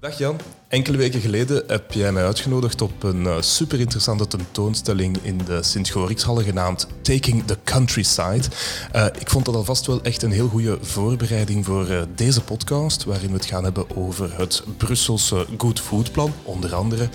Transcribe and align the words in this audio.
Dag 0.00 0.18
Jan. 0.18 0.40
Enkele 0.68 0.96
weken 0.96 1.20
geleden 1.20 1.62
heb 1.66 1.92
jij 1.92 2.12
mij 2.12 2.24
uitgenodigd 2.24 2.82
op 2.82 3.02
een 3.02 3.22
uh, 3.22 3.40
super 3.40 3.80
interessante 3.80 4.26
tentoonstelling 4.26 5.16
in 5.22 5.38
de 5.38 5.62
Sint-Gorixhalle 5.62 6.42
genaamd 6.42 6.86
Taking 7.02 7.46
the 7.46 7.58
Countryside. 7.64 8.42
Uh, 8.96 9.06
ik 9.18 9.30
vond 9.30 9.44
dat 9.44 9.54
alvast 9.54 9.86
wel 9.86 10.02
echt 10.02 10.22
een 10.22 10.30
heel 10.30 10.48
goede 10.48 10.78
voorbereiding 10.80 11.64
voor 11.64 11.88
uh, 11.90 12.02
deze 12.14 12.42
podcast, 12.42 13.04
waarin 13.04 13.28
we 13.28 13.34
het 13.34 13.46
gaan 13.46 13.64
hebben 13.64 13.96
over 13.96 14.38
het 14.38 14.62
Brusselse 14.76 15.46
Good 15.56 15.80
Food 15.80 16.12
Plan, 16.12 16.32
onder 16.42 16.74
andere 16.74 17.08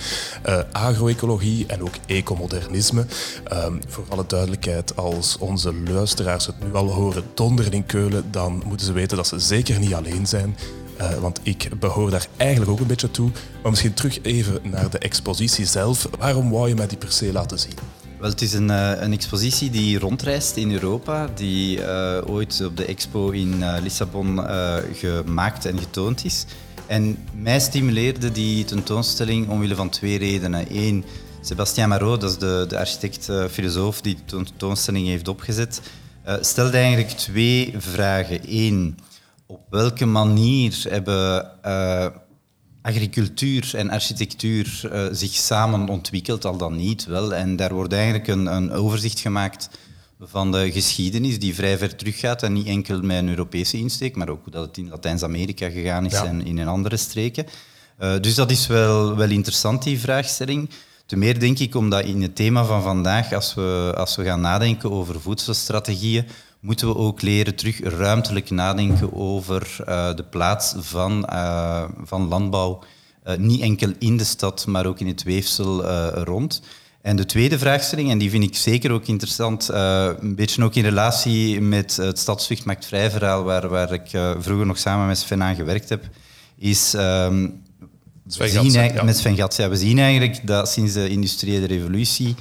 agroecologie 0.72 1.66
en 1.68 1.82
ook 1.82 1.96
ecomodernisme. 2.06 3.06
Ehm, 3.44 3.74
voor 3.88 4.06
alle 4.10 4.26
duidelijkheid, 4.28 4.96
als 4.96 5.38
onze 5.38 5.74
luisteraars 5.74 6.46
het 6.46 6.64
nu 6.64 6.74
al 6.74 6.90
horen 6.90 7.24
donderen 7.34 7.72
in 7.72 7.86
Keulen, 7.86 8.32
dan 8.32 8.64
moeten 8.66 8.86
ze 8.86 8.94
weten 8.94 9.18
dat 9.18 9.28
ze 9.28 9.40
zeker 9.40 9.80
niet 9.80 9.94
alleen 9.94 10.28
zijn. 10.28 10.56
Uh, 11.04 11.20
want 11.20 11.40
ik 11.44 11.70
behoor 11.80 12.10
daar 12.10 12.28
eigenlijk 12.38 12.72
ook 12.72 12.80
een 12.80 12.88
beetje 12.88 13.12
toe. 13.12 13.30
Maar 13.62 13.72
misschien 13.72 13.94
terug 13.94 14.22
even 14.22 14.60
naar 14.64 14.90
de 14.90 14.98
expositie 14.98 15.66
zelf. 15.66 16.10
Waarom 16.20 16.50
wou 16.50 16.68
je 16.68 16.76
mij 16.76 16.88
die 16.88 16.98
per 16.98 17.12
se 17.12 17.32
laten 17.32 17.60
zien? 17.60 17.74
Wel, 18.20 18.30
het 18.30 18.42
is 18.42 18.54
een, 18.54 18.70
uh, 18.70 18.92
een 19.02 19.14
expositie 19.14 19.70
die 19.70 20.00
rondreist 20.00 20.56
in 20.56 20.72
Europa, 20.72 21.30
die 21.36 21.78
uh, 21.78 22.18
ooit 22.26 22.62
op 22.66 22.78
de 22.78 22.86
expo 22.86 23.30
in 23.30 23.64
Lissabon 23.82 24.40
gemaakt 24.94 25.66
en 25.66 25.78
getoond 25.80 26.26
is. 26.26 26.46
En 26.88 27.18
mij 27.42 27.60
stimuleerde 27.60 28.32
die 28.32 28.66
tentoonstelling 28.66 29.50
omwille 29.50 29.76
van 29.76 29.90
twee 29.90 30.18
redenen. 30.18 30.66
Eén, 30.72 31.06
Sébastien 31.42 31.88
Marot, 31.88 32.22
dat 32.22 32.30
is 32.30 32.38
de, 32.38 32.66
de 32.68 32.78
architect-filosoof 32.78 34.02
die 34.02 34.16
de 34.16 34.22
tentoonstelling 34.26 35.08
heeft 35.08 35.28
opgezet, 35.28 35.82
stelde 36.40 36.78
eigenlijk 36.78 37.10
twee 37.10 37.74
vragen. 37.78 38.40
Eén, 38.48 38.98
op 39.54 39.62
welke 39.70 40.06
manier 40.06 40.86
hebben 40.90 41.52
uh, 41.66 42.08
agricultuur 42.82 43.72
en 43.76 43.90
architectuur 43.90 44.82
uh, 44.86 45.06
zich 45.12 45.34
samen 45.34 45.90
ontwikkeld, 45.90 46.46
al 46.46 46.58
dan 46.58 46.76
niet 46.76 47.06
wel. 47.06 47.34
En 47.34 47.56
daar 47.56 47.74
wordt 47.74 47.94
eigenlijk 47.94 48.28
een, 48.28 48.46
een, 48.46 48.72
overzicht 48.72 49.20
gemaakt 49.20 49.70
van 50.20 50.52
de 50.52 50.72
geschiedenis 50.72 51.40
die 51.40 51.56
vrij 51.56 51.78
ver 51.78 51.96
teruggaat 51.96 52.44
en 52.44 52.54
niet 52.54 52.68
enkel 52.68 53.02
met 53.02 53.18
een 53.18 53.30
Europese 53.30 53.78
insteek, 53.78 54.16
maar 54.16 54.30
ook 54.30 54.44
hoe 54.44 54.54
dat 54.54 54.66
het 54.66 54.78
in 54.78 54.90
Latijns-Amerika 54.90 55.70
gegaan 55.70 56.06
is 56.06 56.14
en 56.14 56.46
in 56.46 56.68
andere 56.68 56.98
streken. 56.98 57.46
Uh, 58.00 58.20
dus 58.22 58.36
dat 58.36 58.52
is 58.52 58.68
wel, 58.68 59.16
wel 59.16 59.30
interessant, 59.30 59.84
die 59.84 60.00
vraagstelling. 60.00 60.70
Ten 61.06 61.20
meer 61.20 61.40
denk 61.40 61.60
ik 61.60 61.76
omdat 61.76 62.06
in 62.06 62.22
het 62.22 62.36
thema 62.36 62.66
van 62.66 62.82
vandaag, 62.82 63.34
als 63.34 63.54
we, 63.54 63.94
als 63.98 64.16
we 64.16 64.24
gaan 64.24 64.42
nadenken 64.42 64.92
over 64.92 65.22
voedselstrategieën, 65.22 66.26
moeten 66.64 66.88
we 66.88 66.96
ook 66.96 67.22
leren 67.22 67.56
terug 67.56 67.80
ruimtelijk 67.80 68.50
nadenken 68.50 69.14
over 69.14 69.76
uh, 69.80 70.16
de 70.16 70.24
plaats 70.24 70.74
van, 70.78 71.30
uh, 71.30 71.84
van 72.04 72.28
landbouw. 72.28 72.84
Uh, 73.28 73.36
niet 73.36 73.62
enkel 73.62 73.92
in 74.00 74.18
de 74.18 74.24
stad, 74.24 74.66
maar 74.68 74.86
ook 74.86 75.00
in 75.00 75.08
het 75.08 75.24
weefsel 75.24 75.86
rond. 76.24 76.62
En 77.02 77.16
de 77.16 77.26
tweede 77.26 77.60
vraagstelling, 77.60 78.10
en 78.10 78.18
die 78.18 78.30
vind 78.30 78.44
ik 78.44 78.56
zeker 78.56 78.92
ook 78.92 79.06
interessant, 79.06 79.68
een 79.68 80.36
beetje 80.36 80.64
ook 80.64 80.76
in 80.76 80.84
relatie 80.84 81.62
met 81.62 81.96
het 81.96 82.20
Stadszucht 82.20 82.66
maakt 82.66 82.86
vrij 82.86 83.12
verhaal, 83.12 83.44
waar, 83.44 83.68
waar 83.68 83.94
ik 83.94 84.10
vroeger 84.40 84.66
nog 84.66 84.78
samen 84.78 85.08
met 85.08 85.18
Sven 85.18 85.44
aan 85.44 85.56
gewerkt 85.56 85.90
heb, 85.90 86.10
is... 86.58 86.94
Um, 86.94 87.62
Sven 88.28 88.72
zien, 88.72 89.06
Met 89.06 89.18
Sven 89.18 89.36
Gats, 89.36 89.58
ja, 89.58 89.70
we 89.70 89.76
zien 89.76 90.00
eigenlijk 90.00 90.48
dat 90.48 90.70
sinds 90.70 90.94
de 90.94 91.10
industriële 91.10 91.66
revolutie 91.66 92.36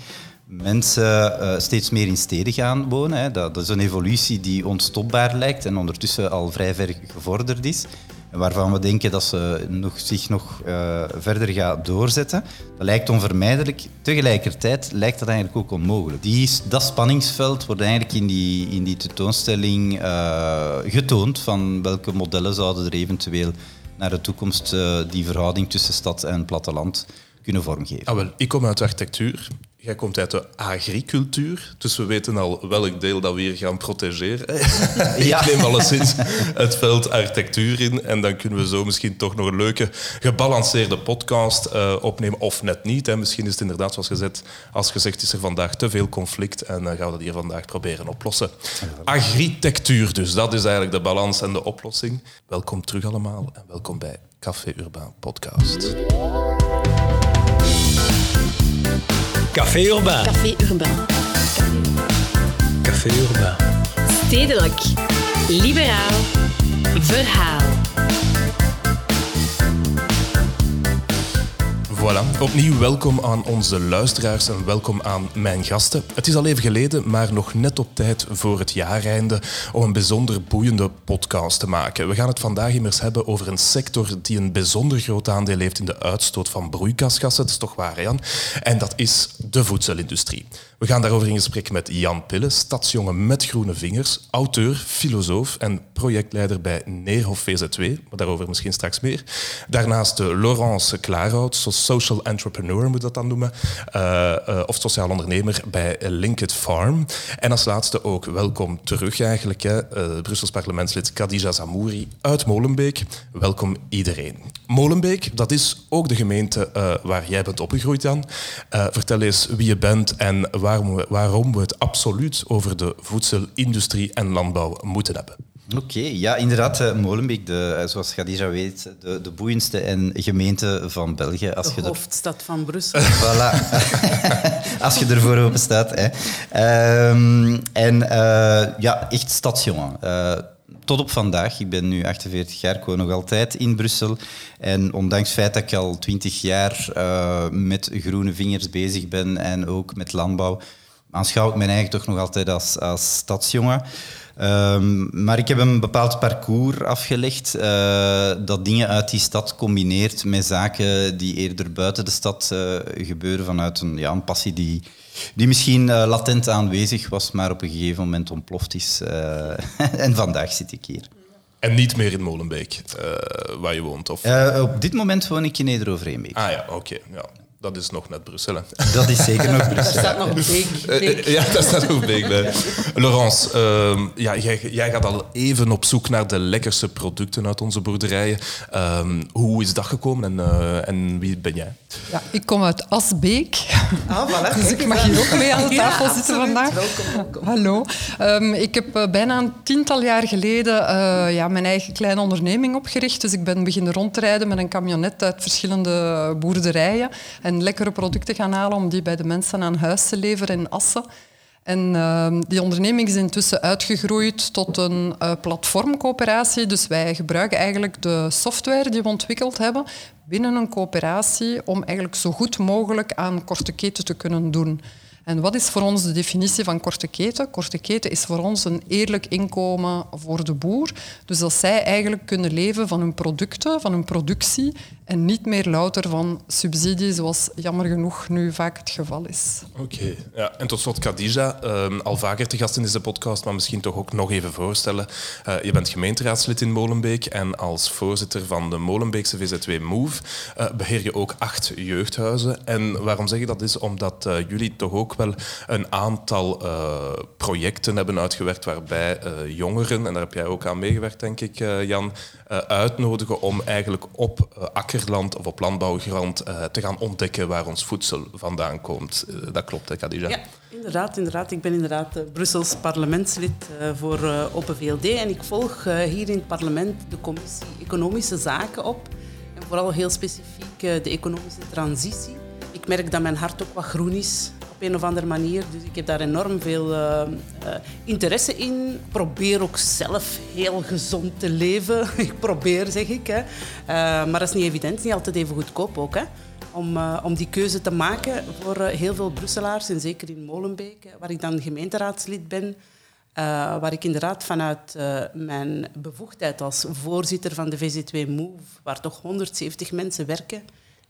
mensen 0.57 1.37
uh, 1.41 1.59
steeds 1.59 1.91
meer 1.91 2.07
in 2.07 2.17
steden 2.17 2.53
gaan 2.53 2.89
wonen. 2.89 3.19
Hè. 3.19 3.31
Dat, 3.31 3.57
is 3.57 3.69
een 3.69 3.81
evolutie 3.81 4.41
die 4.41 4.67
onstopbaar 4.67 5.37
lijkt 5.37 5.67
en 5.67 5.77
ondertussen 5.77 6.31
al 6.31 6.51
vrij 6.51 6.75
ver 6.75 6.95
gevorderd 7.07 7.65
is. 7.65 7.85
Waarvan 8.31 8.73
we 8.73 8.79
denken 8.79 9.11
dat 9.11 9.23
ze 9.23 9.67
nog, 9.69 10.01
zich 10.01 10.29
nog 10.29 10.63
uh, 10.67 11.05
verder 11.17 11.49
gaat 11.49 11.87
doorzetten. 11.87 12.45
Dat 12.77 12.87
lijkt 12.87 13.09
onvermijdelijk. 13.11 13.83
Tegelijkertijd 14.03 14.91
lijkt 14.93 15.19
dat 15.19 15.29
eigenlijk 15.29 15.59
ook 15.59 15.71
onmogelijk. 15.71 16.23
Die, 16.23 16.51
dat 16.69 16.83
spanningsveld 16.83 17.67
wordt 17.67 17.81
eigenlijk 17.81 18.13
in 18.13 18.27
die, 18.27 18.69
in 18.69 18.85
die 18.85 18.97
tentoonstelling 18.97 20.03
uh, 20.03 20.77
getoond 20.87 21.39
van 21.39 21.83
welke 21.83 22.13
modellen 22.13 22.55
zouden 22.55 22.87
er 22.87 22.93
eventueel 22.93 23.51
naar 23.97 24.11
de 24.11 24.21
toekomst 24.21 24.77
die 25.11 25.25
verhouding 25.25 25.71
tussen 25.71 25.95
stad 25.95 26.25
en 26.25 26.45
platteland 26.45 27.07
kunnen 27.43 27.63
vormgeven. 27.63 28.05
Ah, 28.05 28.15
wel, 28.15 28.33
ik 28.37 28.49
kom 28.49 28.67
uit 28.67 28.81
architectuur. 28.81 29.49
Jij 29.77 29.95
komt 29.95 30.19
uit 30.19 30.31
de 30.31 30.57
agricultuur, 30.57 31.75
dus 31.79 31.97
we 31.97 32.05
weten 32.05 32.37
al 32.37 32.69
welk 32.69 33.01
deel 33.01 33.21
dat 33.21 33.35
we 33.35 33.41
hier 33.41 33.57
gaan 33.57 33.77
protegeren. 33.77 34.47
Ja. 35.17 35.41
Ik 35.41 35.47
neem 35.47 35.65
alleszins 35.65 36.15
het 36.55 36.77
veld 36.77 37.11
architectuur 37.11 37.81
in 37.81 38.05
en 38.05 38.21
dan 38.21 38.37
kunnen 38.37 38.59
we 38.59 38.67
zo 38.67 38.85
misschien 38.85 39.17
toch 39.17 39.37
nog 39.37 39.47
een 39.47 39.57
leuke, 39.57 39.89
gebalanceerde 40.21 40.99
podcast 40.99 41.69
uh, 41.75 41.97
opnemen. 42.01 42.41
Of 42.41 42.63
net 42.63 42.85
niet. 42.85 43.07
Hè. 43.07 43.17
Misschien 43.17 43.45
is 43.45 43.51
het 43.51 43.61
inderdaad, 43.61 43.93
zoals 43.93 44.09
gezegd, 44.09 44.43
als 44.73 44.91
gezegd 44.91 45.23
is 45.23 45.33
er 45.33 45.39
vandaag 45.39 45.75
te 45.75 45.91
veel 45.91 46.09
conflict 46.09 46.63
en 46.63 46.85
dan 46.85 46.97
gaan 46.97 47.07
we 47.07 47.13
dat 47.13 47.21
hier 47.21 47.33
vandaag 47.33 47.65
proberen 47.65 48.09
oplossen. 48.09 48.51
Architectuur 49.05 50.13
dus, 50.13 50.35
dat 50.35 50.53
is 50.53 50.63
eigenlijk 50.63 50.93
de 50.95 51.01
balans 51.01 51.43
en 51.43 51.53
de 51.53 51.65
oplossing. 51.65 52.23
Welkom 52.47 52.85
terug 52.85 53.05
allemaal 53.05 53.51
en 53.53 53.63
welkom 53.69 53.99
bij 53.99 54.17
Café 54.39 54.73
Urbaan 54.77 55.15
Podcast. 55.21 55.95
Café 59.53 59.93
Urbain. 59.93 60.23
Café 60.25 60.55
Urbain. 60.71 61.07
Café 62.83 63.11
Urbain. 63.29 63.57
Stedelijk. 64.27 64.81
Liberaal. 65.49 66.15
Verhaal. 67.01 67.63
Voilà, 72.03 72.41
opnieuw 72.41 72.79
welkom 72.79 73.21
aan 73.21 73.45
onze 73.45 73.81
luisteraars 73.81 74.49
en 74.49 74.65
welkom 74.65 75.03
aan 75.03 75.29
mijn 75.35 75.65
gasten. 75.65 76.03
Het 76.15 76.27
is 76.27 76.37
al 76.37 76.47
even 76.47 76.63
geleden, 76.63 77.11
maar 77.11 77.33
nog 77.33 77.55
net 77.55 77.79
op 77.79 77.89
tijd 77.95 78.27
voor 78.31 78.59
het 78.59 78.73
jaareinde 78.73 79.41
om 79.73 79.83
een 79.83 79.93
bijzonder 79.93 80.43
boeiende 80.43 80.91
podcast 81.05 81.61
te 81.61 81.69
maken. 81.69 82.09
We 82.09 82.15
gaan 82.15 82.29
het 82.29 82.39
vandaag 82.39 82.73
immers 82.73 83.01
hebben 83.01 83.27
over 83.27 83.49
een 83.49 83.59
sector 83.59 84.09
die 84.23 84.39
een 84.39 84.53
bijzonder 84.53 85.01
groot 85.01 85.29
aandeel 85.29 85.59
heeft 85.59 85.79
in 85.79 85.85
de 85.85 86.01
uitstoot 86.01 86.49
van 86.49 86.71
broeikasgassen. 86.71 87.43
Dat 87.43 87.53
is 87.53 87.59
toch 87.59 87.75
waar, 87.75 88.03
Jan? 88.03 88.21
En 88.63 88.79
dat 88.79 88.93
is 88.97 89.29
de 89.37 89.65
voedselindustrie. 89.65 90.47
We 90.83 90.89
gaan 90.89 91.03
daarover 91.03 91.29
in 91.29 91.35
gesprek 91.35 91.71
met 91.71 91.89
Jan 91.93 92.27
Pille, 92.27 92.51
stadsjongen 92.51 93.27
met 93.27 93.47
groene 93.47 93.75
vingers, 93.75 94.21
auteur, 94.31 94.75
filosoof 94.75 95.57
en 95.57 95.81
projectleider 95.93 96.61
bij 96.61 96.83
Neerhof 96.85 97.39
VZW, 97.39 97.81
maar 97.81 98.17
daarover 98.17 98.49
misschien 98.49 98.73
straks 98.73 99.01
meer. 99.01 99.25
Daarnaast 99.69 100.17
de 100.17 100.37
Laurence 100.37 100.99
Klaarhout, 100.99 101.57
social 101.69 102.25
entrepreneur 102.25 102.91
moet 102.91 103.01
dat 103.01 103.15
dan 103.15 103.27
noemen, 103.27 103.53
uh, 103.97 104.37
uh, 104.49 104.63
of 104.67 104.77
sociaal 104.77 105.09
ondernemer 105.09 105.61
bij 105.67 105.97
Linked 106.01 106.53
Farm. 106.53 107.07
En 107.39 107.51
als 107.51 107.65
laatste 107.65 108.05
ook 108.05 108.25
welkom 108.25 108.81
terug 108.85 109.21
eigenlijk, 109.21 109.85
Brussels 110.23 110.51
parlementslid 110.51 111.13
Khadija 111.13 111.53
Zamouri 111.53 112.09
uit 112.21 112.47
Molenbeek. 112.47 113.03
Welkom 113.33 113.77
iedereen. 113.89 114.37
Molenbeek, 114.67 115.37
dat 115.37 115.53
is 115.53 115.87
ook 115.89 116.09
de 116.09 116.17
gemeente 116.17 116.71
waar 117.03 117.29
jij 117.29 117.43
bent 117.43 117.61
opgegroeid, 117.61 118.03
Jan. 118.03 118.25
vertel 118.71 119.21
eens 119.21 119.47
wie 119.47 119.67
je 119.67 119.77
bent 119.77 120.17
en 120.17 120.49
waar 120.51 120.72
waarom 120.73 120.95
we, 120.95 121.07
waarom 121.09 121.53
we 121.53 121.61
het 121.61 121.79
absoluut 121.79 122.45
over 122.47 122.77
de 122.77 122.95
voedselindustrie 123.01 124.13
en 124.13 124.29
landbouw 124.29 124.77
moeten 124.83 125.15
hebben. 125.15 125.37
Oké, 125.77 126.01
ja, 126.01 126.37
inderdaad, 126.37 126.81
uh, 126.81 126.93
Molenbeek, 126.93 127.47
de, 127.47 127.79
uh, 127.81 127.89
zoals 127.89 128.15
Khadija 128.15 128.49
weet, 128.49 128.91
de, 129.01 129.21
de 129.21 129.31
boeiendste 129.31 129.81
en 129.81 130.11
gemeente 130.15 130.83
van 130.87 131.15
België. 131.15 131.51
Als 131.51 131.75
de 131.75 131.81
je 131.81 131.87
hoofdstad 131.87 132.43
van 132.43 132.65
Brussel. 132.65 133.01
Voilà, 133.23 133.51
als 134.87 134.97
je 134.97 135.07
ervoor 135.09 135.37
open 135.37 135.59
staat. 135.59 135.91
Hè. 135.95 137.11
Um, 137.11 137.63
en 137.73 137.95
uh, 137.95 138.79
ja, 138.79 139.11
echt 139.11 139.31
stadsjongen. 139.31 139.97
Tot 140.85 141.01
op 141.01 141.11
vandaag. 141.11 141.61
Ik 141.61 141.69
ben 141.69 141.89
nu 141.89 142.05
48 142.05 142.61
jaar, 142.61 142.77
ik 142.77 142.85
woon 142.85 142.99
nog 142.99 143.11
altijd 143.11 143.55
in 143.55 143.77
Brussel. 143.77 144.17
En 144.61 144.93
ondanks 144.93 145.29
het 145.29 145.39
feit 145.39 145.55
dat 145.55 145.63
ik 145.63 145.75
al 145.75 145.99
20 145.99 146.41
jaar 146.41 146.89
met 147.51 147.91
groene 147.93 148.33
vingers 148.33 148.71
bezig 148.71 149.09
ben 149.09 149.37
en 149.37 149.67
ook 149.67 149.95
met 149.95 150.13
landbouw, 150.13 150.61
aanschouw 151.11 151.49
ik 151.49 151.55
mijn 151.55 151.71
eigen 151.71 151.91
toch 151.91 152.07
nog 152.07 152.19
altijd 152.19 152.49
als, 152.49 152.79
als 152.79 153.17
stadsjongen. 153.17 153.83
Um, 154.41 155.25
maar 155.25 155.39
ik 155.39 155.49
heb 155.49 155.59
een 155.59 155.81
bepaald 155.81 156.19
parcours 156.19 156.81
afgelegd 156.81 157.57
uh, 157.57 158.33
dat 158.39 158.65
dingen 158.65 158.89
uit 158.89 159.11
die 159.11 159.21
stad 159.21 159.57
combineert 159.57 160.25
met 160.25 160.45
zaken 160.45 161.17
die 161.17 161.35
eerder 161.35 161.73
buiten 161.73 162.05
de 162.05 162.11
stad 162.11 162.51
uh, 162.53 162.77
gebeuren 162.95 163.45
vanuit 163.45 163.81
een, 163.81 163.97
ja, 163.97 164.11
een 164.11 164.25
passie 164.25 164.53
die, 164.53 164.83
die 165.35 165.47
misschien 165.47 165.89
uh, 165.89 166.05
latent 166.07 166.49
aanwezig 166.49 167.09
was, 167.09 167.31
maar 167.31 167.51
op 167.51 167.63
een 167.63 167.71
gegeven 167.71 168.05
moment 168.05 168.31
ontploft 168.31 168.75
is. 168.75 169.01
en 170.05 170.15
vandaag 170.15 170.53
zit 170.53 170.73
ik 170.73 170.85
hier. 170.85 171.09
En 171.59 171.75
niet 171.75 171.97
meer 171.97 172.13
in 172.13 172.23
Molenbeek, 172.23 172.83
waar 173.59 173.75
je 173.75 173.81
woont? 173.81 174.11
Of? 174.11 174.25
op 174.61 174.81
dit 174.81 174.93
moment 174.93 175.29
woon 175.29 175.45
ik 175.45 175.59
in 175.59 175.65
Neder-Overeenbeek. 175.65 176.37
Ah 176.37 176.51
ja, 176.51 176.65
oké. 176.69 176.99
ja. 177.13 177.25
Dat 177.63 177.77
is 177.77 177.91
nog 177.91 178.09
net 178.09 178.25
Brussel. 178.25 178.55
Hè. 178.55 178.61
Dat 178.93 179.09
is 179.09 179.25
zeker 179.25 179.53
nog 179.53 179.69
Brussel. 179.69 179.99
staat 180.03 180.19
nog 180.19 180.35
Beek. 180.35 180.67
Eh, 180.89 181.09
eh, 181.09 181.27
Ja, 181.27 181.45
dat 181.53 181.65
staat 181.65 181.91
ook 181.91 182.07
Beek 182.07 182.29
bij. 182.29 182.53
Laurence, 182.95 183.51
ehm, 183.53 184.07
ja, 184.15 184.37
jij, 184.37 184.61
jij 184.71 184.91
gaat 184.91 185.05
al 185.05 185.27
even 185.33 185.71
op 185.71 185.85
zoek 185.85 186.09
naar 186.09 186.27
de 186.27 186.39
lekkerste 186.39 186.89
producten 186.89 187.47
uit 187.47 187.61
onze 187.61 187.81
boerderijen. 187.81 188.39
Ehm, 188.71 189.23
hoe 189.33 189.63
is 189.63 189.75
dat 189.75 189.87
gekomen 189.87 190.25
en, 190.39 190.47
eh, 190.51 190.89
en 190.89 191.19
wie 191.19 191.37
ben 191.37 191.55
jij? 191.55 191.73
Ja, 192.11 192.23
ik 192.31 192.47
kom 192.47 192.63
uit 192.65 192.91
Asbeek, 192.91 193.57
Ah, 194.07 194.29
voilà, 194.31 194.55
dus 194.61 194.71
ik 194.71 194.87
mag 194.87 195.03
hier 195.03 195.19
ook 195.19 195.39
mee 195.39 195.55
aan 195.55 195.69
de 195.69 195.75
Ja, 195.75 195.89
tafel 195.89 196.15
zitten 196.15 196.35
absoluut. 196.35 196.45
vandaag. 196.55 196.75
Welkom, 196.75 197.05
welkom. 197.15 197.45
Hallo. 197.47 197.85
Ehm, 198.19 198.53
ik 198.53 198.75
heb 198.75 198.97
eh, 198.97 199.11
bijna 199.11 199.39
een 199.39 199.53
tiental 199.65 200.03
jaar 200.03 200.29
geleden 200.29 200.89
eh, 200.89 201.35
ja, 201.35 201.49
mijn 201.49 201.65
eigen 201.65 201.93
kleine 201.93 202.21
onderneming 202.21 202.75
opgericht. 202.77 203.21
Dus 203.21 203.33
ik 203.33 203.45
ben 203.45 203.65
beginnen 203.65 203.93
rondrijden 203.93 204.49
met 204.49 204.59
een 204.59 204.69
camionet 204.69 205.23
uit 205.23 205.43
verschillende 205.43 206.35
boerderijen 206.39 207.11
en 207.43 207.52
lekkere 207.61 207.91
producten 207.91 208.35
gaan 208.35 208.53
halen 208.53 208.77
om 208.77 208.89
die 208.89 209.03
bij 209.03 209.17
de 209.17 209.25
mensen 209.25 209.63
aan 209.63 209.77
huis 209.77 210.09
te 210.09 210.17
leveren 210.17 210.59
in 210.59 210.69
Assen. 210.69 211.05
En 211.63 211.97
ehm, 211.97 212.41
die 212.49 212.63
onderneming 212.63 213.09
is 213.09 213.15
intussen 213.15 213.61
uitgegroeid 213.61 214.53
tot 214.53 214.77
een 214.77 215.15
eh, 215.19 215.33
platformcoöperatie. 215.41 216.67
Dus 216.67 216.87
wij 216.87 217.15
gebruiken 217.15 217.59
eigenlijk 217.59 218.03
de 218.03 218.27
software 218.31 218.91
die 218.91 219.03
we 219.03 219.09
ontwikkeld 219.09 219.59
hebben 219.59 219.85
binnen 220.25 220.55
een 220.55 220.69
coöperatie 220.69 221.67
om 221.67 221.83
eigenlijk 221.83 222.17
zo 222.17 222.31
goed 222.31 222.59
mogelijk 222.59 223.13
aan 223.13 223.45
korte 223.45 223.73
keten 223.73 224.05
te 224.05 224.15
kunnen 224.15 224.51
doen. 224.51 224.81
En 225.25 225.41
wat 225.41 225.55
is 225.55 225.69
voor 225.69 225.83
ons 225.83 226.03
de 226.03 226.13
definitie 226.13 226.65
van 226.65 226.81
korte 226.81 227.07
keten? 227.07 227.51
Korte 227.51 227.79
keten 227.79 228.11
is 228.11 228.25
voor 228.25 228.39
ons 228.39 228.65
een 228.65 228.83
eerlijk 228.89 229.27
inkomen 229.27 230.05
voor 230.11 230.45
de 230.45 230.55
boer. 230.55 230.91
Dus 231.25 231.39
dat 231.39 231.53
zij 231.53 231.83
eigenlijk 231.83 232.27
kunnen 232.27 232.53
leven 232.53 232.89
van 232.89 233.01
hun 233.01 233.15
producten, 233.15 233.81
van 233.81 233.93
hun 233.93 234.05
productie 234.05 234.73
en 235.05 235.25
niet 235.25 235.47
meer 235.47 235.69
louter 235.69 236.09
van 236.09 236.43
subsidie, 236.47 237.13
zoals 237.13 237.49
jammer 237.55 237.87
genoeg 237.87 238.29
nu 238.29 238.53
vaak 238.53 238.79
het 238.79 238.91
geval 238.91 239.27
is. 239.27 239.63
Oké, 239.79 240.15
ja. 240.35 240.59
en 240.59 240.67
tot 240.67 240.81
slot 240.81 240.99
Khadija, 240.99 241.61
ehm, 241.63 242.01
al 242.01 242.17
vaker 242.17 242.47
te 242.47 242.57
gast 242.57 242.77
in 242.77 242.83
deze 242.83 243.01
podcast, 243.01 243.45
maar 243.45 243.55
misschien 243.55 243.81
toch 243.81 243.95
ook 243.95 244.13
nog 244.13 244.31
even 244.31 244.53
voorstellen. 244.53 245.07
Eh, 245.45 245.63
je 245.63 245.73
bent 245.73 245.89
gemeenteraadslid 245.89 246.61
in 246.61 246.73
Molenbeek 246.73 247.25
en 247.25 247.55
als 247.55 247.91
voorzitter 247.91 248.47
van 248.47 248.71
de 248.71 248.79
Molenbeekse 248.79 249.37
VZW 249.37 249.81
Move 249.81 250.23
eh, 250.57 250.71
beheer 250.71 251.03
je 251.03 251.15
ook 251.15 251.35
acht 251.39 251.73
jeugdhuizen. 251.77 252.67
En 252.67 253.03
waarom 253.03 253.27
zeg 253.27 253.41
ik 253.41 253.47
dat 253.47 253.63
is? 253.63 253.79
Omdat 253.79 254.27
eh, 254.27 254.49
jullie 254.49 254.77
toch 254.77 254.93
ook 254.93 255.15
wel 255.15 255.35
een 255.67 255.93
aantal 255.93 256.61
projecten 257.37 257.97
hebben 257.97 258.19
uitgewerkt 258.19 258.65
waarbij 258.65 259.19
jongeren, 259.47 260.07
en 260.07 260.13
daar 260.13 260.23
heb 260.23 260.35
jij 260.35 260.45
ook 260.45 260.67
aan 260.67 260.79
meegewerkt 260.79 261.21
denk 261.21 261.41
ik 261.41 261.59
Jan, 261.87 262.13
eh, 262.53 262.59
uitnodigen 262.59 263.41
om 263.41 263.63
eigenlijk 263.65 264.05
op 264.13 264.49
eh, 264.57 264.65
akkerland 264.73 265.37
of 265.37 265.47
op 265.47 265.61
landbouwgrond 265.61 266.41
eh, 266.41 266.65
te 266.65 266.81
gaan 266.81 266.99
ontdekken 266.99 267.49
waar 267.49 267.67
ons 267.67 267.85
voedsel 267.85 268.27
vandaan 268.33 268.81
komt. 268.81 269.27
Dat 269.53 269.65
klopt, 269.65 269.89
hè, 269.89 269.97
Khadija? 269.97 270.29
Ja, 270.29 270.39
inderdaad, 270.69 271.17
inderdaad. 271.17 271.51
Ik 271.51 271.61
ben 271.61 271.73
inderdaad 271.73 272.33
Brussels 272.33 272.77
parlementslid 272.77 273.69
voor 273.95 274.49
Open 274.53 274.77
VLD 274.77 275.05
en 275.05 275.29
ik 275.29 275.43
volg 275.43 275.85
hier 275.85 276.29
in 276.29 276.37
het 276.37 276.47
parlement 276.47 277.01
de 277.09 277.21
commissie 277.21 277.67
Economische 277.83 278.37
Zaken 278.37 278.85
op. 278.85 279.09
En 279.55 279.63
vooral 279.63 279.93
heel 279.93 280.11
specifiek 280.11 280.81
de 280.81 281.11
economische 281.11 281.61
transitie. 281.71 282.42
Ik 282.83 282.89
merk 282.89 283.11
dat 283.11 283.23
mijn 283.23 283.37
hart 283.37 283.63
ook 283.63 283.75
wat 283.75 283.85
groen 283.85 284.13
is 284.13 284.51
op 284.71 284.77
een 284.83 284.95
of 284.95 285.03
andere 285.03 285.27
manier. 285.27 285.65
Dus 285.71 285.83
ik 285.83 285.97
heb 285.97 286.07
daar 286.07 286.21
enorm 286.21 286.61
veel 286.61 286.93
eh, 286.93 287.23
eh, 287.23 287.29
interesse 288.05 288.57
in. 288.57 288.89
Ik 288.89 289.13
probeer 289.13 289.63
ook 289.63 289.77
zelf 289.77 290.39
heel 290.55 290.83
gezond 290.83 291.41
te 291.41 291.51
leven. 291.51 292.09
ik 292.27 292.39
probeer, 292.41 292.87
zeg 292.87 293.09
ik. 293.09 293.27
Hè. 293.27 293.39
Eh, 293.39 293.45
maar 294.31 294.41
dat 294.41 294.49
is 294.49 294.53
niet 294.53 294.65
evident, 294.65 295.05
niet 295.05 295.13
altijd 295.13 295.37
even 295.37 295.55
goedkoop 295.55 295.99
ook. 295.99 296.15
Hè 296.15 296.23
om, 296.73 296.97
om 297.23 297.35
die 297.35 297.49
keuze 297.49 297.81
te 297.81 297.91
maken 297.91 298.45
voor 298.61 298.83
heel 298.83 299.15
veel 299.15 299.31
Brusselaars, 299.31 299.89
en 299.89 300.01
zeker 300.01 300.31
in 300.31 300.45
Molenbeek, 300.45 301.07
waar 301.19 301.31
ik 301.31 301.41
dan 301.41 301.63
gemeenteraadslid 301.63 302.49
ben, 302.49 302.77
waar 303.81 303.93
ik 303.93 304.05
inderdaad 304.05 304.45
vanuit 304.45 304.97
mijn 305.33 305.87
bevoegdheid 305.99 306.61
als 306.61 306.85
voorzitter 306.91 307.55
van 307.55 307.71
de 307.71 307.79
VZ2 307.79 308.29
Move, 308.29 308.63
waar 308.83 309.01
toch 309.01 309.21
170 309.21 309.93
mensen 309.93 310.27
werken, 310.27 310.63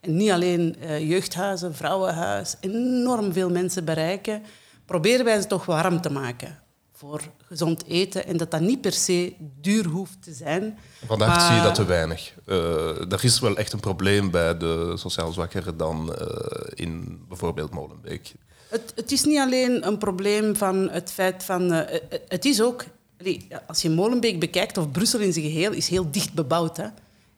en 0.02 0.16
niet 0.16 0.30
alleen 0.30 0.76
eh, 0.80 1.08
jeugdhuizen, 1.08 1.74
vrouwenhuis, 1.74 2.56
enorm 2.60 3.32
veel 3.32 3.50
mensen 3.50 3.84
bereiken, 3.84 4.42
proberen 4.84 5.24
wij 5.24 5.40
ze 5.40 5.46
toch 5.46 5.64
warm 5.64 6.00
te 6.00 6.10
maken 6.10 6.58
voor 6.92 7.20
gezond 7.46 7.84
eten 7.86 8.26
en 8.26 8.36
dat 8.36 8.50
dat 8.50 8.60
niet 8.60 8.80
per 8.80 8.92
se 8.92 9.34
duur 9.60 9.86
hoeft 9.86 10.22
te 10.22 10.32
zijn. 10.32 10.78
Vandaag 11.06 11.28
Maar- 11.28 11.46
zie 11.46 11.56
je 11.56 11.62
dat 11.62 11.74
te 11.74 11.84
weinig. 11.84 12.34
Eh 12.46 13.12
er 13.12 13.24
is 13.24 13.40
wel 13.40 13.56
echt 13.56 13.72
een 13.72 13.80
probleem 13.80 14.30
bij 14.30 14.56
de 14.56 14.92
sociaal 14.96 15.32
zwakkeren 15.32 15.76
dan 15.76 16.14
eh, 16.14 16.26
in 16.74 17.20
bijvoorbeeld 17.28 17.70
Molenbeek. 17.74 18.32
Het, 18.68 18.92
het 18.94 19.12
is 19.12 19.24
niet 19.24 19.38
alleen 19.38 19.86
een 19.86 19.98
probleem 19.98 20.56
van 20.56 20.90
het 20.90 21.12
feit 21.12 21.44
van... 21.44 21.70
het 22.28 22.44
is 22.44 22.62
ook... 22.62 22.84
als 23.66 23.82
je 23.82 23.90
Molenbeek 23.90 24.40
bekijkt, 24.40 24.78
of 24.78 24.90
Brussel 24.90 25.20
in 25.20 25.32
zijn 25.32 25.44
geheel, 25.44 25.72
is 25.72 25.88
heel 25.88 26.10
dicht 26.10 26.32
bebouwd. 26.32 26.76
Hè? 26.76 26.86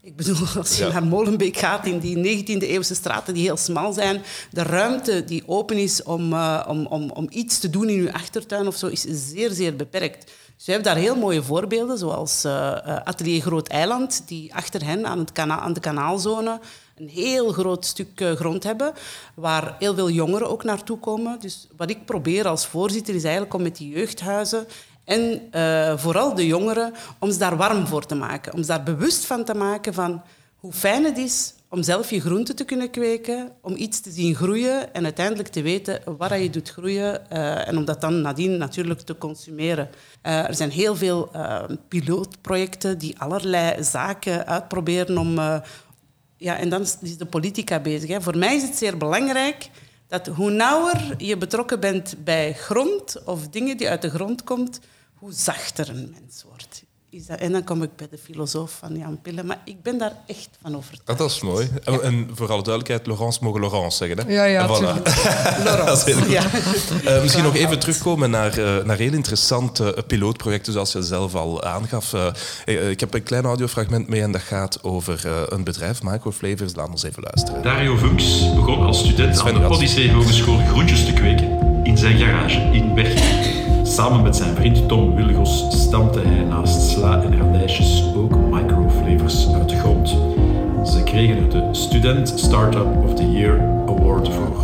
Ik 0.05 0.17
bedoel, 0.17 0.47
als 0.57 0.77
je 0.79 0.85
Ja. 0.85 0.93
naar 0.93 1.05
Molenbeek 1.05 1.57
gaat, 1.57 1.87
in 1.87 1.99
die 1.99 2.17
19e-eeuwse 2.17 2.95
straten 2.95 3.35
die 3.35 3.43
heel 3.43 3.57
smal 3.57 3.93
zijn, 3.93 4.23
de 4.51 4.63
ruimte 4.63 5.25
die 5.25 5.43
open 5.47 5.77
is 5.79 6.03
om, 6.03 6.33
eh, 6.33 6.65
om, 6.69 6.87
om, 6.87 7.11
om 7.11 7.27
iets 7.31 7.59
te 7.59 7.71
doen 7.71 7.89
in 7.89 8.03
je 8.03 8.13
achtertuin 8.13 8.67
of 8.67 8.77
zo, 8.77 8.87
is 8.87 9.05
zeer, 9.09 9.51
zeer 9.51 9.77
beperkt. 9.77 10.25
Dus 10.57 10.67
we 10.67 10.73
hebben 10.73 10.93
daar 10.93 11.03
heel 11.03 11.17
mooie 11.17 11.43
voorbeelden, 11.43 11.99
zoals 11.99 12.45
eh, 12.45 12.71
eh, 12.73 12.97
Atelier 13.05 13.41
Groot 13.43 13.69
Eiland, 13.69 14.23
die 14.27 14.55
achter 14.55 14.85
hen 14.85 15.07
aan, 15.07 15.19
het 15.19 15.33
kana 15.33 15.61
aan 15.61 15.73
de 15.73 15.81
kanaalzone 15.81 16.61
een 16.97 17.09
heel 17.09 17.53
groot 17.53 17.85
stuk 17.87 18.09
grond 18.35 18.65
hebben, 18.65 18.93
waar 19.35 19.77
heel 19.79 19.95
veel 19.95 20.11
jongeren 20.11 20.51
ook 20.51 20.65
naartoe 20.65 20.99
komen. 20.99 21.41
Dus 21.41 21.69
wat 21.77 21.91
ik 21.91 22.05
probeer 22.05 22.47
als 22.49 22.67
voorzitter 22.67 23.15
is 23.15 23.23
eigenlijk 23.25 23.55
om 23.55 23.63
met 23.63 23.77
die 23.77 23.89
jeugdhuizen 23.89 24.67
en 25.05 25.41
eh, 25.51 25.99
vooral 25.99 26.35
de 26.35 26.47
jongeren, 26.47 26.93
om 27.19 27.31
ze 27.31 27.39
daar 27.39 27.57
warm 27.57 27.87
voor 27.87 28.07
te 28.07 28.15
maken. 28.15 28.53
Om 28.53 28.61
ze 28.61 28.67
daar 28.67 28.83
bewust 28.83 29.25
van 29.25 29.45
te 29.45 29.55
maken 29.55 29.95
van 29.95 30.23
hoe 30.57 30.73
fijn 30.73 31.05
het 31.05 31.19
is 31.19 31.55
om 31.75 31.83
zelf 31.83 32.11
je 32.11 32.21
groenten 32.21 32.57
te 32.57 32.65
kunnen 32.65 32.91
kweken, 32.91 33.53
om 33.61 33.77
iets 33.77 34.01
te 34.01 34.11
zien 34.11 34.35
groeien 34.35 34.95
en 34.95 35.05
uiteindelijk 35.05 35.49
te 35.49 35.63
weten 35.63 36.01
waar 36.17 36.41
je 36.41 36.51
doet 36.51 36.71
groeien 36.71 37.31
eh, 37.31 37.69
en 37.69 37.77
om 37.77 37.85
dat 37.85 38.01
dan 38.01 38.21
nadien 38.21 38.57
natuurlijk 38.57 39.01
te 39.01 39.19
consumeren. 39.19 39.91
Eh, 40.23 40.49
er 40.49 40.55
zijn 40.55 40.71
heel 40.71 40.97
veel 40.97 41.29
eh, 41.33 41.63
pilootprojecten 41.89 42.99
die 42.99 43.19
allerlei 43.19 43.85
zaken 43.85 44.47
uitproberen 44.47 45.19
om... 45.19 45.35
ja, 46.37 46.59
en 46.59 46.69
dan 46.69 46.81
is 46.81 46.97
is 47.01 47.17
de 47.17 47.27
politica 47.27 47.81
bezig. 47.81 48.09
Hè. 48.09 48.21
Voor 48.21 48.39
mij 48.39 48.57
is 48.57 48.63
het 48.63 48.77
zeer 48.77 48.97
belangrijk 48.97 49.71
dat 50.09 50.27
hoe 50.27 50.51
nauwer 50.51 51.15
je 51.19 51.37
betrokken 51.37 51.81
bent 51.81 52.15
bij 52.25 52.53
grond 52.53 53.23
of 53.25 53.49
dingen 53.49 53.77
die 53.77 53.89
uit 53.89 54.03
de 54.03 54.11
grond 54.11 54.45
komt, 54.45 54.81
hoe 55.25 55.33
zachter 55.33 55.89
een 55.89 56.15
mens 56.21 56.45
wordt. 56.49 56.85
Is 57.11 57.27
dat, 57.27 57.39
en 57.39 57.53
dan 57.53 57.65
kom 57.65 57.83
ik 57.83 57.97
bij 57.97 58.09
de 58.11 58.19
filosoof 58.19 58.77
van 58.79 58.97
Jan 58.99 59.21
Pille, 59.23 59.43
maar 59.43 59.61
ik 59.65 59.83
ben 59.83 59.99
daar 59.99 60.17
echt 60.27 60.49
van 60.63 60.77
overtuigd. 60.77 61.21
Dat 61.21 61.31
is 61.31 61.41
mooi. 61.41 61.71
En, 61.85 62.03
en 62.03 62.31
voor 62.35 62.53
alle 62.53 62.63
duidelijkheid, 62.63 63.07
Laurence 63.07 63.39
mogen 63.43 63.61
Laurence 63.61 63.97
zeggen. 63.97 64.19
Hè? 64.19 64.33
Ja, 64.33 64.45
ja, 64.45 64.69
voilà. 64.69 65.03
tuurlijk. 65.03 65.05
Dat 65.87 65.99
is 65.99 66.05
heel 66.05 66.23
goed. 66.23 66.31
Ja. 66.31 66.45
Eh, 67.05 67.23
misschien 67.23 67.45
nog 67.45 67.55
even 67.55 67.79
terugkomen 67.79 68.31
naar, 68.31 68.59
eh, 68.59 68.85
naar 68.85 68.97
heel 68.97 69.13
interessante 69.13 70.05
pilootprojecten, 70.07 70.73
zoals 70.73 70.93
je 70.93 71.03
zelf 71.03 71.35
al 71.35 71.63
aangaf. 71.63 72.13
Eh, 72.13 72.27
eh, 72.65 72.91
ik 72.91 73.01
heb 73.01 73.15
een 73.15 73.23
klein 73.23 73.45
audiofragment 73.45 74.09
mee 74.09 74.23
en 74.23 74.33
dat 74.33 74.43
gaat 74.43 74.83
over 74.83 75.27
eh, 75.27 75.33
een 75.49 75.65
bedrijf, 75.65 76.03
Microflavors. 76.03 76.75
Laat 76.75 76.91
ons 76.91 77.03
even 77.03 77.23
luisteren. 77.23 77.63
Dario 77.63 77.97
Funks 77.97 78.55
begon 78.55 78.87
als 78.87 78.99
student 78.99 79.37
Sven 79.37 79.55
aan 79.55 79.61
de. 79.61 79.69
Odyssee 79.69 80.13
Hogeschool 80.13 80.59
groentjes 80.67 81.05
te 81.05 81.13
kweken 81.13 81.63
in 81.83 81.99
zijn 81.99 82.19
garage 82.19 82.59
in 82.59 82.95
Bergen. 82.95 83.44
Samen 83.95 84.23
met 84.23 84.37
zijn 84.37 84.55
vriend 84.55 84.89
Tom 84.89 85.15
Wilgos 85.15 85.67
stampte 85.69 86.21
hij 86.21 86.45
naast 86.45 86.81
sla 86.81 87.23
en 87.23 87.39
radijsjes 87.39 88.05
ook 88.17 88.37
microflavors 88.51 89.53
uit 89.53 89.69
de 89.69 89.77
grond. 89.77 90.09
Ze 90.85 91.03
kregen 91.05 91.37
er 91.37 91.51
de 91.51 91.69
Student 91.71 92.33
Startup 92.37 92.87
of 93.05 93.15
the 93.15 93.31
Year 93.31 93.61
Award 93.87 94.29
voor. 94.29 94.57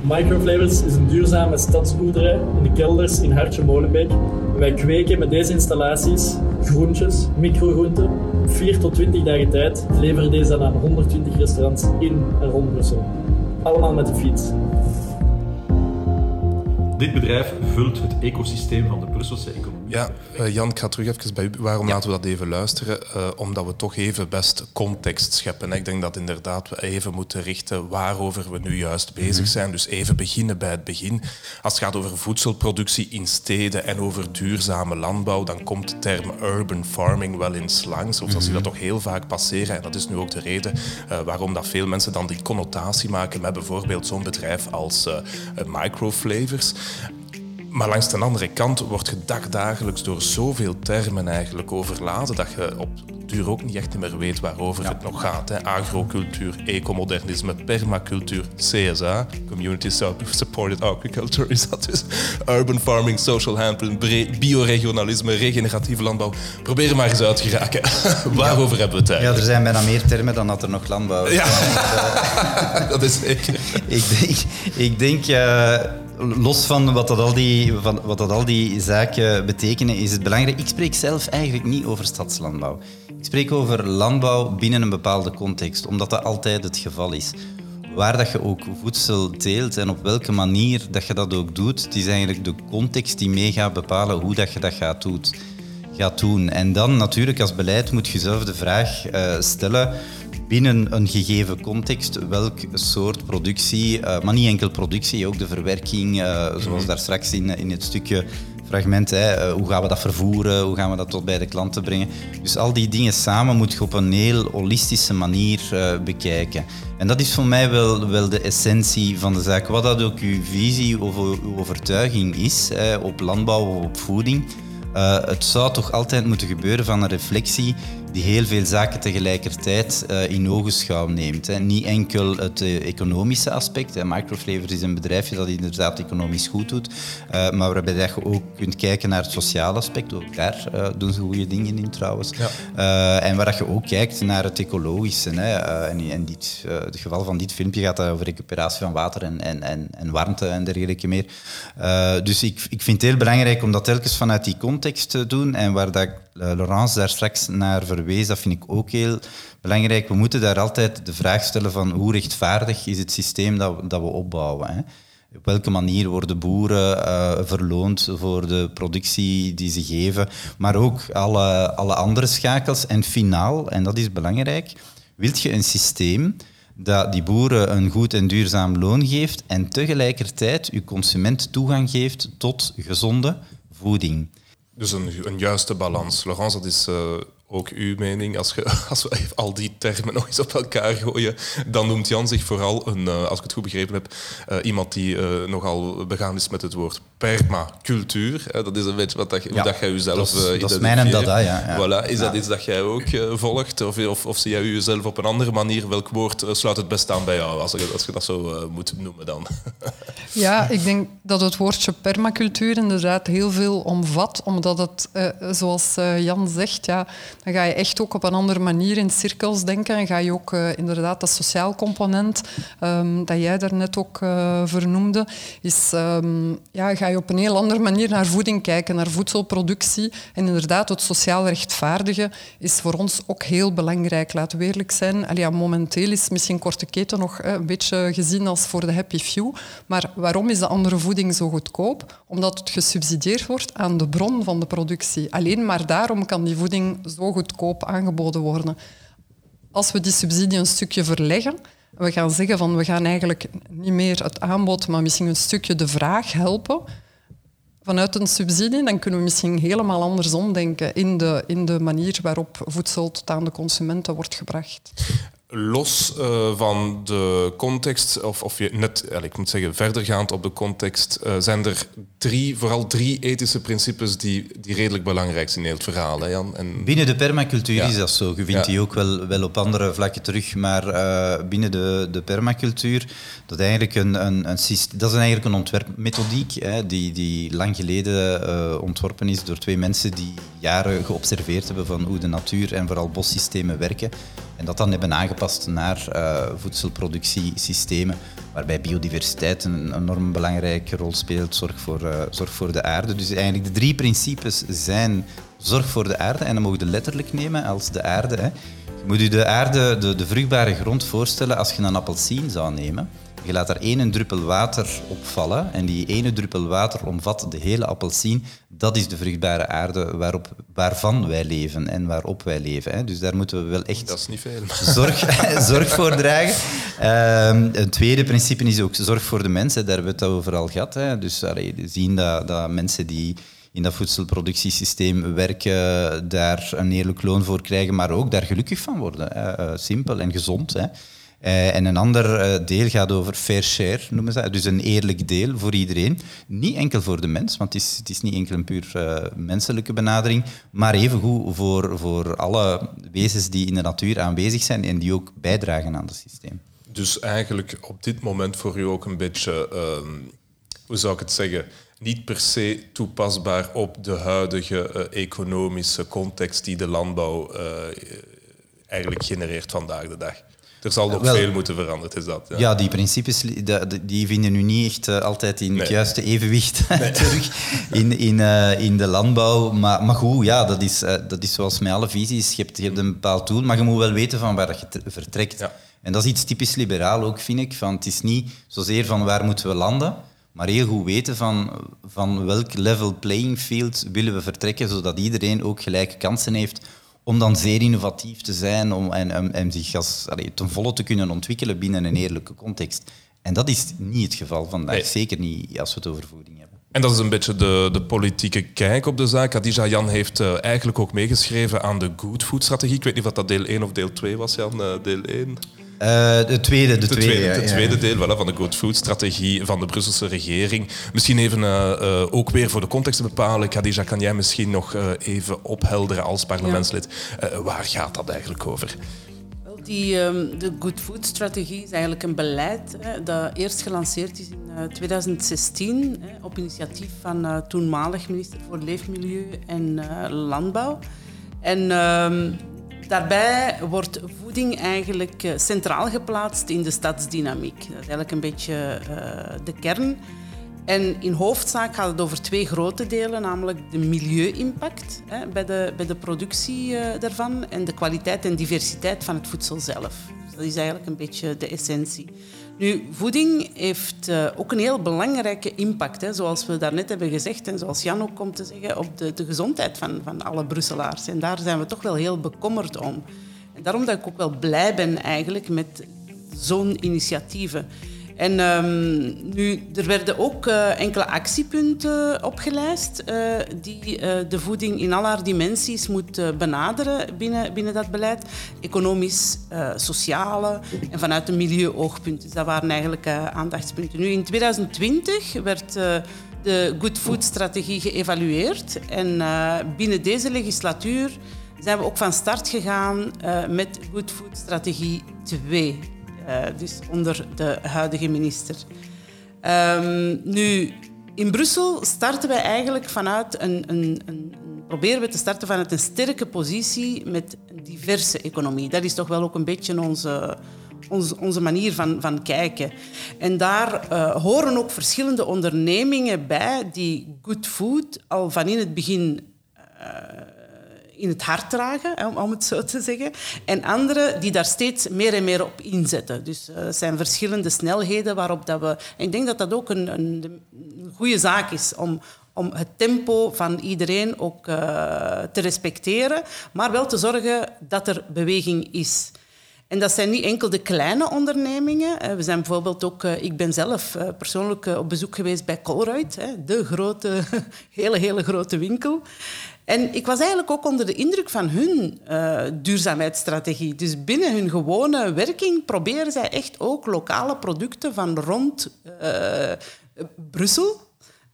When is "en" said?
12.40-12.50, 33.84-33.98, 39.76-39.82, 89.76-89.88, 96.48-96.72, 116.98-117.06, 143.20-143.36, 145.88-146.00, 149.22-149.40, 149.40-149.62, 149.62-149.88, 149.90-150.10, 150.46-150.64, 155.54-155.72, 172.86-173.02, 173.70-173.82, 178.14-178.26, 179.46-179.68, 200.98-201.10, 219.96-220.06, 230.34-230.46, 276.56-276.84, 292.74-292.86, 294.56-294.64, 306.44-306.54, 315.72-315.86, 321.88-322.06, 340.20-340.32, 341.74-341.84, 354.84-354.98, 386.02-386.12, 399.12-399.30, 399.30-399.52, 399.52-399.72, 403.42-403.54, 406.90-407.00, 439.66-439.98, 441.60-441.90, 450.84-451.16, 457.70-457.84, 458.44-458.56, 467.68-467.78, 471.28-471.38, 473.74-473.82, 478.36-478.60, 491.10-491.18, 499.08-499.42, 523.38-523.56, 533.64-533.84, 535.34-535.44, 549.88-549.98, 559.86-560.14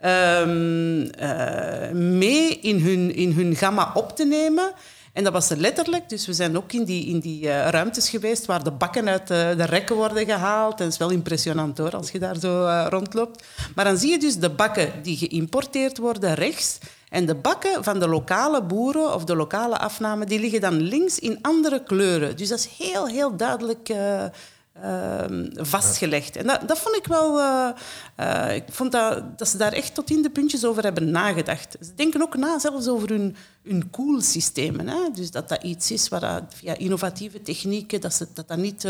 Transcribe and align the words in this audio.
um, 0.05 1.11
uh, 1.21 1.91
mee 1.91 2.59
in 2.59 2.81
hun, 2.81 3.15
in 3.15 3.33
hun 3.33 3.57
gamma 3.57 3.91
op 3.95 4.17
te 4.17 4.25
nemen. 4.25 4.73
En 5.13 5.25
dat 5.25 5.33
was 5.33 5.51
er 5.51 5.57
letterlijk. 5.57 6.09
Dus 6.09 6.27
we 6.27 6.33
zijn 6.33 6.57
ook 6.57 6.73
in 6.73 6.85
die, 6.85 7.07
in 7.07 7.21
die 7.21 7.49
ruimtes 7.49 8.09
geweest 8.09 8.47
waar 8.47 8.65
de 8.65 8.71
bakken 8.71 9.09
uit 9.09 9.27
de, 9.29 9.55
de 9.57 9.65
rekken 9.65 9.97
worden 9.97 10.27
gehaald. 10.27 10.79
En 10.79 10.85
dat 10.85 10.93
is 10.93 10.99
wel 10.99 11.11
impressionant 11.11 11.79
hoor, 11.79 11.97
als 11.97 12.11
je 12.11 12.19
daar 12.19 12.37
zo 12.41 12.87
rondloopt. 12.89 13.45
Maar 13.75 13.85
dan 13.85 13.99
zie 13.99 14.11
je 14.11 14.19
dus 14.19 14.37
de 14.37 14.51
bakken 14.51 14.93
die 15.03 15.17
geïmporteerd 15.17 15.99
worden 15.99 16.35
rechts. 16.35 16.79
En 17.13 17.27
de 17.27 17.35
bakken 17.35 17.85
van 17.85 17.99
de 17.99 18.09
lokale 18.09 18.63
boeren 18.63 19.15
of 19.15 19.25
de 19.25 19.37
lokale 19.37 19.79
afname, 19.79 20.25
die 20.25 20.41
liggen 20.41 20.61
dan 20.61 20.81
links 20.81 21.19
in 21.19 21.39
andere 21.43 21.83
kleuren. 21.83 22.37
Dus 22.37 22.49
dat 22.49 22.59
is 22.59 22.69
heel, 22.79 23.07
heel 23.07 23.37
duidelijk 23.37 23.89
uh, 23.89 24.25
uh, 24.85 25.25
vastgelegd. 25.57 26.37
En 26.37 26.47
dat, 26.47 26.69
dat 26.69 26.79
vond 26.79 26.97
ik 26.97 27.07
wel... 27.07 27.39
Uh, 27.39 28.55
ik 28.55 28.65
vond 28.71 28.93
dat, 28.93 29.39
dat 29.39 29.49
ze 29.49 29.57
daar 29.57 29.73
echt 29.73 29.95
tot 29.95 30.11
in 30.11 30.23
de 30.23 30.31
puntjes 30.31 30.65
over 30.65 30.83
hebben 30.83 31.11
nagedacht. 31.11 31.77
Ze 31.81 31.95
denken 31.95 32.23
ook 32.23 32.37
na 32.37 32.59
zelfs 32.59 32.89
over 32.89 33.09
hun, 33.09 33.37
hun 33.63 33.91
koelsystemen. 33.91 34.89
Hè? 34.89 35.11
Dus 35.13 35.31
dat 35.31 35.49
dat 35.49 35.63
iets 35.63 35.91
is 35.91 36.09
waar 36.09 36.21
dat, 36.21 36.43
via 36.49 36.77
innovatieve 36.77 37.43
technieken, 37.43 38.01
dat 38.01 38.15
ze, 38.15 38.27
dat, 38.35 38.49
dat 38.49 38.59
niet 38.59 38.87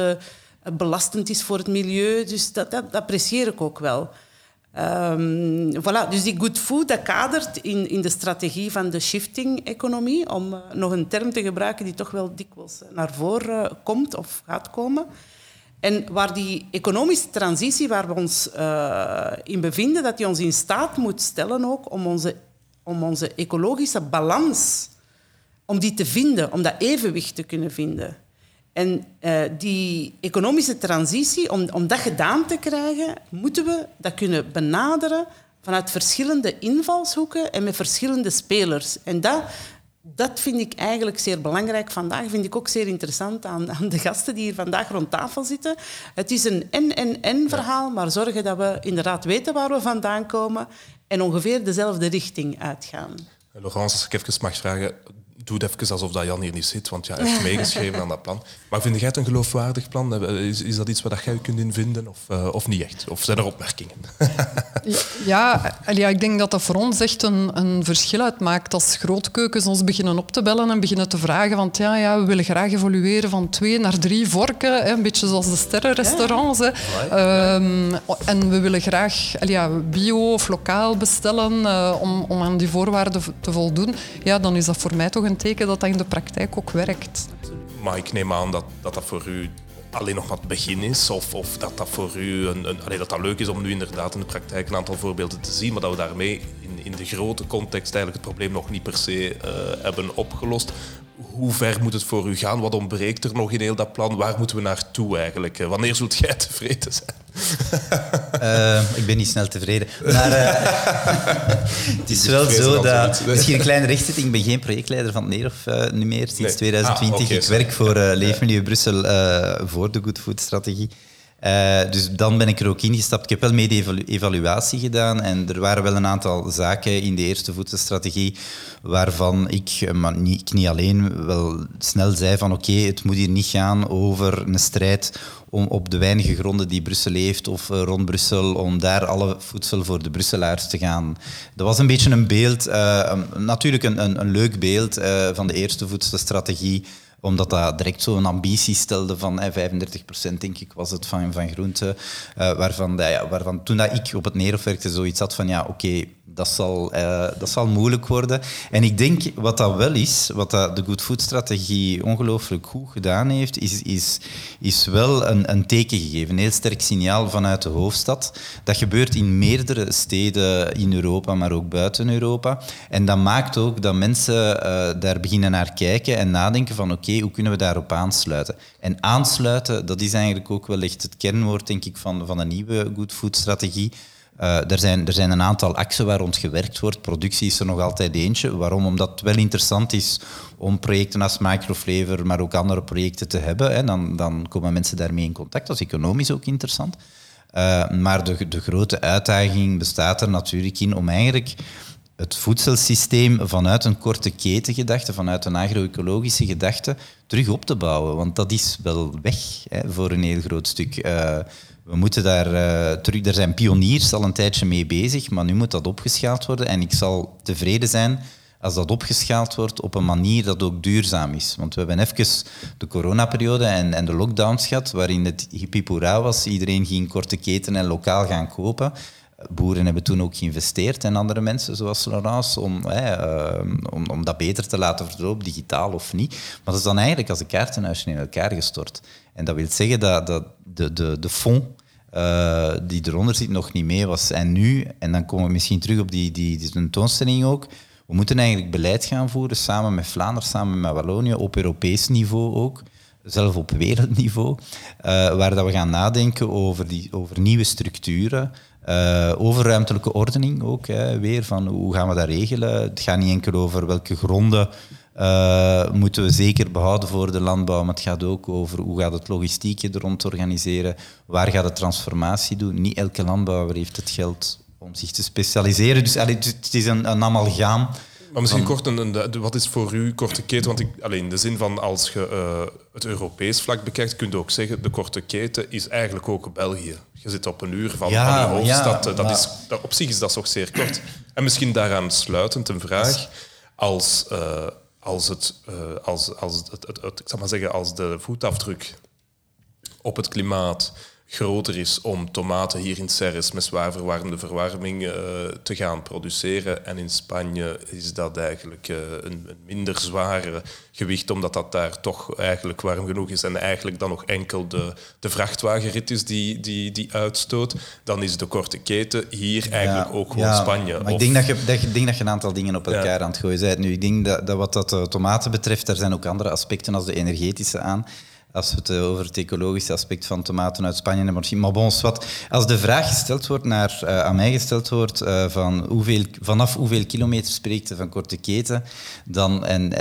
belastend 0.73 1.29
is 1.29 1.43
voor 1.43 1.59
het 1.59 1.69
milieu. 1.69 2.25
Dus 2.25 2.53
dat, 2.53 2.71
dat 2.71 2.95
apprecieer 2.95 3.47
ik 3.47 3.61
ook 3.61 3.79
wel. 3.79 4.11
Ehm, 4.73 5.71
voilà, 5.81 6.09
dus 6.09 6.23
die 6.23 6.39
good 6.39 6.59
food 6.59 6.89
dat 6.89 7.03
kadert 7.03 7.57
in, 7.57 7.89
in 7.89 8.01
de 8.01 8.09
strategie 8.09 8.73
van 8.73 8.91
de 8.91 9.01
shifting-economie, 9.01 10.31
om 10.31 10.55
eh, 10.55 10.61
nog 10.73 10.93
een 10.93 11.09
term 11.09 11.33
te 11.33 11.43
gebruiken 11.43 11.85
die 11.85 11.95
toch 11.95 12.11
wel 12.11 12.35
dikwijls 12.35 12.81
naar 12.91 13.15
voren 13.15 13.71
eh, 13.71 13.77
komt 13.83 14.17
of 14.17 14.43
gaat 14.47 14.71
komen. 14.71 15.07
En 15.81 16.13
waar 16.13 16.35
die 16.35 16.69
economische 16.71 17.31
transitie 17.31 17.89
waar 17.89 18.07
we 18.07 18.15
ons 18.15 18.51
eh, 18.51 19.33
in 19.43 19.61
bevinden, 19.61 20.03
dat 20.03 20.17
die 20.17 20.29
ons 20.29 20.39
in 20.39 20.53
staat 20.53 20.97
moet 20.97 21.21
stellen 21.21 21.65
ook 21.65 21.93
om 21.93 22.07
onze, 22.07 22.37
om 22.83 23.03
onze 23.03 23.35
ecologische 23.35 24.01
balans, 24.01 24.89
om 25.65 25.79
die 25.79 25.95
te 25.95 26.07
vinden, 26.07 26.53
om 26.53 26.63
dat 26.63 26.75
evenwicht 26.79 27.35
te 27.35 27.43
kunnen 27.43 27.71
vinden. 27.71 28.17
En 28.73 29.05
uh, 29.21 29.43
die 29.59 30.19
economische 30.21 30.79
transitie, 30.79 31.51
om, 31.51 31.69
om 31.73 31.87
dat 31.87 31.99
gedaan 31.99 32.47
te 32.47 32.57
krijgen, 32.57 33.15
moeten 33.29 33.65
we 33.65 33.87
dat 33.97 34.15
kunnen 34.15 34.53
benaderen 34.53 35.27
vanuit 35.63 35.91
verschillende 35.91 36.59
invalshoeken 36.59 37.53
en 37.53 37.65
met 37.65 37.77
verschillende 37.77 38.31
spelers. 38.31 39.03
En 39.03 39.21
dat, 39.21 39.43
dat 40.03 40.41
vind 40.41 40.61
ik 40.61 40.75
eigenlijk 40.75 41.19
zeer 41.19 41.41
belangrijk 41.41 41.91
vandaag. 41.91 42.31
Vind 42.31 42.45
ik 42.45 42.57
ook 42.57 42.69
zeer 42.69 42.87
interessant 42.87 43.47
aan, 43.47 43.73
aan 43.73 43.89
de 43.89 43.99
gasten 43.99 44.35
die 44.35 44.45
hier 44.45 44.55
vandaag 44.55 44.89
rond 44.89 45.11
tafel 45.11 45.45
zitten. 45.45 45.75
Het 46.15 46.31
is 46.31 46.45
een 46.45 46.67
en-en-en 46.71 47.49
verhaal, 47.49 47.91
maar 47.91 48.11
zorgen 48.11 48.45
dat 48.45 48.57
we 48.57 48.79
inderdaad 48.81 49.25
weten 49.25 49.55
waar 49.55 49.71
we 49.71 49.81
vandaan 49.81 50.27
komen 50.27 50.69
en 51.07 51.21
ongeveer 51.21 51.65
dezelfde 51.65 52.07
richting 52.07 52.63
uitgaan. 52.63 53.15
Laurence, 53.53 53.95
als 53.95 54.05
ik 54.05 54.13
even 54.13 54.35
mag 54.41 54.57
vragen, 54.57 54.95
doe 55.45 55.57
het 55.63 55.63
even 55.63 55.93
alsof 55.93 56.13
dat 56.13 56.25
Jan 56.25 56.41
hier 56.41 56.53
niet 56.53 56.65
zit, 56.65 56.89
want 56.89 57.07
ja, 57.07 57.15
hij 57.15 57.29
heeft 57.29 57.43
meegeschreven 57.51 58.01
aan 58.01 58.09
dat 58.09 58.23
plan. 58.23 58.43
Maar 58.71 58.81
vind 58.81 58.99
jij 58.99 59.09
het 59.09 59.17
een 59.17 59.25
geloofwaardig 59.25 59.89
plan? 59.89 60.27
Is, 60.39 60.63
is 60.63 60.77
dat 60.77 60.89
iets 60.89 61.03
waar 61.03 61.23
jij 61.25 61.39
kunt 61.43 61.59
in 61.59 61.73
vinden 61.73 62.09
of, 62.09 62.19
uh, 62.29 62.49
of 62.53 62.69
niet 62.69 62.83
echt? 62.83 63.05
Of 63.09 63.23
zijn 63.23 63.39
er 63.39 63.45
opmerkingen? 63.45 63.95
ja, 65.25 65.77
ja, 65.93 66.09
ik 66.09 66.21
denk 66.21 66.39
dat 66.39 66.51
dat 66.51 66.63
voor 66.63 66.75
ons 66.75 67.01
echt 67.01 67.23
een, 67.23 67.51
een 67.55 67.85
verschil 67.85 68.21
uitmaakt 68.21 68.75
als 68.75 68.97
grootkeukens 68.97 69.67
ons 69.67 69.85
beginnen 69.85 70.19
op 70.19 70.33
te 70.33 70.43
bellen 70.43 70.71
en 70.71 70.81
beginnen 70.81 71.09
te 71.09 71.19
vragen 71.19 71.57
van 71.57 71.71
ja, 71.73 71.97
ja, 71.97 72.21
we 72.21 72.27
willen 72.27 72.45
graag 72.45 72.73
evolueren 72.73 73.31
van 73.31 73.49
twee 73.49 73.79
naar 73.79 73.99
drie 73.99 74.29
vorken, 74.29 74.83
hè, 74.85 74.91
een 74.91 75.03
beetje 75.03 75.27
zoals 75.27 75.51
de 75.51 75.57
sterrenrestaurants. 75.57 76.59
Hè. 76.59 76.71
Um, 77.55 77.95
en 78.25 78.51
we 78.51 78.61
willen 78.61 78.81
graag 78.81 79.33
ja, 79.41 79.69
bio 79.69 80.33
of 80.33 80.49
lokaal 80.49 80.97
bestellen 80.97 81.67
om, 82.01 82.25
om 82.29 82.43
aan 82.43 82.57
die 82.57 82.69
voorwaarden 82.69 83.23
te 83.41 83.53
voldoen. 83.53 83.95
Ja, 84.25 84.39
dan 84.39 84.57
is 84.57 84.65
dat 84.65 84.77
voor 84.77 84.97
mij 84.97 85.11
toch 85.11 85.25
een 85.25 85.32
teken 85.37 85.67
dat 85.67 85.81
dat 85.81 85.89
in 85.89 85.97
de 85.97 86.05
praktijk 86.05 86.57
ook 86.57 86.71
werkt. 86.71 87.29
Maar 87.83 87.97
ik 87.97 88.13
neem 88.13 88.33
aan 88.33 88.51
dat 88.51 88.65
dat, 88.81 89.05
voor 89.05 89.27
u 89.27 89.51
alleen 89.91 90.15
nog 90.15 90.29
wat 90.29 90.43
begin 90.43 90.83
is, 90.83 91.11
of, 91.11 91.35
of 91.35 91.59
dat 91.59 91.77
dat 91.77 91.89
voor 91.89 92.17
u 92.17 92.45
dat 92.99 93.09
dat 93.09 93.21
leuk 93.21 93.39
is 93.39 93.49
om 93.49 93.63
nu 93.63 93.71
inderdaad 93.71 94.15
in 94.15 94.21
de 94.21 94.27
praktijk 94.27 94.69
een 94.69 94.77
aantal 94.77 94.95
voorbeelden 94.95 95.41
te 95.41 95.53
zien, 95.53 95.73
maar 95.73 95.83
dat 95.83 95.91
we 95.91 95.97
daarmee 95.97 96.41
in, 96.61 96.85
in 96.85 96.93
de 96.93 97.05
grote 97.05 97.47
context 97.47 97.95
eigenlijk 97.95 98.25
het 98.25 98.35
probleem 98.35 98.53
nog 98.53 98.71
niet 98.71 98.83
per 98.83 98.97
se 98.97 99.37
uh, 99.37 99.51
hebben 99.83 100.17
opgelost. 100.17 100.73
Hoe 101.31 101.53
ver 101.53 101.79
moet 101.83 101.93
het 101.93 102.05
voor 102.05 102.29
u 102.29 102.37
gaan? 102.37 102.61
Wat 102.61 102.75
ontbreekt 102.75 103.25
er 103.25 103.35
nog 103.35 103.53
in 103.53 103.61
heel 103.61 103.75
dat 103.75 103.93
plan? 103.93 104.17
Waar 104.17 104.35
moeten 104.39 104.57
we 104.57 104.63
naartoe 104.63 105.19
eigenlijk? 105.19 105.59
Wanneer 105.59 105.95
zult 105.95 106.17
jij 106.17 106.35
tevreden 106.49 106.93
zijn? 106.93 107.21
Uh, 108.43 108.97
ik 109.01 109.07
ben 109.07 109.17
niet 109.17 109.29
snel 109.29 109.49
tevreden. 109.49 109.89
Maar 110.05 110.31
uh, 110.31 110.55
het 112.01 112.11
is 112.11 112.27
wel 112.27 112.51
zo 112.51 112.83
dat... 112.83 113.23
Misschien 113.27 113.55
een 113.55 113.61
kleine 113.61 113.87
rechtzetting. 113.87 114.27
Ik 114.27 114.33
ben 114.33 114.43
geen 114.43 114.59
projectleider 114.59 115.13
van 115.13 115.23
het 115.23 115.37
NEER 115.37 115.47
of 115.47 115.67
uh, 115.67 115.91
nu 115.91 116.05
meer, 116.05 116.27
sinds 116.27 116.41
nee. 116.41 116.55
2020. 116.55 117.19
Ah, 117.19 117.25
okay, 117.25 117.37
ik 117.37 117.45
werk 117.45 117.73
voor 117.73 117.95
Leefmilieu 117.95 118.63
Brussel 118.63 118.95
voor 119.67 119.91
de 119.91 120.01
Good 120.05 120.19
Food 120.19 120.41
Strategie. 120.41 120.91
Uh, 121.47 121.91
dus 121.91 122.11
dan 122.11 122.39
ben 122.39 122.49
ik 122.49 122.61
er 122.61 122.69
ook 122.69 122.83
ingestapt. 122.83 123.23
Ik 123.23 123.31
heb 123.31 123.41
wel 123.41 123.53
mede-evaluatie 123.53 124.79
gedaan 124.79 125.21
en 125.21 125.49
er 125.49 125.61
waren 125.61 125.83
wel 125.83 125.97
een 125.97 126.07
aantal 126.07 126.51
zaken 126.51 127.03
in 127.03 127.15
de 127.15 127.23
eerste 127.23 127.53
voedselstrategie 127.53 128.37
waarvan 128.83 129.51
ik, 129.51 129.93
maar 129.93 130.17
niet, 130.17 130.41
ik 130.41 130.53
niet 130.53 130.67
alleen, 130.67 131.27
wel 131.27 131.67
snel 131.79 132.11
zei 132.11 132.37
van 132.37 132.53
oké, 132.53 132.73
het 132.73 133.05
moet 133.05 133.15
hier 133.15 133.29
niet 133.29 133.47
gaan 133.47 133.89
over 133.89 134.49
een 134.49 134.59
strijd 134.59 135.21
om 135.51 135.67
op 135.67 135.91
de 135.91 135.99
weinige 135.99 136.35
gronden 136.35 136.69
die 136.69 136.83
Brussel 136.83 137.13
heeft 137.13 137.49
of 137.49 137.69
uh, 137.69 137.83
rond 137.83 138.05
Brussel, 138.05 138.55
om 138.55 138.79
daar 138.79 139.07
alle 139.07 139.37
voedsel 139.39 139.85
voor 139.85 140.03
de 140.03 140.11
Brusselaars 140.11 140.69
te 140.69 140.79
gaan. 140.79 141.17
Dat 141.55 141.67
was 141.67 141.79
een 141.79 141.87
beetje 141.87 142.11
een 142.11 142.27
beeld, 142.27 142.67
natuurlijk 143.37 143.83
een, 143.83 144.05
een, 144.05 144.21
een, 144.21 144.31
leuk 144.31 144.59
beeld 144.59 144.99
van 145.33 145.47
de 145.47 145.55
eerste 145.55 145.89
voedselstrategie, 145.89 146.85
omdat 147.23 147.51
dat 147.51 147.79
direct 147.79 148.03
zo'n 148.03 148.27
ambitie 148.27 148.75
stelde 148.75 149.19
van 149.19 149.41
eh, 149.41 149.71
35% 150.31 150.39
denk 150.39 150.59
ik 150.59 150.73
was 150.73 150.91
het 150.91 151.07
van, 151.07 151.33
van 151.33 151.49
groente. 151.49 151.97
Uh, 152.39 152.53
waarvan, 152.53 152.97
ja, 152.97 153.29
waarvan 153.29 153.63
toen 153.63 153.77
dat 153.77 153.95
ik 153.95 154.15
op 154.15 154.25
het 154.25 154.35
Neerhof 154.35 154.65
werkte 154.65 154.91
zoiets 154.91 155.19
had 155.19 155.35
van 155.35 155.49
ja 155.49 155.67
oké, 155.69 156.05
dat, 156.35 156.49
zal, 156.49 156.95
uh, 156.95 157.29
dat 157.39 157.49
zal 157.49 157.67
moeilijk 157.67 158.07
worden. 158.07 158.41
En 158.71 158.83
ik 158.83 158.99
denk 158.99 159.23
wat 159.35 159.57
dat 159.57 159.77
wel 159.77 159.93
is, 159.93 160.31
wat 160.35 160.51
dat 160.51 160.77
de 160.77 160.85
Good 160.85 161.03
Food 161.03 161.21
strategie 161.21 162.05
ongelooflijk 162.05 162.67
goed 162.67 162.91
gedaan 162.91 163.29
heeft, 163.29 163.59
is, 163.59 163.83
is, 163.83 164.21
is 164.61 164.87
wel 164.87 165.27
een, 165.27 165.51
een 165.51 165.67
teken 165.67 165.99
gegeven. 165.99 166.31
Een 166.31 166.39
heel 166.39 166.51
sterk 166.51 166.81
signaal 166.81 167.31
vanuit 167.31 167.63
de 167.63 167.69
hoofdstad. 167.69 168.39
Dat 168.65 168.77
gebeurt 168.77 169.15
in 169.15 169.39
meerdere 169.39 169.93
steden 169.93 170.73
in 170.73 170.93
Europa, 170.93 171.35
maar 171.35 171.53
ook 171.53 171.69
buiten 171.69 172.09
Europa. 172.09 172.61
En 172.91 173.05
dat 173.05 173.19
maakt 173.19 173.57
ook 173.57 173.83
dat 173.83 173.95
mensen 173.95 174.57
uh, 174.57 175.01
daar 175.01 175.21
beginnen 175.21 175.51
naar 175.51 175.73
kijken 175.73 176.17
en 176.17 176.31
nadenken 176.31 176.75
van 176.75 176.93
oké, 176.93 177.12
hoe 177.21 177.31
kunnen 177.31 177.53
we 177.53 177.59
daarop 177.59 177.93
aansluiten? 177.93 178.55
En 178.81 179.03
aansluiten, 179.03 179.87
dat 179.87 180.01
is 180.01 180.13
eigenlijk 180.13 180.51
ook 180.51 180.67
wel 180.67 180.83
echt 180.83 181.03
het 181.03 181.17
kernwoord, 181.17 181.67
denk 181.67 181.85
ik, 181.85 181.97
van, 181.97 182.27
van 182.27 182.39
een 182.39 182.49
nieuwe 182.49 182.93
Good 182.97 183.13
Food 183.13 183.37
strategie. 183.37 183.93
Uh, 184.41 184.71
er, 184.71 184.79
zijn, 184.79 185.07
er 185.07 185.13
zijn 185.13 185.31
een 185.31 185.43
aantal 185.43 185.77
axen 185.77 186.07
waar 186.07 186.19
rond 186.19 186.37
gewerkt 186.37 186.81
wordt. 186.81 187.01
Productie 187.01 187.47
is 187.47 187.61
er 187.61 187.67
nog 187.67 187.81
altijd 187.81 188.15
eentje. 188.15 188.57
Waarom? 188.57 188.87
Omdat 188.87 189.11
het 189.11 189.21
wel 189.21 189.37
interessant 189.37 189.93
is 189.93 190.21
om 190.57 190.79
projecten 190.79 191.23
als 191.23 191.39
Microflavor, 191.39 192.27
maar 192.27 192.41
ook 192.41 192.55
andere 192.55 192.83
projecten 192.83 193.29
te 193.29 193.39
hebben. 193.39 193.73
Hè. 193.73 193.85
Dan, 193.85 194.17
dan 194.17 194.47
komen 194.49 194.73
mensen 194.73 194.97
daarmee 194.97 195.25
in 195.25 195.33
contact. 195.33 195.67
Dat 195.67 195.81
is 195.81 195.87
economisch 195.87 196.31
ook 196.31 196.45
interessant. 196.45 196.97
Uh, 197.55 197.91
maar 197.91 198.25
de, 198.25 198.49
de 198.49 198.61
grote 198.61 199.01
uitdaging 199.01 199.79
bestaat 199.79 200.21
er 200.21 200.31
natuurlijk 200.31 200.81
in 200.81 200.95
om 200.95 201.09
eigenlijk 201.09 201.55
het 202.23 202.37
voedselsysteem 202.37 203.49
vanuit 203.49 203.85
een 203.85 203.99
korte 203.99 204.31
ketengedachte, 204.31 205.13
vanuit 205.13 205.45
een 205.45 205.57
agro-ecologische 205.57 206.47
gedachte, 206.47 206.97
terug 207.27 207.49
op 207.49 207.65
te 207.65 207.77
bouwen. 207.77 208.17
Want 208.17 208.37
dat 208.37 208.53
is 208.53 208.79
wel 208.83 209.15
weg 209.23 209.37
hè, 209.69 209.93
voor 209.93 210.11
een 210.11 210.23
heel 210.23 210.41
groot 210.41 210.69
stuk. 210.69 210.97
Uh, 210.97 211.39
we 211.85 211.97
moeten 211.97 212.23
daar 212.23 212.47
uh, 212.47 212.93
terug... 213.01 213.25
Er 213.25 213.35
zijn 213.35 213.55
pioniers 213.55 214.13
al 214.13 214.25
een 214.25 214.33
tijdje 214.33 214.67
mee 214.67 214.87
bezig, 214.87 215.31
maar 215.31 215.45
nu 215.45 215.55
moet 215.55 215.71
dat 215.71 215.87
opgeschaald 215.87 216.47
worden. 216.47 216.67
En 216.67 216.81
ik 216.81 216.93
zal 216.93 217.37
tevreden 217.43 217.89
zijn 217.89 218.19
als 218.61 218.75
dat 218.75 218.91
opgeschaald 218.91 219.55
wordt 219.55 219.81
op 219.81 219.95
een 219.95 220.05
manier 220.05 220.45
dat 220.45 220.63
ook 220.63 220.83
duurzaam 220.83 221.33
is. 221.35 221.55
Want 221.59 221.75
we 221.75 221.81
hebben 221.81 221.99
even 221.99 222.45
de 222.79 222.87
coronaperiode 222.87 223.65
en, 223.65 223.95
en 223.95 224.05
de 224.05 224.15
lockdowns 224.15 224.67
gehad, 224.67 224.91
waarin 224.91 225.25
het 225.25 225.47
hippiepoera 225.51 226.23
was. 226.23 226.47
Iedereen 226.47 226.87
ging 226.87 227.09
korte 227.09 227.37
keten 227.37 227.77
en 227.77 227.87
lokaal 227.87 228.27
gaan 228.27 228.49
kopen. 228.49 228.93
Boeren 229.51 229.85
hebben 229.85 230.03
toen 230.03 230.23
ook 230.23 230.37
geïnvesteerd 230.37 231.05
en 231.05 231.17
andere 231.17 231.41
mensen 231.41 231.77
zoals 231.77 232.05
Laurence 232.05 232.61
om, 232.61 232.83
uh, 232.87 233.59
om, 233.91 234.07
om 234.11 234.25
dat 234.25 234.37
beter 234.37 234.67
te 234.67 234.79
laten 234.79 235.11
verlopen, 235.11 235.45
digitaal 235.45 235.93
of 235.93 236.13
niet. 236.13 236.31
Maar 236.31 236.61
dat 236.65 236.75
is 236.75 236.83
dan 236.83 236.99
eigenlijk 236.99 237.31
als 237.31 237.41
een 237.41 237.47
kaartenhuisje 237.47 238.11
in 238.11 238.17
elkaar 238.17 238.53
gestort. 238.53 239.01
En 239.35 239.45
dat 239.45 239.55
wil 239.55 239.67
zeggen 239.69 240.01
dat, 240.01 240.27
dat 240.27 240.45
de, 240.65 240.93
de, 240.93 241.19
de 241.19 241.29
fond 241.29 241.65
uh, 242.15 242.73
die 242.83 243.03
eronder 243.07 243.35
zit 243.35 243.49
nog 243.49 243.73
niet 243.73 243.85
mee 243.85 244.07
was. 244.07 244.31
En 244.31 244.53
nu, 244.53 244.87
en 244.99 245.13
dan 245.13 245.27
komen 245.27 245.47
we 245.47 245.53
misschien 245.53 245.81
terug 245.81 245.99
op 245.99 246.11
die, 246.11 246.31
die, 246.31 246.59
die 246.59 246.71
tentoonstelling 246.71 247.45
ook, 247.45 247.67
we 248.07 248.15
moeten 248.15 248.39
eigenlijk 248.39 248.71
beleid 248.71 249.05
gaan 249.05 249.29
voeren 249.29 249.57
samen 249.57 249.95
met 249.95 250.07
Vlaanderen, 250.07 250.49
samen 250.49 250.81
met 250.81 250.93
Wallonië, 250.93 251.35
op 251.35 251.57
Europees 251.57 252.09
niveau 252.09 252.55
ook, 252.55 252.83
zelf 253.23 253.57
op 253.57 253.71
wereldniveau, 253.71 254.57
uh, 254.59 255.37
waar 255.37 255.55
dat 255.55 255.65
we 255.65 255.73
gaan 255.73 255.91
nadenken 255.91 256.51
over, 256.51 256.89
die, 256.89 257.09
over 257.11 257.41
nieuwe 257.41 257.65
structuren, 257.65 258.53
uh, 258.89 259.33
over 259.39 259.65
ruimtelijke 259.65 260.13
ordening 260.13 260.63
ook, 260.63 260.87
hè, 260.87 261.19
weer, 261.19 261.45
van 261.45 261.67
hoe 261.67 261.95
gaan 261.95 262.09
we 262.09 262.15
dat 262.15 262.29
regelen. 262.29 262.83
Het 262.83 263.01
gaat 263.01 263.19
niet 263.19 263.31
enkel 263.31 263.53
over 263.53 263.87
welke 263.87 264.17
gronden 264.17 264.69
uh, 265.19 265.91
moeten 265.91 266.23
we 266.23 266.31
zeker 266.31 266.71
behouden 266.71 267.09
voor 267.09 267.33
de 267.33 267.41
landbouw, 267.41 267.85
maar 267.85 267.95
het 267.95 268.03
gaat 268.03 268.25
ook 268.25 268.49
over 268.49 268.81
hoe 268.81 269.01
gaat 269.01 269.13
het 269.13 269.29
logistiekje 269.29 269.91
er 269.91 270.01
rond 270.01 270.25
organiseren, 270.25 270.97
waar 271.27 271.51
gaat 271.51 271.65
de 271.65 271.73
transformatie 271.73 272.57
doen. 272.57 272.81
Niet 272.81 272.97
elke 272.97 273.25
landbouwer 273.25 273.77
heeft 273.77 273.97
het 273.97 274.11
geld 274.11 274.61
om 274.79 274.95
zich 274.95 275.11
te 275.11 275.23
specialiseren, 275.23 276.05
dus 276.05 276.15
het 276.15 276.69
is 276.75 276.87
een, 276.87 277.11
een. 277.11 277.89
Maar 278.33 278.41
misschien 278.41 278.65
kort, 278.65 278.87
een, 278.87 278.97
een, 278.97 279.41
wat 279.41 279.55
is 279.55 279.69
voor 279.69 279.93
u 279.93 280.15
korte 280.15 280.43
keten? 280.43 280.67
Want 280.67 280.81
ik, 280.81 280.89
alleen 281.01 281.19
in 281.19 281.31
de 281.31 281.37
zin 281.37 281.57
van 281.57 281.79
als 281.79 282.13
je 282.13 282.29
uh, 282.33 282.81
het 282.93 283.05
Europees 283.05 283.61
vlak 283.61 283.85
bekijkt, 283.85 284.17
kun 284.17 284.31
je 284.31 284.37
ook 284.37 284.51
zeggen 284.51 284.83
de 284.83 284.91
korte 284.91 285.21
keten 285.21 285.71
is 285.71 285.89
eigenlijk 285.89 286.29
ook 286.29 286.55
België. 286.55 286.99
Je 287.13 287.31
zit 287.31 287.47
op 287.47 287.61
een 287.61 287.73
uur 287.73 287.91
van, 287.91 288.11
ja, 288.11 288.43
van 288.43 288.51
de 288.51 288.59
hoofdstad. 288.59 289.05
Ja, 289.05 289.13
dat 289.13 289.31
is, 289.31 289.49
dat, 289.69 289.81
op 289.81 289.93
zich 289.93 290.09
is 290.09 290.19
dat 290.19 290.33
toch 290.33 290.47
zeer 290.47 290.73
kort. 290.73 291.01
En 291.35 291.43
misschien 291.43 291.73
daaraan 291.73 292.11
sluitend 292.11 292.69
een 292.69 292.81
vraag. 292.81 293.29
Als, 293.75 294.25
uh, 294.33 294.67
als, 294.99 295.29
het, 295.29 295.55
uh, 295.69 295.75
als, 296.03 296.37
als, 296.37 296.57
het, 296.57 296.87
het, 296.87 297.01
het, 297.01 297.21
ik 297.21 297.29
zal 297.29 297.39
maar 297.39 297.49
zeggen, 297.49 297.73
als 297.73 297.95
de 297.95 298.17
voetafdruk 298.19 298.95
op 300.03 300.17
het 300.17 300.29
klimaat 300.29 300.93
groter 301.35 301.79
is 301.79 302.01
om 302.01 302.31
tomaten 302.31 302.81
hier 302.81 302.99
in 302.99 303.09
Serres 303.09 303.53
met 303.53 303.65
zwaar 303.65 303.93
verwarmde 303.93 304.39
verwarming 304.39 305.07
eh, 305.07 305.13
te 305.63 305.75
gaan 305.75 306.03
produceren. 306.03 306.87
En 306.87 306.99
in 306.99 307.11
Spanje 307.11 307.81
is 307.87 308.13
dat 308.13 308.37
eigenlijk 308.37 308.89
eh, 308.89 308.97
een, 308.97 309.47
een, 309.49 309.57
minder 309.67 309.99
zware 309.99 310.63
gewicht, 310.91 311.31
omdat 311.31 311.53
dat 311.53 311.73
daar 311.73 312.01
toch 312.01 312.37
eigenlijk 312.37 312.81
warm 312.81 313.07
genoeg 313.07 313.31
is. 313.31 313.43
En 313.43 313.57
eigenlijk 313.57 313.99
dan 313.99 314.09
nog 314.09 314.25
enkel 314.25 314.69
de, 314.69 314.93
de 315.19 315.31
vrachtwagenrit 315.31 316.11
is 316.11 316.25
die, 316.25 316.61
die, 316.61 316.93
die 316.93 317.09
uitstoot. 317.13 317.75
Dan 318.05 318.23
is 318.23 318.37
de 318.37 318.47
korte 318.47 318.79
keten 318.79 319.25
hier 319.31 319.73
eigenlijk 319.73 320.15
ook 320.15 320.33
gewoon 320.33 320.55
Spanje. 320.55 321.01
Maar 321.03 321.13
ik 321.13 321.19
denk 321.19 321.35
dat, 321.35 321.47
je, 321.47 321.65
dat, 321.65 321.81
je, 321.81 321.93
denk 321.93 322.07
dat 322.07 322.17
je 322.17 322.23
een 322.23 322.31
aantal 322.31 322.53
dingen 322.53 322.77
op 322.77 322.87
elkaar 322.87 323.21
aan 323.21 323.31
het 323.31 323.39
gooien 323.39 323.61
bent. 323.61 323.79
Nu, 323.79 323.93
ik 323.93 324.01
denk 324.01 324.25
dat, 324.25 324.47
dat 324.47 324.57
wat 324.57 324.73
dat 324.73 324.89
de 324.89 325.09
tomaten 325.09 325.51
betreft, 325.51 325.89
er 325.89 325.97
zijn 325.97 326.13
ook 326.13 326.27
andere 326.27 326.51
aspecten 326.51 326.95
als 326.95 327.05
de 327.05 327.15
energetische 327.15 327.81
aan 327.81 328.07
als 328.53 328.71
we 328.71 328.77
het 328.77 328.91
eh, 328.91 329.05
over 329.05 329.25
het 329.25 329.37
ecologische 329.37 329.93
aspect 329.93 330.27
van 330.27 330.43
tomaten 330.43 330.85
uit 330.85 330.97
Spanje 330.97 331.25
hebben. 331.25 331.59
Maar 331.59 331.71
bon, 331.71 331.91
wat, 332.03 332.27
als 332.49 332.67
de 332.67 332.79
vraag 332.79 333.09
gesteld 333.09 333.47
wordt 333.47 333.65
naar, 333.65 334.01
uh, 334.05 334.21
aan 334.21 334.37
mij 334.37 334.53
gesteld 334.53 334.89
wordt 334.89 335.23
uh, 335.23 335.49
van 335.49 335.87
hoeveel, 335.89 336.25
vanaf 336.41 336.75
hoeveel 336.75 337.07
kilometer 337.07 337.53
spreekt 337.53 337.93
van 337.97 338.09
korte 338.09 338.37
keten, 338.37 338.85
dan, 339.25 339.65
en 339.65 339.93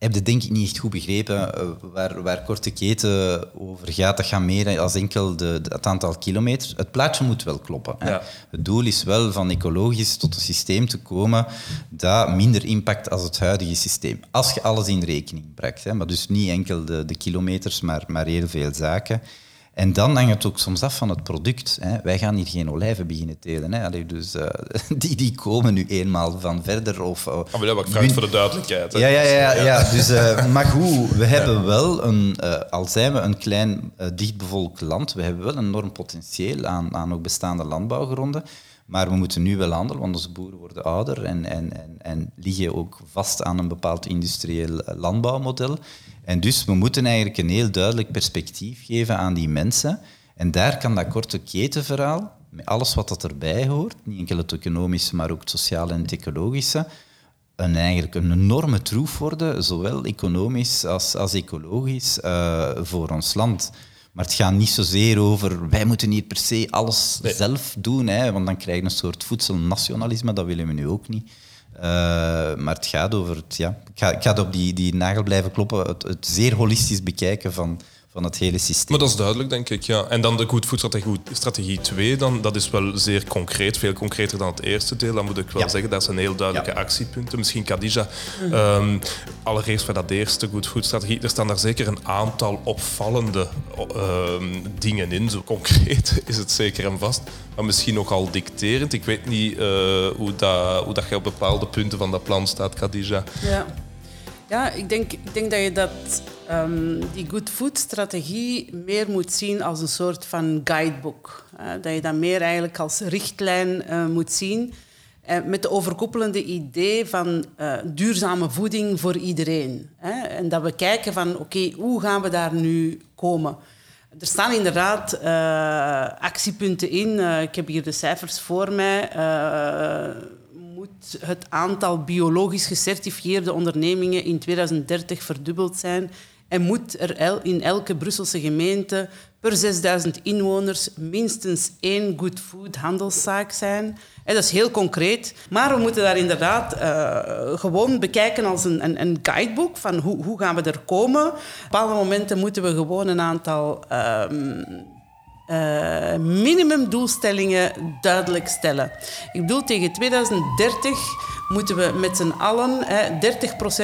heb 0.00 0.14
je 0.14 0.22
denk 0.22 0.42
ik 0.42 0.50
niet 0.50 0.68
echt 0.68 0.78
goed 0.78 0.90
begrepen 0.90 1.52
uh, 1.58 1.70
waar, 1.92 2.22
waar 2.22 2.42
korte 2.42 2.70
keten 2.70 3.44
over 3.60 3.92
gaat. 3.92 4.16
Dat 4.16 4.26
gaat 4.26 4.40
meer 4.40 4.80
als 4.80 4.94
enkel 4.94 5.36
de, 5.36 5.60
de, 5.62 5.74
het 5.74 5.86
aantal 5.86 6.18
kilometers. 6.18 6.74
Het 6.76 6.90
plaatje 6.90 7.24
moet 7.24 7.42
wel 7.42 7.58
kloppen. 7.58 7.96
Ja. 8.04 8.22
Het 8.50 8.64
doel 8.64 8.84
is 8.84 9.02
wel 9.02 9.32
van 9.32 9.50
ecologisch 9.50 10.16
tot 10.16 10.34
een 10.34 10.40
systeem 10.40 10.88
te 10.88 10.98
komen 10.98 11.46
dat 11.88 12.34
minder 12.34 12.64
impact 12.64 13.10
als 13.10 13.22
het 13.22 13.38
huidige 13.38 13.74
systeem. 13.74 14.20
Als 14.30 14.52
je 14.52 14.62
alles 14.62 14.88
in 14.88 15.02
rekening 15.02 15.54
brengt. 15.54 15.84
Hè. 15.84 15.94
Maar 15.94 16.06
dus 16.06 16.28
niet 16.28 16.48
enkel 16.48 16.84
de, 16.84 17.04
de 17.04 17.16
kilometers, 17.16 17.80
maar, 17.80 18.04
maar 18.06 18.26
heel 18.26 18.48
veel 18.48 18.74
zaken. 18.74 19.22
En 19.74 19.92
dan 19.92 20.16
hangt 20.16 20.32
het 20.32 20.46
ook 20.46 20.58
soms 20.58 20.82
af 20.82 20.96
van 20.96 21.08
het 21.08 21.22
product. 21.22 21.78
Hè. 21.80 22.00
Wij 22.02 22.18
gaan 22.18 22.34
hier 22.34 22.46
geen 22.46 22.70
olijven 22.70 23.06
beginnen 23.06 23.38
telen. 23.38 23.72
Hè. 23.72 23.84
Allee, 23.84 24.06
dus, 24.06 24.34
uh, 24.34 24.46
die, 24.98 25.16
die 25.16 25.34
komen 25.34 25.74
nu 25.74 25.84
eenmaal 25.88 26.40
van 26.40 26.62
verder. 26.64 27.02
Of, 27.02 27.26
uh, 27.26 27.34
oh, 27.34 27.52
maar 27.52 27.66
dat 27.66 27.90
vraag 27.90 28.12
voor 28.12 28.22
de 28.22 28.30
duidelijkheid. 28.30 28.92
Hè. 28.92 28.98
Ja, 28.98 29.06
ja, 29.06 29.22
ja, 29.22 29.52
ja. 29.52 29.62
ja. 29.62 29.90
Dus, 29.90 30.10
uh, 30.10 30.46
maar 30.46 30.64
goed, 30.64 31.10
we 31.10 31.24
hebben 31.24 31.64
wel, 31.64 32.04
een, 32.04 32.36
al 32.70 32.86
zijn 32.86 33.12
we 33.12 33.18
een 33.18 33.38
klein 33.38 33.92
dichtbevolkt 34.14 34.80
land, 34.80 35.12
we 35.12 35.22
hebben 35.22 35.44
wel 35.44 35.56
een 35.56 35.66
enorm 35.66 35.92
potentieel 35.92 36.66
aan, 36.66 36.94
aan 36.94 37.12
ook 37.12 37.22
bestaande 37.22 37.64
landbouwgronden. 37.64 38.44
Maar 38.86 39.08
we 39.08 39.16
moeten 39.16 39.42
nu 39.42 39.56
wel 39.56 39.70
handelen, 39.70 40.02
want 40.02 40.14
onze 40.14 40.30
boeren 40.30 40.58
worden 40.58 40.84
ouder 40.84 41.24
en, 41.24 41.44
en, 41.44 41.72
en, 41.72 41.96
en 41.98 42.32
liggen 42.36 42.74
ook 42.74 42.98
vast 43.12 43.42
aan 43.42 43.58
een 43.58 43.68
bepaald 43.68 44.06
industrieel 44.06 44.82
landbouwmodel. 44.84 45.78
En 46.30 46.40
dus 46.40 46.64
we 46.64 46.74
moeten 46.74 47.06
eigenlijk 47.06 47.38
een 47.38 47.48
heel 47.48 47.70
duidelijk 47.70 48.12
perspectief 48.12 48.84
geven 48.84 49.18
aan 49.18 49.34
die 49.34 49.48
mensen. 49.48 50.00
En 50.36 50.50
daar 50.50 50.78
kan 50.78 50.94
dat 50.94 51.08
korte 51.08 51.38
ketenverhaal, 51.38 52.36
met 52.48 52.66
alles 52.66 52.94
wat 52.94 53.08
dat 53.08 53.24
erbij 53.24 53.66
hoort, 53.66 53.94
niet 54.02 54.18
enkel 54.18 54.36
het 54.36 54.52
economische, 54.52 55.16
maar 55.16 55.30
ook 55.30 55.40
het 55.40 55.50
sociale 55.50 55.92
en 55.92 56.02
het 56.02 56.12
ecologische, 56.12 56.86
een, 57.56 57.76
eigenlijk 57.76 58.14
een 58.14 58.32
enorme 58.32 58.82
troef 58.82 59.18
worden, 59.18 59.64
zowel 59.64 60.04
economisch 60.04 60.84
als, 60.84 61.16
als 61.16 61.32
ecologisch, 61.32 62.18
uh, 62.24 62.70
voor 62.76 63.08
ons 63.08 63.34
land. 63.34 63.70
Maar 64.12 64.24
het 64.24 64.34
gaat 64.34 64.52
niet 64.52 64.68
zozeer 64.68 65.18
over 65.18 65.68
wij 65.68 65.84
moeten 65.84 66.10
hier 66.10 66.22
per 66.22 66.36
se 66.36 66.66
alles 66.70 67.20
zelf 67.22 67.74
doen, 67.78 68.06
hè, 68.06 68.32
want 68.32 68.46
dan 68.46 68.56
krijg 68.56 68.78
je 68.78 68.84
een 68.84 68.90
soort 68.90 69.24
voedselnationalisme, 69.24 70.32
dat 70.32 70.46
willen 70.46 70.66
we 70.66 70.72
nu 70.72 70.88
ook 70.88 71.08
niet. 71.08 71.30
Uh, 71.80 71.86
maar 72.54 72.74
het 72.74 72.86
gaat 72.86 73.14
over 73.14 73.36
het, 73.36 73.56
ja, 73.56 73.68
ik 73.68 73.98
ga, 73.98 74.10
ik 74.10 74.22
ga 74.22 74.34
op 74.40 74.52
die, 74.52 74.72
die 74.72 74.94
nagel 74.94 75.22
blijven 75.22 75.50
kloppen, 75.50 75.86
het, 75.86 76.02
het 76.02 76.26
zeer 76.26 76.54
holistisch 76.54 77.02
bekijken 77.02 77.52
van 77.52 77.80
van 78.12 78.24
het 78.24 78.38
hele 78.38 78.58
systeem. 78.58 78.86
Maar 78.88 78.98
dat 78.98 79.08
is 79.08 79.16
duidelijk, 79.16 79.50
denk 79.50 79.68
ik. 79.68 79.82
Ja. 79.82 80.04
En 80.08 80.20
dan 80.20 80.36
de 80.36 80.46
Good 80.48 80.66
Food 80.66 80.96
Strategie 81.32 81.80
2, 81.80 82.16
dan, 82.16 82.40
dat 82.40 82.56
is 82.56 82.70
wel 82.70 82.98
zeer 82.98 83.24
concreet, 83.24 83.78
veel 83.78 83.92
concreter 83.92 84.38
dan 84.38 84.48
het 84.48 84.62
eerste 84.62 84.96
deel. 84.96 85.14
Dan 85.14 85.24
moet 85.24 85.38
ik 85.38 85.50
wel 85.50 85.68
zeggen, 85.68 85.90
dat 85.90 86.04
zijn 86.04 86.18
heel 86.18 86.34
duidelijke 86.34 86.74
actiepunten. 86.74 87.38
Misschien 87.38 87.64
Khadija, 87.64 88.08
um, 88.52 89.00
allereerst 89.42 89.84
voor 89.84 89.94
dat 89.94 90.10
eerste 90.10 90.48
Good 90.48 90.66
Food 90.66 90.84
Strategie, 90.84 91.20
er 91.20 91.28
staan 91.28 91.46
daar 91.46 91.58
zeker 91.58 91.88
een 91.88 91.98
aantal 92.02 92.60
opvallende 92.64 93.48
um, 93.96 94.62
dingen 94.78 95.12
in. 95.12 95.30
Zo 95.30 95.42
concreet 95.42 96.22
is 96.26 96.36
het 96.36 96.50
zeker 96.50 96.86
en 96.86 96.98
vast. 96.98 97.22
Maar 97.54 97.64
misschien 97.64 97.94
nogal 97.94 98.30
dicterend. 98.30 98.92
Ik 98.92 99.04
weet 99.04 99.26
niet 99.26 99.52
uh, 99.52 99.58
hoe, 100.08 100.32
dat, 100.36 100.84
hoe 100.84 100.94
dat 100.94 101.08
je 101.08 101.16
op 101.16 101.24
bepaalde 101.24 101.66
punten 101.66 101.98
van 101.98 102.10
dat 102.10 102.22
plan 102.22 102.46
staat, 102.46 102.74
Khadija. 102.74 103.24
Ja. 103.42 103.66
Ja, 104.50 104.70
ik 104.70 104.88
denk, 104.88 105.12
ik 105.12 105.34
denk 105.34 105.50
dat 105.50 105.60
je 105.60 105.72
dat, 105.72 106.22
um, 106.50 107.00
die 107.12 107.28
good 107.28 107.50
food 107.50 107.78
strategie 107.78 108.74
meer 108.74 109.10
moet 109.10 109.32
zien 109.32 109.62
als 109.62 109.80
een 109.80 109.88
soort 109.88 110.26
van 110.26 110.60
guidebook. 110.64 111.44
Dat 111.80 111.92
je 111.92 112.00
dat 112.00 112.14
meer 112.14 112.42
eigenlijk 112.42 112.78
als 112.78 113.00
richtlijn 113.00 113.82
uh, 113.88 114.06
moet 114.06 114.32
zien. 114.32 114.72
Uh, 115.30 115.36
met 115.44 115.62
de 115.62 115.70
overkoepelende 115.70 116.44
idee 116.44 117.06
van 117.06 117.44
duurzame 117.84 118.50
voeding 118.50 119.00
voor 119.00 119.16
iedereen. 119.16 119.90
En 120.28 120.48
dat 120.48 120.62
we 120.62 120.72
kijken 120.72 121.12
van 121.12 121.38
oké, 121.38 121.72
hoe 121.76 122.00
gaan 122.00 122.22
we 122.22 122.28
daar 122.28 122.54
nu 122.54 123.00
komen? 123.14 123.56
Er 124.20 124.26
staan 124.26 124.52
inderdaad 124.52 125.20
actiepunten 126.20 126.90
in. 126.90 127.40
ik 127.42 127.54
heb 127.54 127.66
hier 127.66 127.82
de 127.82 127.92
cijfers 127.92 128.40
voor 128.40 128.72
mij 128.72 129.08
moet 130.80 131.16
het 131.24 131.46
aantal 131.48 132.04
biologisch 132.04 132.66
gecertificeerde 132.66 133.52
ondernemingen 133.52 134.24
in 134.24 134.38
2030 134.38 135.22
verdubbeld 135.22 135.76
zijn 135.76 136.10
en 136.48 136.62
moet 136.62 137.00
er 137.00 137.44
in 137.44 137.62
elke 137.62 137.96
Brusselse 137.96 138.40
gemeente 138.40 139.08
per 139.40 139.56
6000 139.56 140.20
inwoners 140.22 140.88
minstens 140.96 141.72
één 141.80 142.18
good 142.18 142.40
food 142.40 142.76
handelszaak 142.76 143.52
zijn. 143.52 143.98
Dat 144.24 144.36
is 144.36 144.50
heel 144.50 144.70
concreet. 144.70 145.34
Maar 145.50 145.74
we 145.74 145.80
moeten 145.80 146.02
daar 146.02 146.16
inderdaad 146.16 146.76
uh, 146.76 147.58
gewoon 147.58 147.98
bekijken 147.98 148.44
als 148.44 148.64
een, 148.64 148.84
een, 148.84 149.00
een, 149.00 149.18
guidebook 149.22 149.76
van 149.76 149.98
hoe, 149.98 150.24
hoe 150.24 150.38
gaan 150.38 150.54
we 150.54 150.62
er 150.62 150.78
komen. 150.78 151.26
Op 151.26 151.38
bepaalde 151.62 151.94
momenten 151.94 152.38
moeten 152.38 152.62
we 152.62 152.68
gewoon 152.74 153.08
een 153.08 153.20
aantal 153.20 153.84
um, 154.30 154.64
uh, 155.50 156.16
minimumdoelstellingen 156.16 157.72
duidelijk 158.00 158.48
stellen. 158.48 158.92
Ik 159.32 159.40
bedoel, 159.40 159.64
tegen 159.64 159.92
2030 159.92 160.98
moeten 161.48 161.76
we 161.76 161.92
met 161.94 162.16
z'n 162.16 162.30
allen 162.30 162.84
hè, 162.84 163.18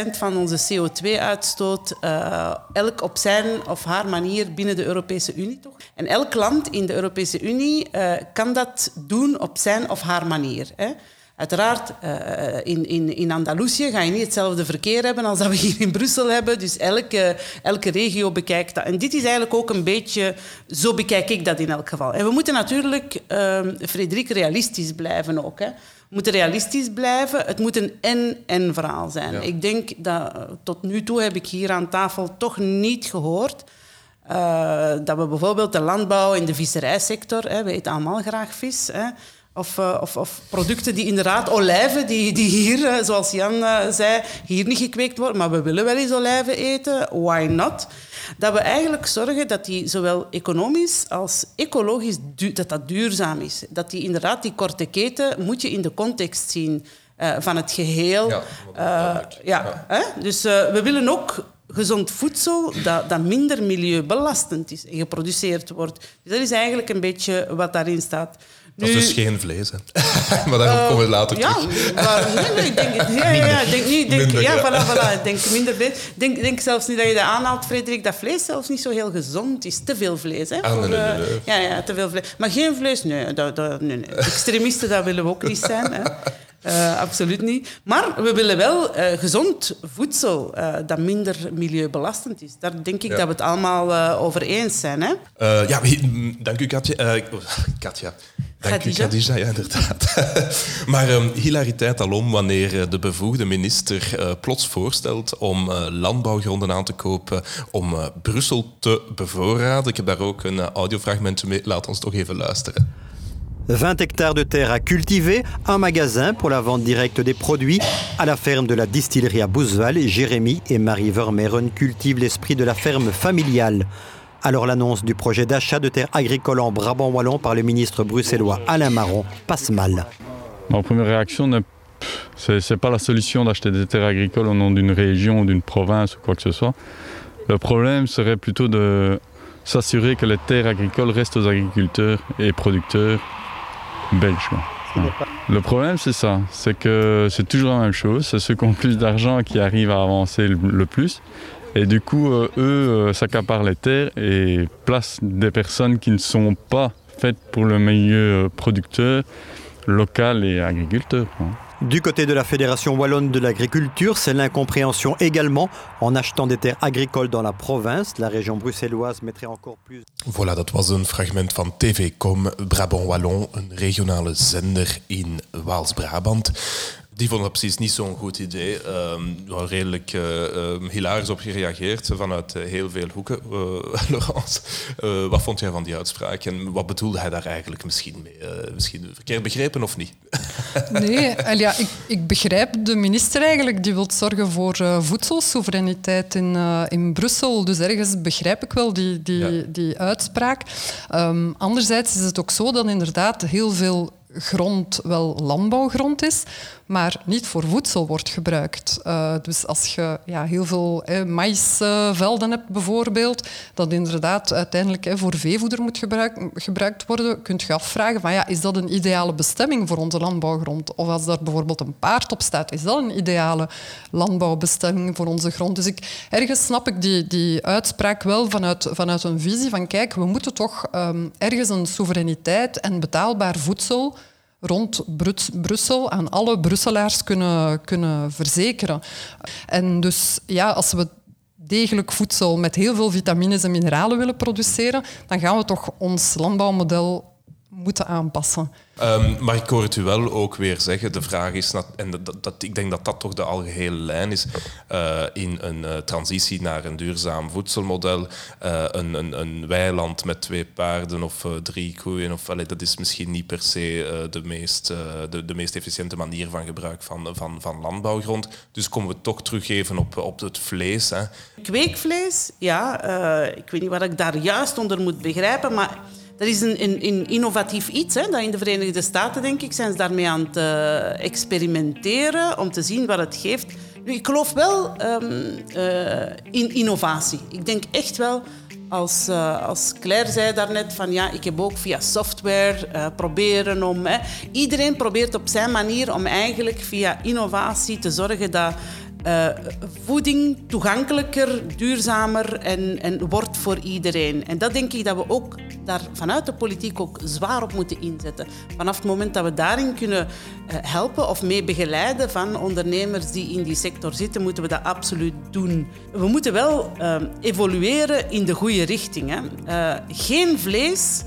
30% 0.07 0.11
van 0.11 0.37
onze 0.37 0.74
CO2-uitstoot 0.74 1.94
uh, 2.00 2.55
elk 2.72 3.02
op 3.02 3.16
zijn 3.16 3.66
of 3.68 3.85
haar 3.85 4.09
manier 4.09 4.55
binnen 4.55 4.76
de 4.76 4.85
Europese 4.85 5.35
Unie. 5.35 5.59
Toch? 5.61 5.76
En 5.94 6.07
elk 6.07 6.35
land 6.35 6.68
in 6.70 6.87
de 6.87 6.94
Europese 6.94 7.40
Unie 7.40 7.88
uh, 7.92 8.12
kan 8.33 8.52
dat 8.52 8.92
doen 8.94 9.40
op 9.40 9.59
zijn 9.59 9.90
of 9.90 10.00
haar 10.00 10.26
manier. 10.26 10.70
Hè. 10.76 10.92
Uiteraard, 11.37 11.92
uh, 12.05 12.57
in, 12.64 12.87
in, 12.87 13.16
in 13.16 13.31
Andalusië 13.31 13.90
ga 13.90 14.01
je 14.01 14.11
niet 14.11 14.22
hetzelfde 14.22 14.64
verkeer 14.64 15.05
hebben 15.05 15.25
als 15.25 15.38
dat 15.38 15.49
we 15.49 15.57
hier 15.57 15.81
in 15.81 15.90
Brussel 15.90 16.31
hebben. 16.31 16.59
Dus 16.59 16.77
elke, 16.77 17.37
elke 17.62 17.90
regio 17.90 18.31
bekijkt 18.31 18.75
dat. 18.75 18.85
En 18.85 18.99
dit 18.99 19.14
is 19.14 19.22
eigenlijk 19.22 19.55
ook 19.55 19.70
een 19.70 19.85
beetje... 19.85 20.35
Zo 20.68 20.94
bekijk 20.94 21.31
ik 21.31 21.44
dat 21.44 21.61
in 21.61 21.70
elk 21.70 21.88
geval. 21.88 22.12
En 22.12 22.25
we 22.25 22.31
moeten 22.31 22.55
natuurlijk, 22.55 23.20
uh, 23.33 23.61
Frederik, 23.88 24.29
realistisch 24.29 24.92
blijven 24.92 25.44
ook. 25.44 25.59
Hè. 25.59 25.66
We 25.66 26.14
moeten 26.14 26.33
realistisch 26.33 26.88
blijven. 26.94 27.46
Het 27.46 27.59
moet 27.59 27.77
een 27.77 27.92
en-en 28.01 28.75
verhaal 28.75 29.11
zijn. 29.11 29.33
Ja. 29.33 29.40
Ik 29.40 29.62
denk 29.62 29.90
dat 29.96 30.33
tot 30.62 30.83
nu 30.83 31.03
toe 31.03 31.22
heb 31.22 31.35
ik 31.35 31.46
hier 31.46 31.70
aan 31.70 31.88
tafel 31.88 32.35
toch 32.38 32.57
niet 32.57 33.05
gehoord... 33.05 33.64
Uh, 34.31 34.92
dat 35.05 35.16
we 35.16 35.27
bijvoorbeeld 35.27 35.72
de 35.72 35.81
landbouw 35.81 36.35
en 36.35 36.44
de 36.44 36.55
visserijsector... 36.55 37.51
Hè, 37.51 37.64
we 37.64 37.72
eten 37.72 37.92
allemaal 37.92 38.22
graag 38.22 38.55
vis... 38.55 38.88
Hè, 38.92 39.09
of, 39.57 39.79
uh, 39.79 39.99
of, 40.01 40.16
of, 40.16 40.40
producten 40.49 40.95
die 40.95 41.07
inderdaad, 41.07 41.51
olijven, 41.51 42.07
die, 42.07 42.33
die 42.33 42.49
hier, 42.49 42.79
uh, 42.79 42.95
zoals 43.03 43.31
Jan 43.31 43.55
uh, 43.55 43.79
zei, 43.90 44.23
hier 44.47 44.66
niet 44.66 44.79
gekweekt 44.79 45.19
worden, 45.19 45.37
maar 45.37 45.51
we 45.51 45.62
willen 45.62 45.85
wel 45.85 45.97
eens 45.97 46.12
olijven 46.12 46.57
eten, 46.57 47.09
why 47.11 47.47
not? 47.51 47.87
Dat 48.38 48.53
we 48.53 48.59
eigenlijk 48.59 49.07
zorgen 49.07 49.49
dat 49.49 49.64
die 49.64 49.88
zowel 49.88 50.27
economisch 50.31 51.05
als 51.09 51.45
ecologisch 51.57 52.16
dat 52.53 52.69
dat 52.69 52.88
duurzaam 52.88 53.40
is. 53.40 53.64
Dat 53.69 53.90
die 53.90 54.03
inderdaad, 54.03 54.42
die 54.42 54.53
korte 54.55 54.87
keten, 54.87 55.45
moet 55.45 55.62
je 55.62 55.71
in 55.71 55.83
de 55.83 55.95
context 55.95 56.51
zien 56.51 56.85
van 57.38 57.57
het 57.57 57.73
geheel. 57.73 58.29
Ja, 58.75 59.29
ja, 59.45 59.85
hè? 59.88 60.03
Dus 60.21 60.42
we 60.42 60.81
willen 60.83 61.09
ook 61.09 61.45
gezond 61.69 62.11
voedsel 62.11 62.73
dat, 62.83 63.09
dat 63.09 63.21
minder 63.21 63.62
milieubelastend 63.62 64.71
is 64.71 64.87
en 64.87 64.99
geproduceerd 64.99 65.71
wordt. 65.71 65.99
Dus 66.23 66.33
dat 66.33 66.40
is 66.40 66.51
eigenlijk 66.51 66.88
een 66.88 67.01
beetje 67.01 67.47
wat 67.51 67.73
daarin 67.73 68.03
staat. 68.03 68.37
Dat 68.77 68.89
is 68.89 68.95
dus 68.95 69.12
geen 69.12 69.41
vlees, 69.41 69.71
hè. 69.71 69.79
maar 70.51 70.59
daar 70.59 70.83
uh, 70.83 70.89
komen 70.89 71.05
we 71.05 71.11
later 71.11 71.39
ja, 71.39 71.55
terug. 71.55 71.95
Maar, 71.95 72.29
nee, 72.35 72.53
nee, 72.55 72.65
ik 72.65 72.77
denk. 72.77 72.95
Ja, 72.95 73.31
ja, 73.31 73.47
ja, 73.47 73.61
ik 73.61 73.71
denk 73.71 73.87
niet. 73.87 74.11
Denk, 74.11 74.23
minder, 74.23 74.43
ja, 74.43 74.59
voilà, 74.59 74.87
voilà. 74.87 75.12
Ik 75.12 75.25
denk 75.25 75.51
minder 75.51 75.75
vlees. 75.75 75.89
Ik 75.89 76.12
denk, 76.15 76.41
denk 76.41 76.61
zelfs 76.61 76.87
niet 76.87 76.97
dat 76.97 77.07
je 77.07 77.15
dat 77.15 77.23
aanhaalt, 77.23 77.65
Frederik, 77.65 78.05
dat 78.05 78.15
vlees 78.15 78.45
zelfs 78.45 78.69
niet 78.69 78.81
zo 78.81 78.91
heel 78.91 79.11
gezond 79.11 79.65
is. 79.65 79.81
Te 79.85 79.97
veel 79.97 80.17
vlees, 80.17 80.49
hè. 80.49 80.62
Ah, 80.62 80.73
voor, 80.73 80.89
nee, 80.89 80.99
nee, 80.99 81.19
nee. 81.19 81.41
Ja, 81.45 81.57
ja, 81.57 81.83
te 81.83 81.95
veel 81.95 82.11
vlees. 82.11 82.35
Maar 82.39 82.51
geen 82.51 82.75
vlees, 82.77 83.05
nee. 83.05 83.33
Dat, 83.33 83.57
dat, 83.57 83.81
nee, 83.81 83.97
nee. 83.97 84.15
Extremisten, 84.15 84.89
dat 84.89 85.05
willen 85.05 85.25
we 85.25 85.31
ook 85.31 85.43
niet 85.43 85.59
zijn, 85.59 85.93
hè. 85.93 86.03
Eh, 86.67 87.01
absoluut 87.01 87.43
niet. 87.43 87.81
Maar 87.83 88.23
we 88.23 88.33
willen 88.33 88.57
wel 88.57 88.95
eh, 88.95 89.19
gezond 89.19 89.79
voedsel 89.95 90.55
eh, 90.55 90.75
dat 90.87 90.99
minder 90.99 91.37
milieubelastend 91.53 92.43
is. 92.43 92.57
Daar 92.61 92.83
denk 92.83 93.03
ik 93.03 93.11
dat 93.11 93.23
we 93.23 93.29
het 93.29 93.41
allemaal 93.41 93.93
eh, 93.93 94.23
over 94.23 94.43
eens 94.43 94.81
zijn. 94.81 95.03
Hè? 95.03 95.15
Eh, 95.37 95.69
ja, 95.69 95.81
dank 96.39 96.61
u, 96.61 96.67
Katja. 96.67 96.95
Eh, 96.95 97.23
oh, 97.33 97.41
Katja. 97.79 98.15
Dank 98.70 98.85
u, 98.85 98.90
Khadija. 98.90 99.07
Khadija, 99.07 99.37
ja, 99.37 99.46
inderdaad. 99.46 100.14
maar 100.92 101.09
ehm, 101.09 101.29
hilariteit 101.35 102.00
alom 102.00 102.31
wanneer 102.31 102.81
eh, 102.81 102.90
de 102.90 102.98
bevoegde 102.98 103.44
minister 103.44 104.18
eh, 104.18 104.31
plots 104.40 104.68
voorstelt 104.68 105.38
om 105.38 105.70
eh, 105.70 105.87
landbouwgronden 105.90 106.72
aan 106.72 106.85
te 106.85 106.92
kopen 106.92 107.42
om 107.70 107.94
eh, 107.94 108.07
Brussel 108.22 108.76
te 108.81 109.02
bevoorraden. 109.14 109.90
Ik 109.90 109.96
heb 109.96 110.07
daar 110.07 110.20
ook 110.20 110.44
een 110.44 110.61
audiofragmentje 110.61 111.46
mee. 111.46 111.61
Laat 111.64 111.87
ons 111.87 111.98
toch 111.98 112.14
even 112.14 112.37
luisteren. 112.37 113.05
20 113.66 113.98
hectares 113.98 114.35
de 114.35 114.46
terre 114.46 114.72
à 114.72 114.79
cultiver, 114.79 115.44
un 115.66 115.79
magasin 115.79 116.35
pour 116.35 116.50
la 116.50 116.62
vente 116.62 116.85
directe 116.85 117.24
des 117.24 117.35
produits. 117.35 117.81
À 118.16 118.24
la 118.24 118.37
ferme 118.37 118.66
de 118.66 118.74
la 118.74 118.87
distillerie 118.87 119.42
à 119.42 119.48
Bousval, 119.48 119.98
Jérémy 119.98 120.61
et 120.68 120.79
Marie 120.79 121.11
Vermeeren 121.11 121.72
cultivent 121.72 122.20
l'esprit 122.20 122.55
de 122.55 122.64
la 122.64 122.74
ferme 122.74 123.11
familiale. 123.11 123.87
Alors 124.42 124.66
l'annonce 124.66 125.05
du 125.05 125.14
projet 125.14 125.46
d'achat 125.46 125.81
de 125.81 125.88
terres 125.88 126.09
agricoles 126.12 126.61
en 126.61 126.70
Brabant 126.70 127.09
wallon 127.09 127.38
par 127.38 127.55
le 127.55 127.62
ministre 127.62 128.05
bruxellois 128.05 128.61
Alain 128.66 128.90
Marron 128.90 129.25
passe 129.46 129.70
mal. 129.70 130.07
Ma 130.70 130.83
première 130.83 131.07
réaction, 131.07 131.46
n'est- 131.49 131.62
c'est 132.37 132.77
pas 132.77 132.90
la 132.90 132.99
solution 132.99 133.44
d'acheter 133.44 133.70
des 133.70 133.87
terres 133.87 134.05
agricoles 134.07 134.46
au 134.46 134.55
nom 134.55 134.70
d'une 134.70 134.92
région 134.92 135.40
ou 135.40 135.44
d'une 135.44 135.62
province 135.62 136.16
ou 136.16 136.20
quoi 136.22 136.35
que 136.35 136.42
ce 136.42 136.53
soit. 136.53 136.75
Le 137.49 137.59
problème 137.59 138.07
serait 138.07 138.37
plutôt 138.37 138.68
de 138.68 139.20
s'assurer 139.64 140.16
que 140.16 140.27
les 140.27 140.38
terres 140.38 140.66
agricoles 140.66 141.11
restent 141.11 141.37
aux 141.37 141.46
agriculteurs 141.49 142.18
et 142.38 142.53
producteurs 142.53 143.18
belges. 144.12 144.51
Le 145.49 145.61
problème, 145.61 145.99
c'est 145.99 146.12
ça, 146.14 146.40
c'est 146.51 146.77
que 146.79 147.29
c'est 147.31 147.46
toujours 147.46 147.72
la 147.75 147.81
même 147.81 147.92
chose. 147.92 148.27
C'est 148.27 148.38
ceux 148.38 148.55
qui 148.55 148.64
ont 148.64 148.72
plus 148.72 148.96
d'argent 148.96 149.42
qui 149.42 149.59
arrivent 149.59 149.90
à 149.90 150.03
avancer 150.03 150.49
le 150.49 150.87
plus. 150.87 151.20
Et 151.77 151.85
du 151.85 152.01
coup, 152.01 152.33
euh, 152.33 152.49
eux 152.57 152.89
euh, 153.09 153.12
s'accaparent 153.12 153.62
les 153.62 153.77
terres 153.77 154.11
et 154.17 154.67
placent 154.87 155.19
des 155.21 155.51
personnes 155.51 155.99
qui 155.99 156.11
ne 156.11 156.17
sont 156.17 156.55
pas 156.55 156.91
faites 157.19 157.37
pour 157.53 157.67
le 157.67 157.79
milieu 157.79 158.47
euh, 158.47 158.49
producteur, 158.49 159.25
local 159.87 160.43
et 160.43 160.62
agriculteur. 160.62 161.27
quoi. 161.37 161.47
Du 161.83 162.01
côté 162.01 162.25
de 162.25 162.33
la 162.33 162.45
Fédération 162.45 162.97
wallonne 162.97 163.31
de 163.31 163.39
l'agriculture, 163.39 164.17
c'est 164.17 164.33
l'incompréhension 164.33 165.15
également. 165.21 165.69
En 166.01 166.15
achetant 166.15 166.47
des 166.47 166.57
terres 166.57 166.79
agricoles 166.81 167.29
dans 167.29 167.43
la 167.43 167.53
province, 167.53 168.17
la 168.17 168.31
région 168.31 168.57
bruxelloise 168.57 169.21
mettrait 169.21 169.47
encore 169.47 169.77
plus 169.85 170.03
Voilà, 170.27 170.55
dat 170.55 170.71
was 170.71 170.89
een 170.89 171.05
fragment 171.05 171.53
van 171.53 171.77
TV-com 171.77 172.51
Brabant 172.69 173.05
Wallon, 173.05 173.49
een 173.53 173.71
regionale 173.75 174.35
zender 174.35 174.99
in 175.07 175.41
Waals-Brabant. 175.51 176.53
Die 177.16 177.29
vonden 177.29 177.48
dat 177.50 177.59
precies 177.59 177.79
niet 177.79 177.92
zo'n 177.92 178.16
goed 178.16 178.38
idee. 178.38 178.79
Wel 179.46 179.68
redelijk 179.68 180.12
ehm, 180.12 180.88
hilarisch 180.88 181.31
op 181.31 181.38
gereageerd 181.40 182.11
vanuit 182.14 182.55
eh, 182.55 182.62
heel 182.62 182.90
veel 182.90 183.07
hoeken. 183.14 183.38
Eh, 183.50 184.11
Laurence, 184.11 184.61
wat 185.31 185.42
vond 185.42 185.61
jij 185.61 185.70
van 185.70 185.83
die 185.83 185.96
uitspraak 185.96 186.44
en 186.44 186.72
wat 186.72 186.87
bedoelde 186.87 187.18
hij 187.18 187.31
daar 187.31 187.46
eigenlijk 187.46 187.85
misschien 187.85 188.22
mee? 188.22 188.37
Misschien 188.74 189.11
verkeerd 189.14 189.42
begrepen 189.42 189.83
of 189.83 189.96
niet? 189.96 190.12
Nee, 190.92 191.35
ja, 191.57 191.79
ik, 191.79 191.88
ik 192.07 192.26
begrijp 192.26 192.74
de 192.85 192.94
minister 192.96 193.42
eigenlijk. 193.42 193.83
Die 193.83 193.94
wil 193.94 194.09
zorgen 194.12 194.50
voor 194.50 194.76
voedselsoevereiniteit 195.02 196.35
in, 196.35 196.57
in 196.88 197.12
Brussel. 197.12 197.64
Dus 197.64 197.79
ergens 197.79 198.20
begrijp 198.20 198.64
ik 198.64 198.72
wel 198.72 198.92
die, 198.92 199.22
die, 199.22 199.38
Ja. 199.38 199.62
die 199.68 199.98
uitspraak. 199.98 200.62
Ehm, 201.11 201.52
anderzijds 201.59 202.16
is 202.16 202.22
het 202.24 202.38
ook 202.38 202.50
zo 202.50 202.72
dat 202.72 202.87
inderdaad 202.87 203.42
heel 203.42 203.70
veel 203.72 204.12
grond 204.38 205.01
wel 205.03 205.38
landbouwgrond 205.42 206.22
is, 206.22 206.42
maar 206.87 207.22
niet 207.25 207.46
voor 207.46 207.64
voedsel 207.64 208.07
wordt 208.07 208.29
gebruikt. 208.29 209.01
Eh, 209.03 209.35
dus 209.42 209.66
als 209.66 209.94
je 209.94 210.18
ja, 210.25 210.44
heel 210.44 210.64
veel 210.64 211.05
eh, 211.05 211.25
maïsvelden 211.25 212.51
hebt 212.51 212.68
bijvoorbeeld, 212.68 213.49
dat 213.75 213.92
inderdaad 213.92 214.53
uiteindelijk 214.53 215.12
voor 215.14 215.37
veevoeder 215.37 215.83
moet 215.83 215.99
gebruik, 215.99 216.49
gebruikt 216.55 217.07
worden, 217.07 217.42
kun 217.42 217.61
je 217.66 217.72
afvragen 217.72 218.20
van 218.20 218.33
ja, 218.33 218.46
is 218.46 218.61
dat 218.61 218.77
een 218.77 218.94
ideale 218.94 219.35
bestemming 219.35 219.88
voor 219.88 219.96
onze 219.96 220.18
landbouwgrond? 220.18 220.94
Of 220.94 221.09
als 221.09 221.25
daar 221.25 221.42
bijvoorbeeld 221.42 221.81
een 221.81 221.99
paard 221.99 222.33
op 222.33 222.42
staat, 222.42 222.72
is 222.72 222.83
dat 222.83 223.03
een 223.03 223.16
ideale 223.18 223.68
landbouwbestemming 224.11 225.16
voor 225.16 225.27
onze 225.27 225.51
grond? 225.51 225.77
Dus 225.77 225.87
ik, 225.87 226.27
ergens 226.31 226.64
snap 226.64 226.88
ik 226.88 227.03
die, 227.03 227.27
die 227.27 227.66
uitspraak 227.66 228.22
wel 228.22 228.51
vanuit, 228.51 228.88
vanuit 228.90 229.22
een 229.22 229.40
visie 229.40 229.70
van 229.70 229.87
kijk, 229.87 230.14
we 230.14 230.25
moeten 230.25 230.55
toch 230.55 230.87
ehm, 230.90 231.29
ergens 231.38 231.68
een 231.68 231.87
soevereiniteit 231.87 232.81
en 232.81 233.01
betaalbaar 233.01 233.57
voedsel 233.57 234.16
rond 234.66 235.05
Brussel 235.62 236.11
aan 236.11 236.29
alle 236.29 236.61
Brusselaars 236.61 237.24
kunnen, 237.24 237.81
kunnen 237.81 238.33
verzekeren. 238.33 239.00
En 239.66 240.00
dus 240.00 240.38
ja, 240.46 240.70
als 240.70 240.92
we 240.92 241.09
degelijk 241.55 242.12
voedsel 242.12 242.57
met 242.57 242.74
heel 242.74 242.94
veel 242.94 243.11
vitamines 243.11 243.62
en 243.62 243.70
mineralen 243.70 244.18
willen 244.18 244.37
produceren, 244.37 245.02
dan 245.26 245.40
gaan 245.40 245.57
we 245.57 245.64
toch 245.64 245.90
ons 245.98 246.35
landbouwmodel 246.35 247.36
moeten 247.77 248.07
aanpassen. 248.07 248.73
Ehm, 248.97 249.45
maar 249.45 249.55
ik 249.55 249.69
hoor 249.69 249.83
het 249.83 249.97
u 249.97 250.03
wel 250.03 250.33
ook 250.33 250.57
weer 250.57 250.81
zeggen. 250.81 251.12
De 251.12 251.23
vraag 251.23 251.53
is, 251.53 251.75
en 251.97 252.11
dat, 252.41 252.62
ik 252.62 252.75
denk 252.75 252.91
dat 252.91 253.05
dat 253.05 253.21
toch 253.21 253.35
de 253.35 253.43
algehele 253.43 253.97
lijn 253.97 254.33
is 254.33 254.47
eh, 254.87 255.23
in 255.33 255.59
een 255.61 255.85
eh, 255.85 255.97
transitie 255.97 256.62
naar 256.62 256.85
een 256.85 256.97
duurzaam 256.97 257.51
voedselmodel. 257.51 258.27
Eh, 258.59 258.85
een, 258.91 259.15
een, 259.15 259.41
een 259.41 259.67
weiland 259.67 260.25
met 260.25 260.41
twee 260.41 260.65
paarden 260.65 261.23
of 261.23 261.45
eh, 261.45 261.51
drie 261.62 261.97
koeien, 262.03 262.33
of, 262.33 262.51
allee, 262.51 262.67
dat 262.67 262.83
is 262.83 262.97
misschien 262.97 263.31
niet 263.31 263.47
per 263.47 263.62
se 263.62 264.05
eh, 264.05 264.31
de, 264.31 264.43
meest, 264.45 264.91
eh, 264.91 264.97
de, 265.31 265.45
de 265.45 265.55
meest 265.55 265.77
efficiënte 265.77 266.17
manier 266.17 266.49
van 266.49 266.65
gebruik 266.65 267.03
van, 267.03 267.29
van, 267.33 267.61
van 267.61 267.81
landbouwgrond. 267.81 268.49
Dus 268.73 268.89
komen 268.89 269.09
we 269.09 269.21
toch 269.21 269.43
terug 269.43 269.69
even 269.69 269.99
op, 269.99 270.17
op 270.17 270.41
het 270.41 270.59
vlees. 270.59 271.11
Hè. 271.11 271.23
Kweekvlees, 271.62 272.51
ja, 272.59 273.03
eh, 273.03 273.57
ik 273.57 273.71
weet 273.71 273.81
niet 273.81 273.91
wat 273.91 274.03
ik 274.03 274.19
daar 274.19 274.37
juist 274.37 274.79
onder 274.79 275.01
moet 275.01 275.23
begrijpen, 275.23 275.75
maar 275.75 275.99
dat 276.37 276.49
is 276.49 276.61
een, 276.61 277.27
innovatief 277.27 277.88
iets. 277.88 278.14
Hè, 278.14 278.38
in 278.38 278.51
de 278.51 278.59
Verenigde 278.59 279.03
Staten, 279.03 279.42
denk 279.42 279.62
ik, 279.62 279.72
zijn 279.72 279.90
ze 279.90 279.96
daarmee 279.96 280.29
aan 280.29 280.44
het 280.44 280.57
eh, 280.57 281.25
experimenteren 281.25 282.59
om 282.59 282.70
te 282.70 282.83
zien 282.83 283.07
wat 283.07 283.18
het 283.18 283.37
geeft. 283.37 283.66
Nu, 284.05 284.12
ik 284.12 284.27
geloof 284.27 284.53
wel 284.53 284.96
ehm, 284.96 285.59
eh, 285.75 286.37
in 286.51 286.75
innovatie. 286.75 287.40
Ik 287.49 287.66
denk 287.66 287.85
echt 287.90 288.16
wel, 288.16 288.42
als, 288.88 289.29
eh, 289.29 289.68
als 289.68 289.92
Claire 290.01 290.31
zei 290.31 290.53
daarnet, 290.53 290.92
van 290.92 291.12
ja, 291.12 291.31
ik 291.31 291.44
heb 291.44 291.61
ook 291.61 291.77
via 291.77 292.01
software 292.01 292.87
eh, 292.87 293.07
proberen 293.16 293.83
om... 293.83 294.07
Hè, 294.07 294.18
iedereen 294.53 294.96
probeert 294.96 295.35
op 295.35 295.49
zijn 295.49 295.70
manier 295.70 296.14
om 296.14 296.27
eigenlijk 296.27 296.81
via 296.81 297.22
innovatie 297.22 297.99
te 297.99 298.11
zorgen 298.11 298.51
dat 298.51 298.75
eh, 299.27 299.49
voeding 300.05 300.59
toegankelijker, 300.67 301.77
duurzamer 301.77 302.59
en, 302.59 303.03
en 303.03 303.29
wordt 303.29 303.57
voor 303.57 303.79
iedereen. 303.79 304.47
En 304.47 304.59
dat 304.59 304.73
denk 304.73 304.93
ik 304.93 305.05
dat 305.05 305.17
we 305.17 305.25
ook 305.29 305.59
daar 305.85 306.01
vanuit 306.12 306.47
de 306.47 306.53
politiek 306.53 307.01
ook 307.01 307.21
zwaar 307.25 307.62
op 307.62 307.73
moeten 307.73 308.01
inzetten. 308.01 308.47
Vanaf 308.77 308.97
het 308.97 309.05
moment 309.05 309.35
dat 309.35 309.45
we 309.45 309.55
daarin 309.55 309.95
kunnen 309.95 310.27
eh, 310.27 310.77
helpen 310.81 311.29
of 311.29 311.43
mee 311.43 311.65
begeleiden 311.65 312.31
van 312.31 312.57
ondernemers 312.57 313.33
die 313.33 313.59
in 313.59 313.62
die 313.62 313.75
sector 313.75 314.15
zitten, 314.15 314.43
moeten 314.43 314.62
we 314.62 314.69
dat 314.69 314.85
absoluut 314.85 315.35
doen. 315.51 315.87
We 316.12 316.27
moeten 316.27 316.53
wel 316.53 316.93
eh, 316.99 317.17
evolueren 317.41 318.31
in 318.31 318.45
de 318.45 318.55
goede 318.55 318.83
richting. 318.83 319.31
Hè. 319.31 319.99
Geen 320.09 320.59
vlees 320.59 321.23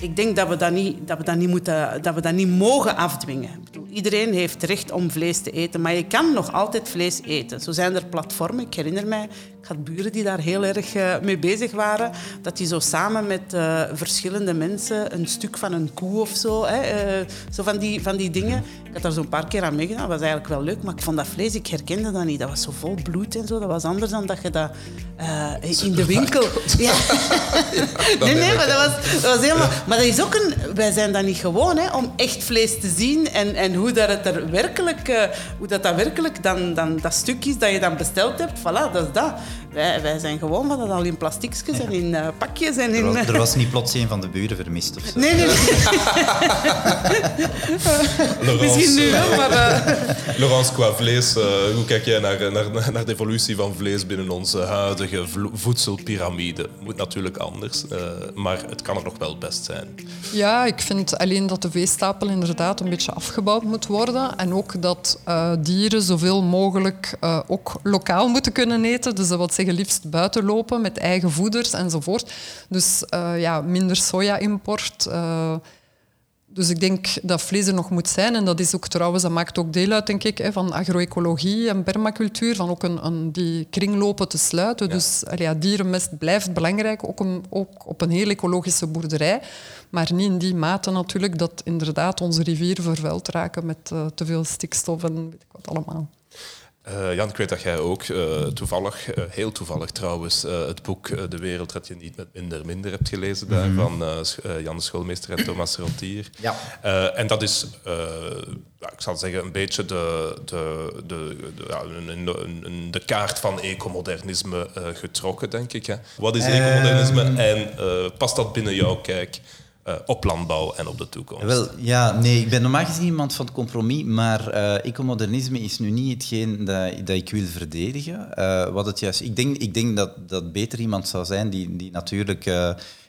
ik 0.00 0.16
denk 0.16 0.36
dat 0.36 0.48
we 0.48 0.56
dat 0.56 0.72
niet, 0.72 1.08
dat 1.08 1.18
we 1.18 1.24
dat 1.24 1.36
niet, 1.36 1.48
moeten, 1.48 2.02
dat 2.02 2.14
we 2.14 2.20
dat 2.20 2.32
niet 2.32 2.48
mogen 2.48 2.96
afdwingen. 2.96 3.50
Iedereen 3.94 4.32
heeft 4.34 4.62
recht 4.62 4.92
om 4.92 5.10
vlees 5.10 5.40
te 5.40 5.50
eten, 5.50 5.80
maar 5.80 5.94
je 5.94 6.06
kan 6.06 6.32
nog 6.32 6.52
altijd 6.52 6.88
vlees 6.88 7.20
eten. 7.24 7.60
Zo 7.60 7.72
zijn 7.72 7.94
er 7.94 8.06
platformen. 8.06 8.66
Ik 8.66 8.74
herinner 8.74 9.06
mij, 9.06 9.28
ik 9.60 9.68
had 9.68 9.84
buren 9.84 10.12
die 10.12 10.22
daar 10.22 10.38
heel 10.38 10.64
erg 10.64 10.94
eh, 10.94 11.14
mee 11.22 11.38
bezig 11.38 11.70
waren, 11.70 12.10
dat 12.42 12.56
die 12.56 12.66
zo 12.66 12.78
samen 12.78 13.26
met 13.26 13.54
eh, 13.54 13.82
verschillende 13.92 14.54
mensen 14.54 15.14
een 15.14 15.26
stuk 15.26 15.58
van 15.58 15.72
een 15.72 15.90
koe 15.94 16.20
of 16.20 16.30
zo, 16.30 16.64
hè, 16.64 16.80
eh, 16.80 17.26
zo 17.50 17.62
van 17.62 17.78
die, 17.78 18.02
van 18.02 18.16
die 18.16 18.30
dingen. 18.30 18.64
Ik 18.84 18.92
had 18.92 19.02
daar 19.02 19.12
zo'n 19.12 19.28
paar 19.28 19.48
keer 19.48 19.62
aan 19.62 19.74
meegedaan. 19.74 20.08
Dat 20.08 20.18
was 20.18 20.20
eigenlijk 20.20 20.48
wel 20.48 20.62
leuk, 20.62 20.82
maar 20.82 20.94
ik 20.94 21.02
vond 21.02 21.16
dat 21.16 21.26
vlees, 21.26 21.54
ik 21.54 21.66
herkende 21.66 22.12
dat 22.12 22.24
niet. 22.24 22.38
Dat 22.38 22.48
was 22.48 22.62
zo 22.62 22.72
vol 22.78 22.96
bloed 23.02 23.36
en 23.36 23.46
zo. 23.46 23.58
Dat 23.58 23.68
was 23.68 23.84
anders 23.84 24.10
dan 24.10 24.26
dat 24.26 24.42
je 24.42 24.50
dat 24.50 24.70
in 25.82 25.94
de 25.94 26.04
winkel... 26.04 26.48
Ja. 26.78 26.92
nee, 28.20 28.34
nee, 28.34 28.54
maar 28.54 28.66
dat 28.66 28.76
was, 28.76 29.12
dat 29.22 29.36
was 29.36 29.46
helemaal... 29.46 29.68
Maar 29.86 29.98
dat 29.98 30.06
is 30.06 30.22
ook 30.22 30.34
een... 30.34 30.74
Wij 30.74 30.92
zijn 30.92 31.12
dat 31.12 31.24
niet 31.24 31.36
gewoon, 31.36 31.76
hè, 31.76 31.96
om 31.96 32.12
echt 32.16 32.44
vlees 32.44 32.80
te 32.80 32.88
zien 32.96 33.28
en, 33.28 33.54
en 33.54 33.74
hoe 33.74 33.83
dat 33.92 34.08
het 34.08 34.26
er 34.26 34.50
werkelijk... 34.50 35.08
eh, 35.08 35.22
hoe 35.58 35.66
dat, 35.66 35.82
dat 35.82 35.94
werkelijk 35.94 36.42
dan, 36.42 36.74
dan 36.74 36.98
dat 37.02 37.14
stuk 37.14 37.44
is 37.44 37.58
dat 37.58 37.70
je 37.70 37.80
dan 37.80 37.96
besteld 37.96 38.38
hebt. 38.38 38.58
Voilà, 38.58 38.92
dat 38.92 39.06
is 39.06 39.12
dat. 39.12 39.34
Wij, 39.74 40.02
wij 40.02 40.18
zijn 40.18 40.38
gewoon 40.38 40.68
van 40.68 40.78
dat 40.78 40.90
al 40.90 41.02
in 41.02 41.16
plastiekjes 41.16 41.78
en 41.78 41.92
in 41.92 42.10
uh, 42.10 42.28
pakjes. 42.38 42.76
En 42.76 42.94
in, 42.94 43.04
er, 43.04 43.12
was, 43.12 43.26
er 43.26 43.38
was 43.38 43.54
niet 43.54 43.70
plots 43.70 43.94
een 43.94 44.08
van 44.08 44.20
de 44.20 44.28
buren 44.28 44.56
vermist 44.56 44.96
of 44.96 45.02
zo. 45.04 45.18
Nee, 45.18 45.34
nee, 45.34 45.46
nee. 48.42 48.60
Misschien 48.60 48.94
nu 48.94 49.10
wel, 49.10 49.36
maar... 49.36 49.50
Uh... 49.50 49.78
Laurence, 50.38 50.72
qua 50.72 50.92
vlees, 50.92 51.36
uh, 51.36 51.44
hoe 51.74 51.84
kijk 51.84 52.04
jij 52.04 52.18
naar, 52.18 52.52
naar, 52.52 52.92
naar 52.92 53.04
de 53.04 53.12
evolutie 53.12 53.56
van 53.56 53.74
vlees 53.76 54.06
binnen 54.06 54.30
onze 54.30 54.60
huidige 54.60 55.24
voedselpiramide? 55.52 56.68
Moet 56.80 56.96
natuurlijk 56.96 57.36
anders, 57.36 57.84
maar 58.34 58.62
het 58.68 58.82
kan 58.82 58.96
er 58.96 59.04
nog 59.04 59.18
wel 59.18 59.38
best 59.38 59.64
zijn. 59.64 59.94
Ja, 60.32 60.64
ik 60.64 60.80
vind 60.80 61.18
alleen 61.18 61.46
dat 61.46 61.62
de 61.62 61.70
veestapel 61.70 62.28
inderdaad 62.28 62.80
een 62.80 62.88
beetje 62.88 63.12
afgebouwd 63.12 63.62
moet 63.62 63.86
worden. 63.86 64.36
En 64.36 64.54
ook 64.54 64.82
dat 64.82 65.18
dieren 65.58 66.02
zoveel 66.02 66.42
mogelijk 66.42 67.18
ook 67.46 67.72
lokaal 67.82 68.28
moeten 68.28 68.52
kunnen 68.52 68.84
eten. 68.84 69.14
Dus 69.14 69.28
dat 69.28 69.38
wil 69.38 69.48
zeggen 69.64 69.84
liefst 69.84 70.10
buiten 70.10 70.44
lopen 70.44 70.80
met 70.80 70.98
eigen 70.98 71.30
voeders 71.30 71.72
enzovoort. 71.72 72.32
Dus 72.68 73.04
uh, 73.14 73.40
ja, 73.40 73.60
minder 73.60 73.96
soja-import. 73.96 75.06
Uh, 75.08 75.54
dus 76.46 76.68
ik 76.68 76.80
denk 76.80 77.06
dat 77.22 77.42
vlees 77.42 77.66
er 77.66 77.74
nog 77.74 77.90
moet 77.90 78.08
zijn. 78.08 78.34
En 78.34 78.44
dat 78.44 78.60
is 78.60 78.74
ook 78.74 78.88
trouwens, 78.88 79.22
dat 79.22 79.32
maakt 79.32 79.58
ook 79.58 79.72
deel 79.72 79.90
uit, 79.90 80.06
denk 80.06 80.24
ik, 80.24 80.48
van 80.52 80.72
agroecologie 80.72 81.68
en 81.68 81.82
permacultuur. 81.82 82.56
Van 82.56 82.70
ook 82.70 82.82
een, 82.82 83.06
een 83.06 83.32
die 83.32 83.66
kringlopen 83.70 84.28
te 84.28 84.38
sluiten. 84.38 84.88
Dus 84.88 85.22
ja, 85.34 85.54
dierenmest 85.54 86.18
blijft 86.18 86.52
belangrijk, 86.52 87.08
ook, 87.08 87.20
een, 87.20 87.44
ook 87.48 87.86
op 87.86 88.00
een 88.00 88.10
heel 88.10 88.28
ecologische 88.28 88.86
boerderij. 88.86 89.40
Maar 89.90 90.12
niet 90.12 90.30
in 90.30 90.38
die 90.38 90.54
mate 90.54 90.90
natuurlijk 90.90 91.38
dat 91.38 91.62
inderdaad 91.64 92.20
onze 92.20 92.42
rivieren 92.42 92.84
vervuild 92.84 93.28
raken 93.28 93.66
met 93.66 93.90
uh, 93.92 94.06
te 94.14 94.26
veel 94.26 94.44
stikstof 94.44 95.04
en 95.04 95.14
weet 95.14 95.42
ik 95.42 95.52
wat 95.52 95.68
allemaal. 95.68 96.08
Uh, 96.88 97.14
Jan, 97.14 97.28
ik 97.28 97.36
weet 97.36 97.48
dat 97.48 97.62
jij 97.62 97.78
ook 97.78 98.08
uh, 98.08 98.42
toevallig, 98.42 99.16
uh, 99.16 99.24
heel 99.28 99.52
toevallig 99.52 99.90
trouwens, 99.90 100.42
het 100.42 100.82
boek 100.82 101.30
De 101.30 101.36
Wereld 101.36 101.72
dat 101.72 101.86
je 101.86 101.96
niet 101.96 102.16
met 102.16 102.26
minder 102.32 102.66
minder 102.66 102.90
hebt 102.90 103.08
gelezen 103.08 103.48
daar, 103.48 103.68
mm 103.68 103.78
-hmm. 103.78 103.98
van 103.98 104.62
Jan 104.62 104.76
de 104.76 104.82
Schoolmeester 104.82 105.38
en 105.38 105.44
Thomas 105.44 105.76
Rottier. 105.76 106.30
Ja. 106.40 106.54
en 107.14 107.26
dat 107.26 107.42
is, 107.42 107.66
ik 108.80 109.00
zal 109.00 109.16
zeggen, 109.16 109.44
een 109.44 109.52
beetje 109.52 109.84
de, 109.84 110.36
de, 110.44 110.92
de, 111.06 111.36
de, 111.56 111.64
ja, 111.68 111.82
een, 111.82 112.26
een, 112.64 112.90
de 112.90 113.04
kaart 113.04 113.38
van 113.38 113.60
ecomodernisme 113.60 114.68
getrokken, 114.94 115.50
denk 115.50 115.72
ik. 115.72 115.86
Hè. 115.86 115.96
Wat 116.16 116.36
is 116.36 116.44
ecomodernisme 116.44 117.42
en 117.42 117.70
past 118.18 118.36
dat 118.36 118.52
binnen 118.52 118.74
jouw 118.74 118.96
kijk? 118.96 119.40
Uh, 119.88 119.94
op 120.06 120.24
landbouw 120.24 120.74
en 120.74 120.86
op 120.86 120.98
de 120.98 121.08
toekomst? 121.08 121.44
Wel, 121.44 121.68
ja, 121.76 122.20
nee, 122.20 122.40
ik 122.40 122.48
ben 122.48 122.62
normaal 122.62 122.84
gezien 122.84 123.04
iemand 123.04 123.34
van 123.34 123.44
het 123.44 123.54
compromis, 123.54 124.04
maar 124.04 124.54
uh, 124.54 124.84
ecomodernisme 124.84 125.60
is 125.60 125.78
nu 125.78 125.90
niet 125.90 126.12
hetgeen 126.12 126.64
dat, 126.64 127.06
dat 127.06 127.16
ik 127.16 127.30
wil 127.30 127.46
verdedigen. 127.46 128.28
Uh, 128.38 128.68
wat 128.68 128.86
het 128.86 129.00
juist, 129.00 129.20
ik 129.20 129.36
denk, 129.36 129.56
ik 129.56 129.74
denk 129.74 129.96
dat, 129.96 130.10
dat 130.28 130.52
beter 130.52 130.80
iemand 130.80 131.08
zou 131.08 131.24
zijn 131.24 131.50
die, 131.50 131.76
die 131.76 131.90
natuurlijk... 131.90 132.44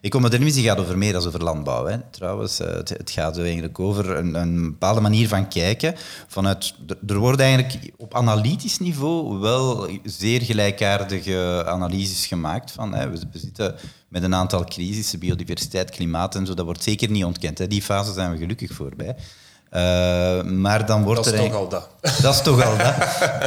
ecomodernisme 0.06 0.62
gaat 0.62 0.78
over 0.78 0.98
meer 0.98 1.14
dan 1.14 1.28
over 1.28 1.44
landbouw. 1.44 1.86
Hè. 1.86 1.98
Trouwens, 2.12 2.58
het, 2.58 2.90
het, 2.90 3.12
gaat 3.12 3.38
eigenlijk 3.38 3.80
over 3.80 4.10
een, 4.10 4.34
een, 4.34 4.62
bepaalde 4.62 5.02
manier 5.02 5.28
van 5.28 5.48
kijken. 5.48 5.96
Vanuit, 6.28 6.74
er 7.08 7.18
worden 7.18 7.46
eigenlijk 7.46 7.92
op 7.98 8.16
analytisch 8.16 8.80
niveau 8.80 9.40
wel 9.40 9.90
zeer 10.04 10.42
gelijkaardige 10.42 11.64
analyses 11.68 12.26
gemaakt. 12.26 12.72
Van, 12.72 12.94
hè, 12.94 13.10
we, 13.10 13.20
we 13.32 13.40
zitten 13.40 13.76
met 14.08 14.24
een 14.24 14.36
aantal 14.36 14.64
crisissen, 14.64 15.20
biodiversiteit, 15.20 15.90
klimaat 15.90 16.36
en 16.36 16.46
zo. 16.46 16.54
Dat 16.54 16.66
wordt 16.66 16.84
zeker 16.84 17.10
niet 17.12 17.26
ontkend. 17.26 17.58
Hè. 17.58 17.68
Die 17.68 17.82
fase 17.82 18.14
zijn 18.14 18.32
we 18.32 18.38
gelukkig 18.38 18.74
voorbij. 18.74 19.16
Uh, 19.76 20.44
maar 20.44 20.86
dan 20.86 21.04
wordt 21.04 21.24
dat 21.24 21.34
is 21.34 21.40
er 21.40 21.46
toch 21.46 21.56
al 21.56 21.70
dat. 21.70 21.90
Dat 22.22 22.34
is 22.34 22.42
toch 22.42 22.64
al 22.64 22.78
dat. 22.78 22.96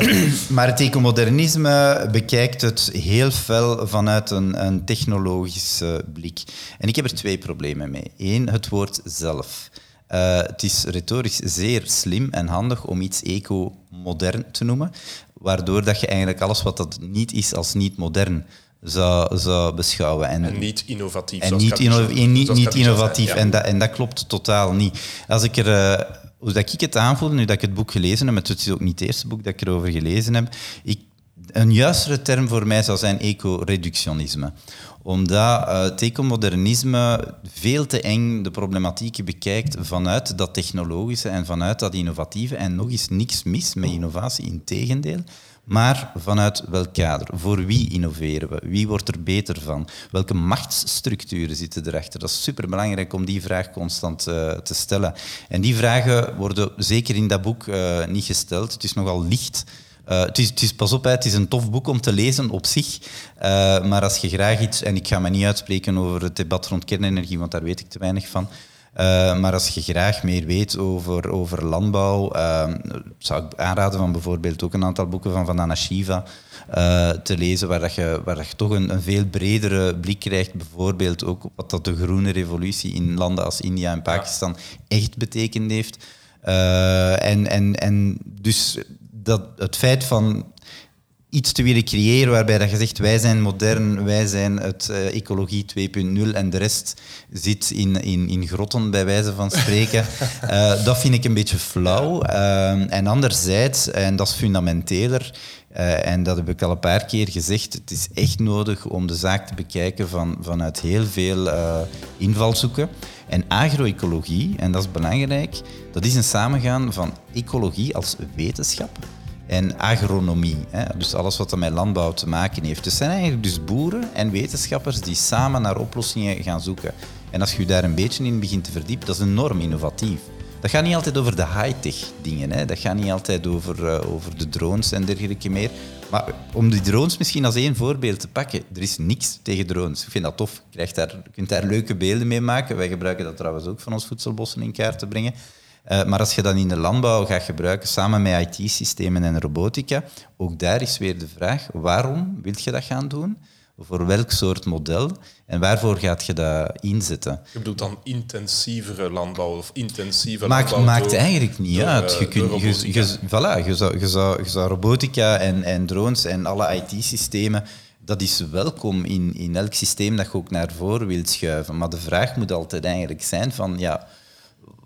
maar 0.57 0.67
het 0.67 0.81
ecomodernisme 0.81 2.09
bekijkt 2.13 2.61
het 2.61 2.91
heel 2.93 3.31
fel 3.31 3.87
vanuit 3.87 4.31
een, 4.31 4.65
een 4.67 4.85
technologische 4.85 6.05
blik. 6.13 6.43
En 6.79 6.89
ik 6.89 6.97
heb 6.97 7.05
er 7.05 7.15
twee 7.15 7.39
problemen 7.39 7.91
mee. 7.91 8.13
Eén, 8.19 8.49
het 8.49 8.69
woord 8.69 9.01
zelf. 9.05 9.71
Uh, 10.11 10.37
het 10.37 10.63
is 10.63 10.85
retorisch 10.85 11.37
zeer 11.37 11.83
slim 11.85 12.29
en 12.31 12.47
handig 12.47 12.85
om 12.85 13.01
iets 13.01 13.23
eco-modern 13.23 14.45
te 14.51 14.65
noemen, 14.65 14.93
waardoor 15.33 15.85
dat 15.85 16.01
je 16.01 16.07
eigenlijk 16.07 16.41
alles 16.41 16.63
wat 16.63 16.77
dat 16.77 16.99
niet 17.01 17.33
is 17.33 17.55
als 17.55 17.75
niet 17.75 17.97
modern 17.97 18.47
zou, 18.83 19.39
zou 19.39 19.75
beschouwen. 19.75 20.29
En, 20.29 20.45
en 20.45 20.59
niet 20.59 20.85
innovatief. 20.87 21.43
En 21.43 21.57
niet, 21.57 21.79
inno 21.79 22.07
niet, 22.09 22.55
niet 22.55 22.75
innovatief. 22.75 23.35
En, 23.35 23.51
dat, 23.51 23.65
en 23.65 23.79
dat 23.79 23.91
klopt 23.91 24.29
totaal 24.29 24.73
niet. 24.73 25.01
Als 25.29 25.43
ik 25.43 25.57
er, 25.57 25.67
uh, 25.67 26.05
hoe 26.39 26.53
dat 26.53 26.73
ik 26.73 26.81
het 26.81 26.97
aanvoel, 26.97 27.31
nu 27.31 27.45
dat 27.45 27.57
ik 27.57 27.63
het 27.63 27.75
boek 27.75 27.91
gelezen 27.91 28.27
heb, 28.27 28.37
het 28.37 28.61
is 28.61 28.71
ook 28.71 28.81
niet 28.81 28.99
het 28.99 29.09
eerste 29.09 29.27
boek 29.27 29.45
dat 29.45 29.53
ik 29.53 29.61
erover 29.61 29.91
gelezen 29.91 30.35
heb, 30.35 30.55
ik, 30.83 31.01
een 31.53 31.73
juistere 31.73 32.23
term 32.23 32.49
voor 32.49 32.67
mij 32.67 32.83
zou 32.83 32.99
zijn 32.99 33.21
eco-reductionisme 33.21 34.53
omdat 35.09 35.69
uh, 35.69 35.83
het 35.83 36.03
ecomodernisme 36.03 37.35
veel 37.53 37.87
te 37.87 38.01
eng 38.01 38.43
de 38.43 38.51
problematieken 38.51 39.25
bekijkt 39.25 39.77
vanuit 39.81 40.39
dat 40.39 40.55
technologische 40.55 41.29
en 41.29 41.47
vanuit 41.47 41.79
dat 41.79 41.95
innovatieve. 41.95 42.57
En 42.57 42.75
nog 42.75 42.91
eens 42.91 43.09
niks 43.09 43.43
mis 43.43 43.75
met 43.75 43.91
innovatie, 43.91 44.45
in 44.45 44.65
tegendeel. 44.65 45.19
Maar 45.69 46.13
vanuit 46.17 46.63
welk 46.69 46.93
kader? 46.95 47.29
Voor 47.33 47.67
wie 47.67 47.91
innoveren 47.91 48.49
we? 48.49 48.61
Wie 48.63 48.89
wordt 48.89 49.09
er 49.09 49.23
beter 49.23 49.61
van? 49.61 49.89
Welke 50.11 50.35
machtsstructuren 50.35 51.57
zitten 51.57 51.87
erachter? 51.87 52.21
Dat 52.21 52.29
is 52.29 52.43
superbelangrijk 52.43 53.13
om 53.13 53.25
die 53.25 53.43
vraag 53.43 53.71
constant 53.71 54.27
uh, 54.29 54.51
te 54.51 54.75
stellen. 54.75 55.15
En 55.49 55.61
die 55.61 55.77
vragen 55.77 56.37
worden 56.37 56.71
zeker 56.77 57.15
in 57.15 57.29
dat 57.29 57.43
boek 57.43 57.67
uh, 57.67 58.07
niet 58.07 58.25
gesteld. 58.25 58.73
Het 58.73 58.85
is 58.85 58.93
nogal 58.93 59.25
licht. 59.25 59.65
Uh, 60.09 60.21
het, 60.21 60.39
is, 60.39 60.49
het, 60.49 60.63
is, 60.63 60.75
pas 60.75 60.93
op, 60.93 61.05
het 61.05 61.25
is 61.25 61.35
een 61.35 61.49
tof 61.49 61.71
boek 61.71 61.87
om 61.87 62.01
te 62.01 62.13
lezen 62.13 62.51
op 62.51 62.67
zich. 62.67 62.99
maar 63.89 64.03
als 64.03 64.17
je 64.17 64.29
graag 64.29 64.61
iets, 64.61 64.83
en 64.83 64.97
ik 64.97 65.09
ga 65.09 65.19
me 65.19 65.31
niet 65.31 65.45
uitspreken 65.45 65.99
over 65.99 66.23
het 66.23 66.37
debat 66.37 66.67
rond 66.67 66.85
kernenergie, 66.85 67.39
want 67.39 67.51
daar 67.51 67.63
weet 67.63 67.81
ik 67.81 67.89
te 67.89 67.99
weinig 67.99 68.29
van. 68.29 68.49
Uh, 69.01 69.39
maar 69.39 69.53
als 69.53 69.69
je 69.69 69.83
graag 69.83 70.23
meer 70.23 70.45
weet 70.45 70.79
over, 70.79 71.31
over 71.31 71.65
landbouw, 71.65 72.37
uh, 72.37 72.75
zou 73.19 73.45
ik 73.45 73.55
aanraden 73.61 73.99
van 73.99 74.13
bijvoorbeeld 74.13 74.63
ook 74.63 74.75
een 74.75 74.85
aantal 74.85 75.07
boeken 75.07 75.33
van 75.33 75.47
Vandana 75.47 75.75
Shiva 75.75 76.25
uh, 76.75 77.11
te 77.11 77.39
lezen, 77.39 77.69
waar, 77.69 77.81
dat 77.81 77.95
je, 77.95 78.21
waar 78.25 78.35
dat 78.35 78.49
je 78.49 78.57
toch 78.57 78.71
een, 78.71 78.91
een, 78.91 79.03
veel 79.03 79.25
bredere 79.25 79.97
blik 79.97 80.19
krijgt, 80.19 80.55
bijvoorbeeld 80.55 81.25
ook 81.25 81.45
op 81.45 81.53
wat 81.55 81.71
dat 81.71 81.85
de 81.85 81.97
groene 81.97 82.31
revolutie 82.31 82.95
in 82.95 83.15
landen 83.15 83.45
als 83.45 83.61
India 83.61 83.93
en 83.93 84.03
Pakistan 84.03 84.57
echt 84.89 85.17
betekend 85.17 85.71
heeft. 85.71 86.05
en, 86.41 87.47
en, 87.47 87.75
en 87.75 88.19
dus 88.25 88.79
dat, 89.11 89.43
het 89.57 89.77
feit 89.77 90.05
van 90.05 90.53
iets 91.31 91.53
te 91.53 91.63
willen 91.63 91.85
creëren 91.85 92.33
waarbij 92.33 92.59
dat 92.59 92.71
je 92.71 92.77
zegt 92.77 92.99
wij 92.99 93.19
zijn 93.19 93.43
modern, 93.43 94.05
wij 94.05 94.27
zijn 94.27 94.57
het 94.57 94.89
uh, 94.91 95.15
ecologie 95.15 95.65
2.0 95.95 96.35
en 96.35 96.51
de 96.51 96.57
rest 96.57 97.01
zit 97.33 97.71
in, 97.71 98.03
in, 98.03 98.29
in 98.29 98.47
grotten 98.47 98.91
bij 98.91 99.05
wijze 99.05 99.33
van 99.33 99.51
spreken. 99.51 100.05
uh, 100.45 100.85
dat 100.85 100.99
vind 100.99 101.15
ik 101.15 101.25
een 101.25 101.35
beetje 101.35 101.59
flauw. 101.59 102.23
Uh, 102.25 102.93
en 102.93 103.07
anderzijds, 103.07 103.91
en 103.91 104.17
dat 104.17 104.29
is 104.29 104.35
fundamenteler, 104.35 105.39
en 106.03 106.23
dat 106.23 106.37
heb 106.37 106.49
ik 106.49 106.63
al 106.63 106.71
een 106.71 106.79
paar 106.79 107.05
keer 107.05 107.29
gezegd, 107.29 107.73
het 107.73 107.91
is 107.91 108.09
echt 108.15 108.39
nodig 108.39 108.87
om 108.87 109.07
de 109.07 109.15
zaak 109.15 109.47
te 109.47 109.55
bekijken 109.55 110.09
van, 110.09 110.37
vanuit 110.41 110.81
heel 110.81 111.07
veel 111.07 111.51
invalshoeken. 112.17 112.89
En 113.29 113.45
agroecologie, 113.49 114.55
en 114.57 114.73
dat 114.73 114.83
is 114.83 114.91
belangrijk, 114.91 115.61
dat 115.93 116.05
is 116.05 116.15
een 116.15 116.25
samengaan 116.25 116.93
van 116.93 117.13
ecologie 117.33 117.97
als 117.97 118.17
wetenschap 118.35 118.99
en 119.49 119.79
agronomie. 119.79 120.59
Hè? 120.71 120.85
Dus 120.99 121.15
alles 121.15 121.37
wat 121.37 121.53
er 121.53 121.59
met 121.59 121.73
landbouw 121.73 122.13
te 122.13 122.29
maken 122.29 122.65
heeft. 122.65 122.85
Dus 122.85 122.97
zijn 122.97 123.11
eigenlijk 123.11 123.43
dus 123.43 123.65
boeren 123.65 124.15
en 124.15 124.31
wetenschappers 124.31 125.01
die 125.01 125.15
samen 125.15 125.63
naar 125.63 125.77
oplossingen 125.77 126.43
gaan 126.43 126.61
zoeken. 126.61 126.95
En 127.31 127.41
als 127.41 127.57
je 127.57 127.67
daar 127.67 127.85
een 127.85 127.95
beetje 127.95 128.25
in 128.25 128.41
begint 128.41 128.65
te 128.65 128.73
verdiepen, 128.73 129.07
dat 129.07 129.17
is 129.17 129.23
enorm 129.23 129.61
innovatief. 129.61 130.21
Dat 130.61 130.71
gaat 130.71 130.85
niet 130.85 130.95
altijd 130.95 131.19
over 131.19 131.37
de 131.37 131.47
high-tech 131.47 131.97
dingen. 132.23 132.53
Hè? 132.53 132.65
Dat 132.65 132.79
gaat 132.79 132.97
niet 132.97 133.11
altijd 133.11 133.47
over, 133.47 133.85
uh, 133.85 134.13
over 134.13 134.39
de 134.39 134.49
drones 134.49 134.93
en 134.93 135.05
dergelijke 135.05 135.51
meer. 135.51 135.71
Maar 136.11 136.25
om 136.53 136.71
die 136.71 136.81
drones 136.81 137.19
misschien 137.19 137.45
als 137.45 137.55
één 137.55 137.77
voorbeeld 137.77 138.21
te 138.21 138.29
pakken, 138.29 138.63
er 138.75 138.83
is 138.83 138.99
niks 138.99 139.39
tegen 139.43 139.67
drones. 139.67 140.05
Ik 140.05 140.11
vind 140.11 140.25
dat 140.25 140.37
tof. 140.37 140.63
Je, 140.71 140.89
daar, 140.95 141.09
je 141.09 141.31
kunt 141.31 141.49
daar 141.49 141.65
leuke 141.65 141.95
beelden 141.95 142.27
mee 142.27 142.41
maken. 142.41 142.77
Wij 142.77 142.89
gebruiken 142.89 143.25
dat 143.25 143.37
trouwens 143.37 143.67
ook 143.67 143.81
van 143.81 143.93
ons 143.93 144.07
voedselbossen 144.07 144.63
in 144.63 144.73
kaart 144.73 144.99
te 144.99 145.07
brengen. 145.07 145.35
Uh, 145.89 146.05
maar 146.05 146.19
als 146.19 146.35
je 146.35 146.43
dat 146.43 146.57
in 146.57 146.69
de 146.69 146.77
landbouw 146.77 147.25
gaat 147.25 147.43
gebruiken 147.43 147.89
samen 147.89 148.23
met 148.23 148.59
IT-systemen 148.59 149.25
en 149.25 149.41
robotica, 149.41 150.05
ook 150.37 150.59
daar 150.59 150.83
is 150.83 150.99
weer 150.99 151.19
de 151.19 151.29
vraag, 151.29 151.69
waarom 151.73 152.39
wil 152.43 152.55
je 152.57 152.71
dat 152.71 152.85
gaan 152.85 153.09
doen? 153.09 153.39
Voor 153.81 154.07
welk 154.07 154.31
soort 154.31 154.65
model? 154.65 155.11
En 155.47 155.61
waarvoor 155.61 155.97
gaat 155.97 156.27
je 156.27 156.33
dat 156.33 156.73
inzetten? 156.81 157.41
Je 157.53 157.59
bedoelt 157.59 157.79
dan 157.79 157.99
intensievere 158.05 159.11
landbouw 159.11 159.57
of 159.57 159.71
intensieve 159.73 160.47
maakt, 160.47 160.71
landbouw? 160.71 160.95
Maakt 160.95 161.15
eigenlijk 161.15 161.59
niet 161.59 161.81
uit. 161.81 162.17
Je, 162.19 162.29
kunt, 162.29 162.61
je, 162.61 162.93
je, 162.93 163.19
voilà, 163.27 163.67
je, 163.67 163.75
zou, 163.77 163.99
je, 163.99 164.09
zou, 164.09 164.43
je 164.43 164.49
zou 164.49 164.69
robotica 164.69 165.37
en, 165.37 165.63
en 165.63 165.87
drones 165.87 166.25
en 166.25 166.47
alle 166.47 166.75
IT-systemen 166.75 167.65
dat 168.09 168.23
is 168.23 168.41
welkom 168.51 169.05
in, 169.05 169.35
in 169.35 169.57
elk 169.57 169.75
systeem 169.75 170.17
dat 170.17 170.27
je 170.27 170.35
ook 170.35 170.51
naar 170.51 170.73
voren 170.77 171.07
wilt 171.07 171.29
schuiven. 171.29 171.77
Maar 171.77 171.89
de 171.89 171.97
vraag 171.97 172.37
moet 172.37 172.53
altijd 172.53 172.85
eigenlijk 172.85 173.23
zijn 173.23 173.53
van, 173.53 173.79
ja, 173.79 174.07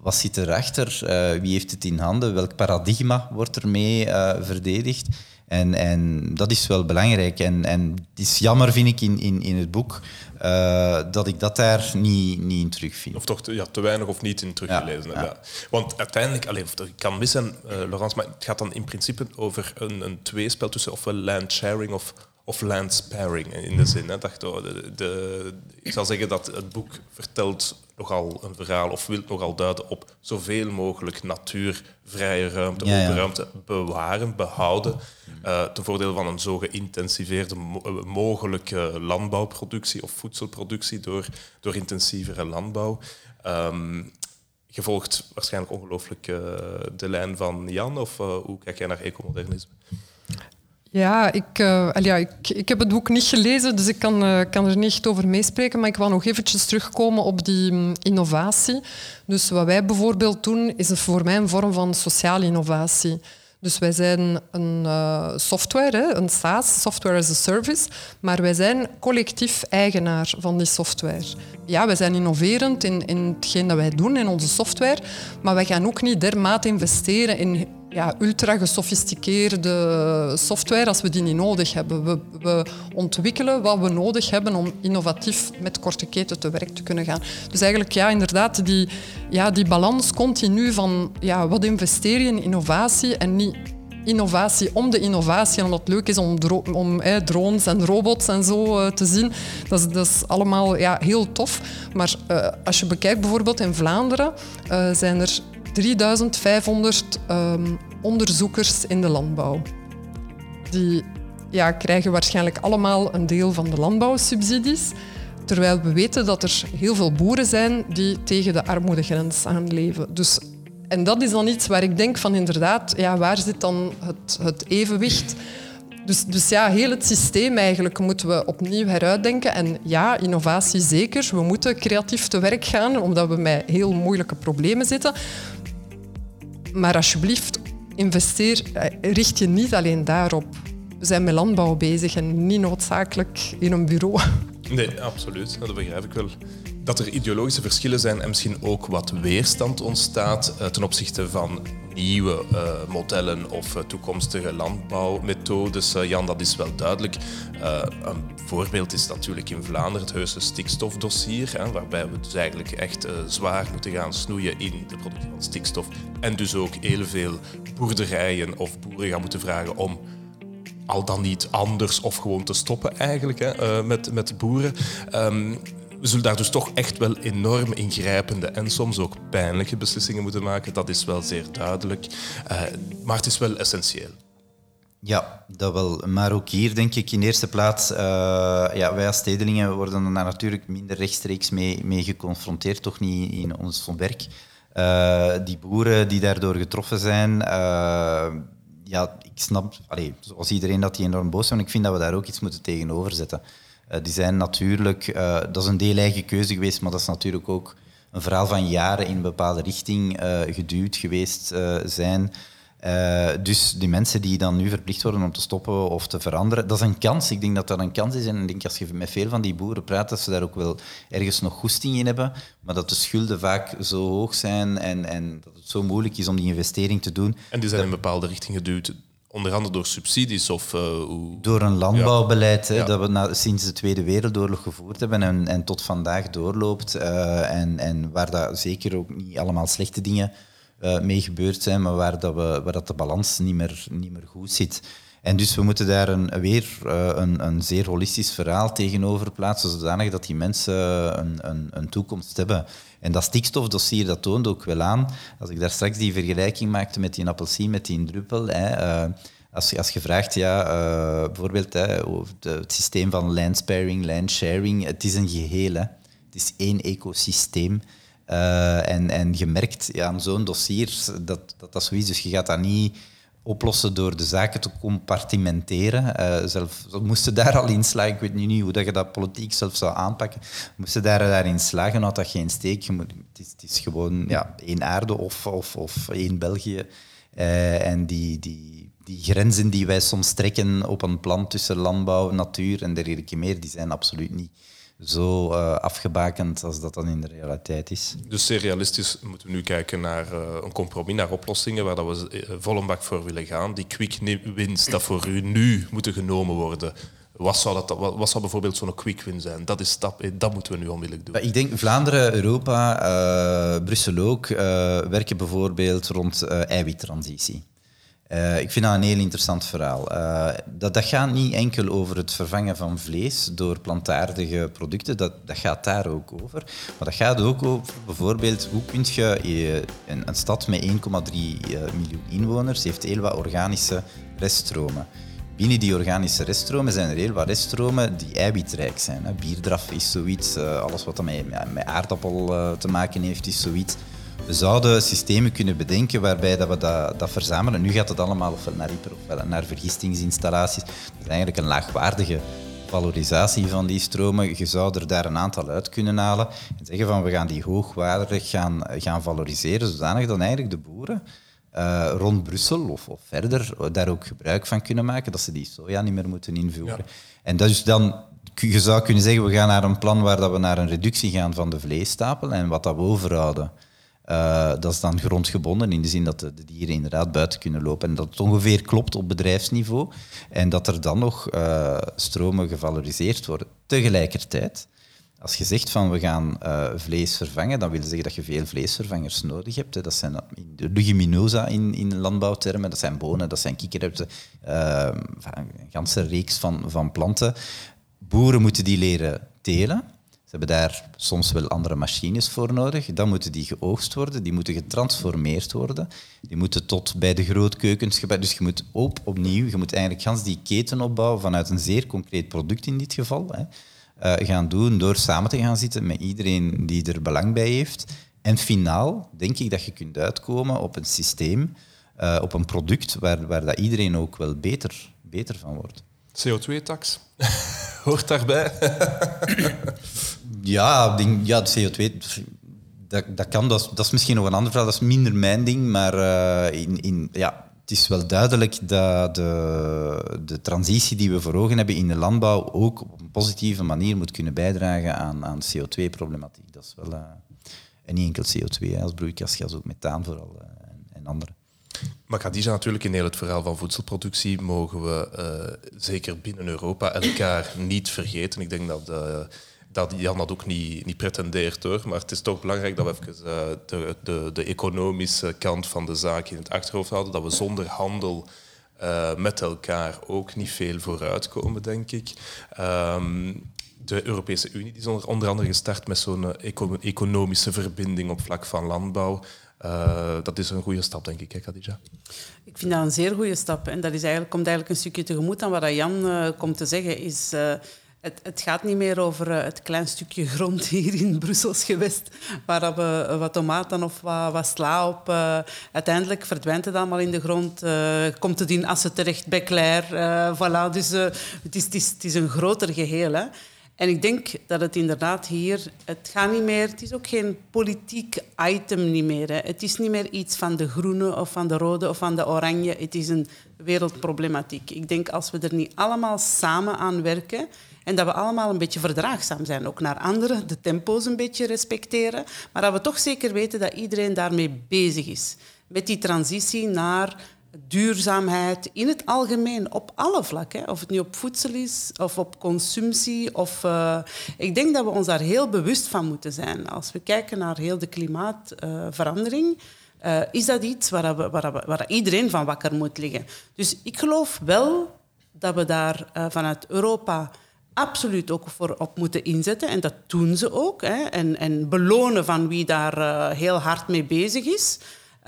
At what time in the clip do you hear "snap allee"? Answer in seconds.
199.34-200.14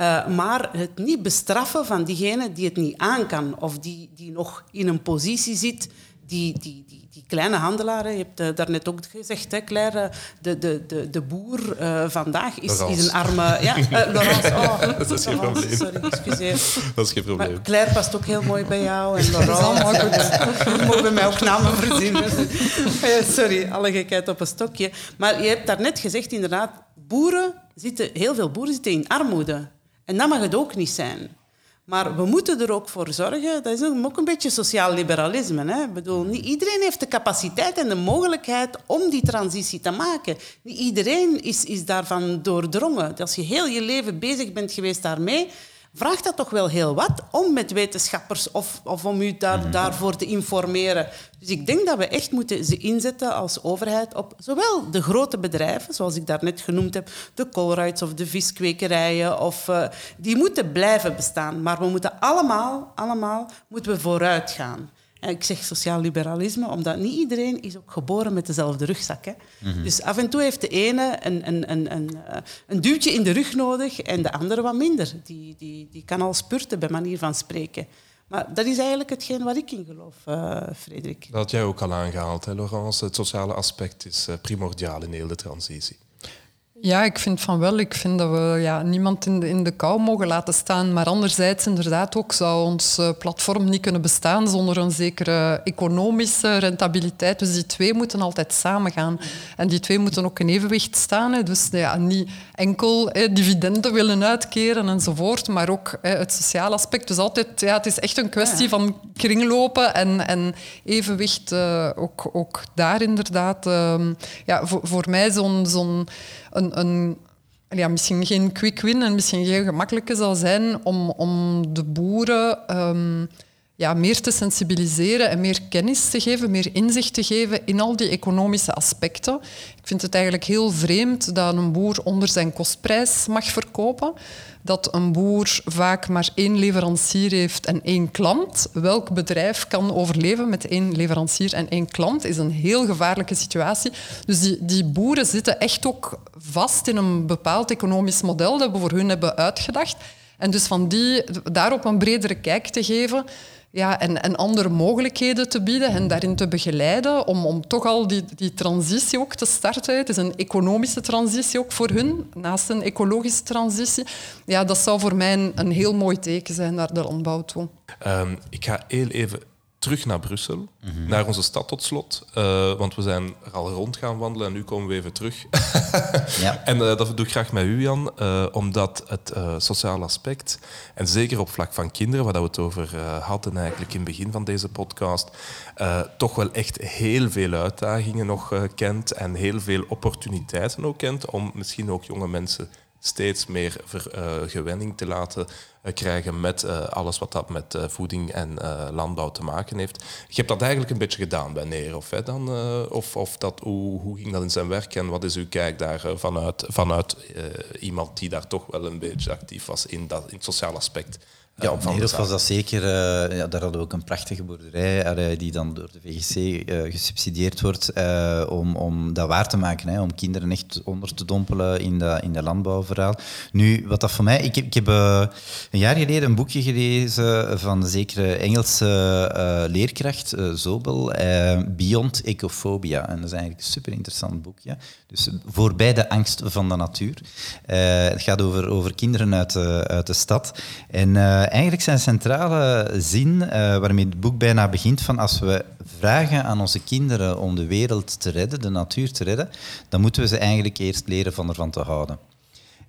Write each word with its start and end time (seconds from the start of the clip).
Uh, 0.01 0.26
maar 0.28 0.68
het 0.76 0.99
niet 0.99 1.22
bestraffen 1.22 1.86
van 1.86 2.05
diegene 2.05 2.53
die 2.53 2.64
het 2.64 2.76
niet 2.76 2.97
aan 2.97 3.26
kan 3.26 3.61
of 3.61 3.78
die, 3.78 4.11
die 4.14 4.30
nog 4.30 4.64
in 4.70 4.88
een 4.88 5.03
positie 5.03 5.57
zit 5.57 5.88
die, 6.26 6.59
die, 6.59 6.84
die, 6.88 7.03
die 7.14 7.24
kleine 7.26 7.56
handelaren, 7.56 8.12
je 8.12 8.18
hebt 8.18 8.40
uh, 8.40 8.48
daarnet 8.54 8.88
ook 8.88 8.98
gezegd, 9.10 9.52
hè, 9.52 9.64
Claire, 9.64 10.10
de, 10.40 10.58
de, 10.58 10.86
de, 10.86 11.10
de 11.10 11.20
boer 11.20 11.60
uh, 11.80 12.08
vandaag 12.08 12.58
is, 12.58 12.80
is 12.80 13.04
een 13.04 13.12
arme... 13.12 13.58
Ja, 13.60 13.76
uh, 13.76 13.90
Laurence, 14.12 14.48
oh, 14.48 14.80
dat 14.98 15.10
is 15.10 15.24
geen 15.24 15.38
probleem. 15.38 15.76
Sorry, 15.76 16.00
excuseer. 16.00 16.60
Dat 16.94 17.06
is 17.06 17.12
geen 17.12 17.24
probleem. 17.24 17.52
Maar 17.52 17.62
Claire 17.62 17.92
past 17.92 18.16
ook 18.16 18.24
heel 18.24 18.42
mooi 18.42 18.64
bij 18.64 18.82
jou 18.82 19.18
en 19.18 19.30
Laurence. 19.32 19.70
Je 20.78 20.84
mag 20.86 21.02
bij 21.02 21.10
mij 21.10 21.26
ook 21.26 21.40
namen 21.40 21.76
verzinnen. 21.76 22.30
sorry, 23.24 23.68
alle 23.70 23.92
gekheid 23.92 24.28
op 24.28 24.40
een 24.40 24.46
stokje. 24.46 24.90
Maar 25.16 25.42
je 25.42 25.48
hebt 25.48 25.66
daarnet 25.66 25.98
gezegd, 25.98 26.32
inderdaad, 26.32 26.70
boeren 26.94 27.54
zitten, 27.74 28.10
heel 28.12 28.34
veel 28.34 28.50
boeren 28.50 28.72
zitten 28.72 28.92
in 28.92 29.08
armoede. 29.08 29.68
En 30.04 30.16
dat 30.16 30.28
mag 30.28 30.40
het 30.40 30.54
ook 30.54 30.74
niet 30.74 30.90
zijn. 30.90 31.28
Maar 31.85 32.16
we 32.16 32.24
moeten 32.24 32.61
er 32.61 32.72
ook 32.72 32.89
voor 32.89 33.12
zorgen, 33.12 33.62
dat 33.62 33.72
is 33.72 33.82
ook 33.82 34.16
een 34.16 34.24
beetje 34.24 34.51
sociaal 34.51 34.93
liberalisme. 34.93 35.72
Hè? 35.72 35.82
Ik 35.82 35.93
bedoel, 35.93 36.22
niet 36.22 36.45
iedereen 36.45 36.80
heeft 36.80 37.01
de 37.01 37.09
capaciteit 37.09 37.78
en 37.78 37.89
de 37.89 37.95
mogelijkheid 37.95 38.76
om 38.87 39.11
die 39.11 39.22
transitie 39.22 39.80
te 39.80 39.91
maken. 39.91 40.37
Niet 40.62 40.78
iedereen 40.78 41.43
is, 41.43 41.64
is 41.64 41.85
daarvan 41.85 42.43
doordrongen. 42.43 43.16
Als 43.16 43.35
je 43.35 43.43
heel 43.43 43.66
je 43.66 43.80
leven 43.80 44.18
bezig 44.18 44.53
bent 44.53 44.72
geweest 44.72 45.03
daarmee, 45.03 45.49
vraagt 45.95 46.24
dat 46.24 46.36
toch 46.36 46.51
wel 46.51 46.68
heel 46.68 46.95
wat 46.95 47.22
om 47.30 47.53
met 47.53 47.72
wetenschappers 47.72 48.51
of, 48.51 48.80
of 48.84 49.05
om 49.05 49.20
u 49.20 49.36
daar, 49.36 49.70
daarvoor 49.70 50.16
te 50.16 50.24
informeren. 50.24 51.09
Dus 51.38 51.49
ik 51.49 51.66
denk 51.66 51.86
dat 51.86 51.99
we 51.99 52.09
echt 52.09 52.30
moeten 52.30 52.64
ze 52.64 52.76
inzetten 52.76 53.34
als 53.34 53.62
overheid 53.62 54.14
op 54.14 54.34
zowel 54.38 54.90
de 54.90 55.03
grote 55.03 55.38
bedrijven, 55.38 55.95
zoals 55.95 56.16
ik 56.16 56.26
daarnet 56.26 56.61
genoemd 56.61 56.95
heb, 56.95 57.09
de 57.34 57.49
Colrights 57.49 58.03
of 58.03 58.14
de 58.14 58.26
viskwekerijen, 58.26 59.40
of, 59.40 59.68
uh, 59.68 59.86
die 60.16 60.36
moeten 60.36 60.72
blijven 60.72 61.16
bestaan. 61.16 61.62
Maar 61.62 61.78
we 61.78 61.86
moeten 61.86 62.20
allemaal, 62.20 62.92
allemaal 62.95 63.51
moeten 63.68 63.92
we 63.92 64.01
vooruit 64.01 64.51
gaan. 64.51 64.90
Ik 65.29 65.45
zeg 65.45 65.64
sociaal 65.64 66.01
liberalisme, 66.01 66.68
omdat 66.68 66.99
niet 66.99 67.14
iedereen 67.14 67.61
is 67.61 67.77
ook 67.77 67.91
geboren 67.91 68.33
met 68.33 68.47
dezelfde 68.47 68.85
rugzak. 68.85 69.25
Hè. 69.25 69.33
Mm 69.59 69.83
Dus 69.83 70.03
af 70.03 70.18
en 70.18 70.31
toe 70.31 70.43
heeft 70.43 70.61
de 70.61 70.68
ene 70.68 71.18
een, 71.22 71.49
een, 71.49 71.70
een, 71.70 71.93
een, 71.93 72.16
eh, 72.27 72.41
een 72.66 72.81
duwtje 72.81 73.11
in 73.11 73.22
de 73.22 73.31
rug 73.31 73.55
nodig 73.55 74.01
en 74.01 74.22
de 74.22 74.33
andere 74.33 74.62
wat 74.62 74.75
minder. 74.75 75.12
Die, 75.25 75.55
die, 75.59 75.89
die 75.91 76.05
kan 76.05 76.20
al 76.20 76.35
spurten, 76.35 76.79
bij 76.79 76.89
manier 76.89 77.18
van 77.18 77.35
spreken. 77.35 77.87
Maar 78.27 78.55
dat 78.55 78.66
is 78.66 78.79
eigenlijk 78.79 79.11
hetgeen 79.11 79.45
waar 79.45 79.57
ik 79.57 79.70
in 79.70 79.85
geloof, 79.85 80.14
uh, 80.29 80.62
Frederik. 80.77 81.27
Dat 81.31 81.41
had 81.41 81.51
jij 81.51 81.62
ook 81.62 81.83
al 81.83 81.93
aangehaald, 81.93 82.45
hè, 82.45 82.55
Laurence. 82.55 83.05
Het 83.05 83.14
sociale 83.14 83.55
aspect 83.55 84.07
is 84.07 84.29
uh, 84.29 84.35
primordiaal 84.43 85.03
in 85.03 85.12
heel 85.12 85.27
de 85.27 85.35
transitie. 85.35 85.99
Ja, 86.81 87.05
ik 87.05 87.18
vind 87.18 87.41
van 87.41 87.59
wel. 87.59 87.79
Ik 87.79 87.95
vind 87.95 88.18
dat 88.18 88.31
we 88.31 88.59
ja, 88.61 88.83
niemand 88.83 89.27
in 89.27 89.41
de, 89.41 89.49
in 89.49 89.62
de 89.64 89.70
kou 89.70 90.01
mogen 90.01 90.27
laten 90.27 90.55
staan. 90.55 90.93
Maar 90.93 91.07
anderzijds 91.07 91.66
inderdaad 91.66 92.16
ook 92.16 92.33
zou 92.33 92.64
ons 92.64 92.99
uh, 92.99 93.09
platform 93.18 93.68
niet 93.68 93.81
kunnen 93.81 94.03
bestaan 94.03 94.49
zonder 94.49 94.77
een 94.77 94.91
zekere 94.91 95.61
economische 95.64 96.57
rentabiliteit. 96.57 97.39
Dus 97.39 97.55
die 97.55 97.66
twee 97.66 97.95
moeten 97.95 98.20
altijd 98.20 98.53
samengaan. 98.53 99.20
En 99.57 99.68
die 99.68 99.81
twee 99.81 99.99
moeten 99.99 100.25
ook 100.25 100.41
in 100.41 100.49
evenwicht 100.49 100.97
staan. 100.97 101.43
Dus 101.45 101.68
ja, 101.70 101.97
niet 101.97 102.31
enkel 102.55 103.12
dividenden 103.33 103.93
willen 103.93 104.25
uitkeren 104.25 104.89
enzovoort, 104.89 105.49
maar 105.49 105.68
ook 105.68 105.99
hè, 106.03 106.16
het 106.16 106.33
sociale 106.33 106.75
aspect. 106.75 107.09
Dus 107.09 107.18
altijd, 107.18 107.61
ja, 107.61 107.77
het 107.77 107.87
is 107.87 107.99
echt 107.99 108.18
een 108.18 108.29
kwestie 108.29 108.68
van 108.68 108.97
kringlopen 109.16 109.95
en, 109.95 110.27
en 110.27 110.55
evenwicht 110.85 111.53
uh, 111.53 111.91
ook, 111.95 112.29
ook 112.33 112.62
daar 112.75 113.03
inderdaad. 113.03 113.66
Uh, 113.66 113.95
ja, 114.47 114.66
voor, 114.66 114.81
voor 114.83 115.05
mij 115.09 115.31
zo'n... 115.31 115.66
zo'n 115.66 116.09
een, 116.55 117.16
ja, 117.68 117.88
misschien 117.88 118.26
geen 118.26 118.52
quick 118.52 118.80
win 118.80 119.02
en 119.02 119.14
misschien 119.14 119.46
geen 119.46 119.64
gemakkelijke 119.64 120.14
zal 120.14 120.34
zijn 120.34 120.84
om, 120.84 121.11
om 121.11 121.62
de 121.74 121.84
boeren 121.84 122.78
um, 122.78 123.28
ja, 123.76 123.94
meer 123.94 124.20
te 124.20 124.30
sensibiliseren 124.30 125.30
en 125.30 125.40
meer 125.40 125.62
kennis 125.68 126.09
te 126.11 126.20
geven, 126.20 126.50
meer 126.50 126.68
inzicht 126.72 127.14
te 127.14 127.22
geven 127.22 127.66
in 127.66 127.80
al 127.80 127.96
die 127.96 128.09
economische 128.09 128.72
aspecten. 128.72 129.38
Ik 129.76 129.86
vind 129.86 130.02
het 130.02 130.14
eigenlijk 130.14 130.44
heel 130.44 130.70
vreemd 130.70 131.34
dat 131.34 131.55
een 131.55 131.72
boer 131.72 132.00
onder 132.05 132.28
zijn 132.28 132.52
kostprijs 132.52 133.26
mag 133.26 133.44
verkopen 133.44 134.12
dat 134.64 134.94
een 134.94 135.12
boer 135.12 135.60
vaak 135.64 136.08
maar 136.08 136.28
één 136.34 136.58
leverancier 136.58 137.30
heeft 137.30 137.66
en 137.66 137.82
één 137.82 138.10
klant. 138.10 138.68
Welk 138.72 139.10
bedrijf 139.10 139.66
kan 139.66 139.94
overleven 139.94 140.48
met 140.48 140.66
één 140.68 140.96
leverancier 140.96 141.52
en 141.52 141.68
één 141.68 141.90
klant 141.90 142.24
is 142.24 142.36
een 142.36 142.50
heel 142.50 142.86
gevaarlijke 142.86 143.34
situatie. 143.34 143.92
Dus 144.26 144.40
die, 144.40 144.58
die 144.60 144.84
boeren 144.84 145.26
zitten 145.26 145.60
echt 145.60 145.86
ook 145.86 146.18
vast 146.38 146.86
in 146.88 146.96
een 146.96 147.26
bepaald 147.26 147.70
economisch 147.70 148.22
model 148.22 148.58
dat 148.58 148.70
we 148.70 148.78
voor 148.78 148.90
hun 148.90 149.08
hebben 149.08 149.36
uitgedacht. 149.36 149.96
En 150.38 150.50
dus 150.50 150.66
van 150.66 150.88
die, 150.88 151.24
daarop 151.52 151.84
een 151.84 151.98
bredere 151.98 152.34
kijk 152.34 152.66
te 152.66 152.84
geven, 152.84 153.24
ja, 153.75 154.01
en, 154.01 154.22
en 154.22 154.37
andere 154.37 154.68
mogelijkheden 154.68 155.49
te 155.49 155.62
bieden 155.62 155.89
en 155.89 156.09
daarin 156.09 156.37
te 156.37 156.49
begeleiden 156.49 157.27
om, 157.27 157.47
om 157.47 157.66
toch 157.66 157.87
al 157.87 158.07
die, 158.07 158.25
die 158.35 158.55
transitie 158.55 159.18
ook 159.18 159.35
te 159.35 159.47
starten. 159.47 159.97
Het 159.97 160.09
is 160.09 160.16
een 160.16 160.37
economische 160.37 161.01
transitie 161.01 161.59
ook 161.59 161.72
voor 161.72 161.89
hun, 161.89 162.31
naast 162.35 162.70
een 162.70 162.83
ecologische 162.83 163.43
transitie. 163.43 164.05
Ja, 164.47 164.64
dat 164.64 164.79
zou 164.79 165.01
voor 165.01 165.14
mij 165.14 165.53
een, 165.55 165.70
heel 165.70 165.95
mooi 165.95 166.18
teken 166.18 166.55
zijn 166.55 166.75
naar 166.75 166.93
de 166.93 167.03
landbouw 167.03 167.45
toe. 167.45 167.68
Um, 168.07 168.39
ik 168.51 168.64
ga 168.64 168.85
heel 168.89 169.09
even 169.09 169.41
terug 169.85 170.05
naar 170.07 170.20
Brussel, 170.20 170.57
mm 170.57 170.68
-hmm. 170.80 171.09
naar 171.09 171.26
onze 171.26 171.43
stad 171.43 171.68
tot 171.68 171.82
slot. 171.82 172.26
Uh, 172.39 172.72
want 172.72 172.95
we 172.95 173.03
zijn 173.03 173.35
er 173.45 173.51
al 173.53 173.70
rond 173.70 173.97
gaan 173.97 174.18
wandelen 174.18 174.47
en 174.47 174.53
nu 174.53 174.64
komen 174.64 174.89
we 174.89 174.95
even 174.95 175.12
terug. 175.12 175.45
ja. 176.45 176.62
En 176.64 176.76
uh, 176.76 176.97
dat 176.97 177.16
doe 177.16 177.26
ik 177.26 177.32
graag 177.32 177.53
met 177.53 177.64
u, 177.64 177.80
Jan, 177.80 178.12
uh, 178.18 178.47
omdat 178.53 179.05
het 179.07 179.32
sociale 179.57 180.05
aspect, 180.05 180.59
en 180.95 181.09
zeker 181.09 181.41
op 181.41 181.49
vlak 181.49 181.72
van 181.72 181.91
kinderen, 181.91 182.24
waar 182.24 182.35
we 182.35 182.47
het 182.47 182.59
over 182.59 182.97
hadden 183.20 183.57
eigenlijk 183.57 183.91
in 183.91 184.01
het 184.01 184.09
begin 184.09 184.32
van 184.32 184.45
deze 184.45 184.68
podcast, 184.68 185.30
toch 186.16 186.35
wel 186.35 186.53
echt 186.53 186.80
heel 186.80 187.30
veel 187.30 187.53
uitdagingen 187.53 188.26
nog 188.26 188.68
kent 188.74 189.12
en 189.12 189.35
heel 189.35 189.61
veel 189.61 189.85
opportuniteiten 189.89 190.85
ook 190.85 190.99
kent 190.99 191.30
om 191.30 191.51
misschien 191.55 191.91
ook 191.91 192.05
jonge 192.05 192.28
mensen 192.28 192.68
steeds 193.07 193.46
meer 193.46 193.76
vergewenning 193.84 194.96
te 194.96 195.07
laten 195.07 195.46
krijgen 195.94 196.40
met 196.40 196.62
uh, 196.62 196.80
alles 196.80 197.18
wat 197.18 197.32
dat 197.32 197.50
met 197.50 197.76
voeding 197.88 198.30
en 198.30 198.55
landbouw 198.92 199.30
te 199.30 199.42
maken 199.42 199.78
heeft. 199.78 200.02
Je 200.28 200.34
hebt 200.34 200.48
dat 200.48 200.61
eigenlijk 200.61 200.90
een 200.90 200.98
beetje 200.98 201.22
gedaan 201.22 201.52
bij 201.52 201.64
Neerhof. 201.64 202.11
Hè, 202.11 202.22
dan, 202.22 202.48
of 202.90 203.16
of 203.16 203.36
dat, 203.36 203.61
hoe, 203.61 204.00
hoe 204.00 204.16
ging 204.16 204.32
dat 204.32 204.42
in 204.42 204.50
zijn 204.50 204.68
werk 204.68 204.94
en 204.94 205.09
wat 205.09 205.24
is 205.24 205.36
uw 205.36 205.48
kijk 205.48 205.78
daar 205.78 206.02
vanuit, 206.14 206.64
vanuit 206.68 207.16
iemand 207.80 208.18
die 208.18 208.28
daar 208.28 208.46
toch 208.46 208.66
wel 208.66 208.86
een 208.86 208.98
beetje 208.98 209.30
actief 209.30 209.66
was 209.66 209.86
in, 209.86 210.07
dat, 210.07 210.28
in 210.28 210.34
het 210.34 210.44
sociale 210.44 210.76
aspect? 210.76 211.18
Ja, 211.57 211.70
op 211.70 211.84
Nederland 211.84 212.16
was 212.16 212.28
dat 212.28 212.42
zeker. 212.42 212.82
Uh, 212.82 213.36
ja, 213.36 213.46
daar 213.46 213.61
hadden 213.61 213.80
we 213.80 213.86
ook 213.86 213.92
een 213.92 214.05
prachtige 214.05 214.42
boerderij 214.42 215.30
uh, 215.30 215.38
die 215.38 215.52
dan 215.52 215.74
door 215.74 215.88
de 215.92 216.00
VGC 216.00 216.36
uh, 216.70 216.92
gesubsidieerd 216.92 217.61
wordt 217.61 217.92
om, 218.48 218.76
om 218.76 219.12
dat 219.12 219.28
waar 219.28 219.48
te 219.48 219.57
maken. 219.57 219.88
Hè, 219.88 220.00
om 220.00 220.14
kinderen 220.14 220.50
echt 220.50 220.80
onder 220.84 221.14
te 221.14 221.24
dompelen 221.24 221.80
in 221.80 221.98
dat 221.98 222.22
in 222.22 222.32
de 222.32 222.42
landbouwverhaal. 222.42 223.14
Nu, 223.52 223.84
wat 223.86 224.00
dat 224.00 224.11
voor 224.11 224.24
mij... 224.24 224.40
Ik 224.40 224.55
heb, 224.55 224.64
ik 224.64 224.74
heb 224.74 224.86
een 224.86 225.78
jaar 225.78 225.96
geleden 225.96 226.22
een 226.22 226.34
boekje 226.34 226.62
gelezen 226.62 227.59
van 227.61 227.82
een 227.82 227.88
zekere 227.88 228.36
Engelse 228.36 229.66
leerkracht, 229.70 230.34
Zobel, 230.55 231.12
Beyond 231.68 232.22
Ecophobia. 232.22 233.09
En 233.09 233.16
dat 233.16 233.24
is 233.24 233.32
eigenlijk 233.32 233.61
een 233.61 233.72
super 233.72 233.92
interessant 233.92 234.42
boekje. 234.42 234.76
Dus 235.07 235.28
voorbij 235.46 235.92
de 235.92 236.09
angst 236.09 236.42
van 236.44 236.68
de 236.68 236.76
natuur. 236.76 237.20
het 237.66 238.22
gaat 238.22 238.42
over, 238.42 238.68
over 238.68 238.94
kinderen 238.94 239.34
uit 239.34 239.52
de, 239.52 239.84
uit 239.86 240.07
de 240.07 240.12
stad. 240.12 240.59
En 240.90 241.16
eigenlijk 241.49 241.82
zijn 241.82 241.99
centrale 241.99 242.90
zin, 242.99 243.28
uh, 243.28 243.49
waarmee 243.51 244.05
het 244.05 244.20
boek 244.20 244.38
bijna 244.38 244.68
begint, 244.68 245.01
van 245.01 245.18
als 245.18 245.38
we 245.38 245.64
vragen 245.99 246.45
aan 246.45 246.61
onze 246.61 246.82
kinderen 246.82 247.38
om 247.38 247.55
de 247.55 247.66
wereld 247.66 248.20
te 248.20 248.30
redden, 248.30 248.61
de 248.61 248.68
natuur 248.68 249.12
te 249.12 249.24
redden, 249.24 249.49
dan 249.88 250.01
moeten 250.01 250.22
we 250.22 250.28
ze 250.28 250.38
eigenlijk 250.38 250.78
eerst 250.78 251.09
leren 251.09 251.32
van 251.32 251.49
ervan 251.49 251.70
te 251.70 251.80
houden. 251.80 252.18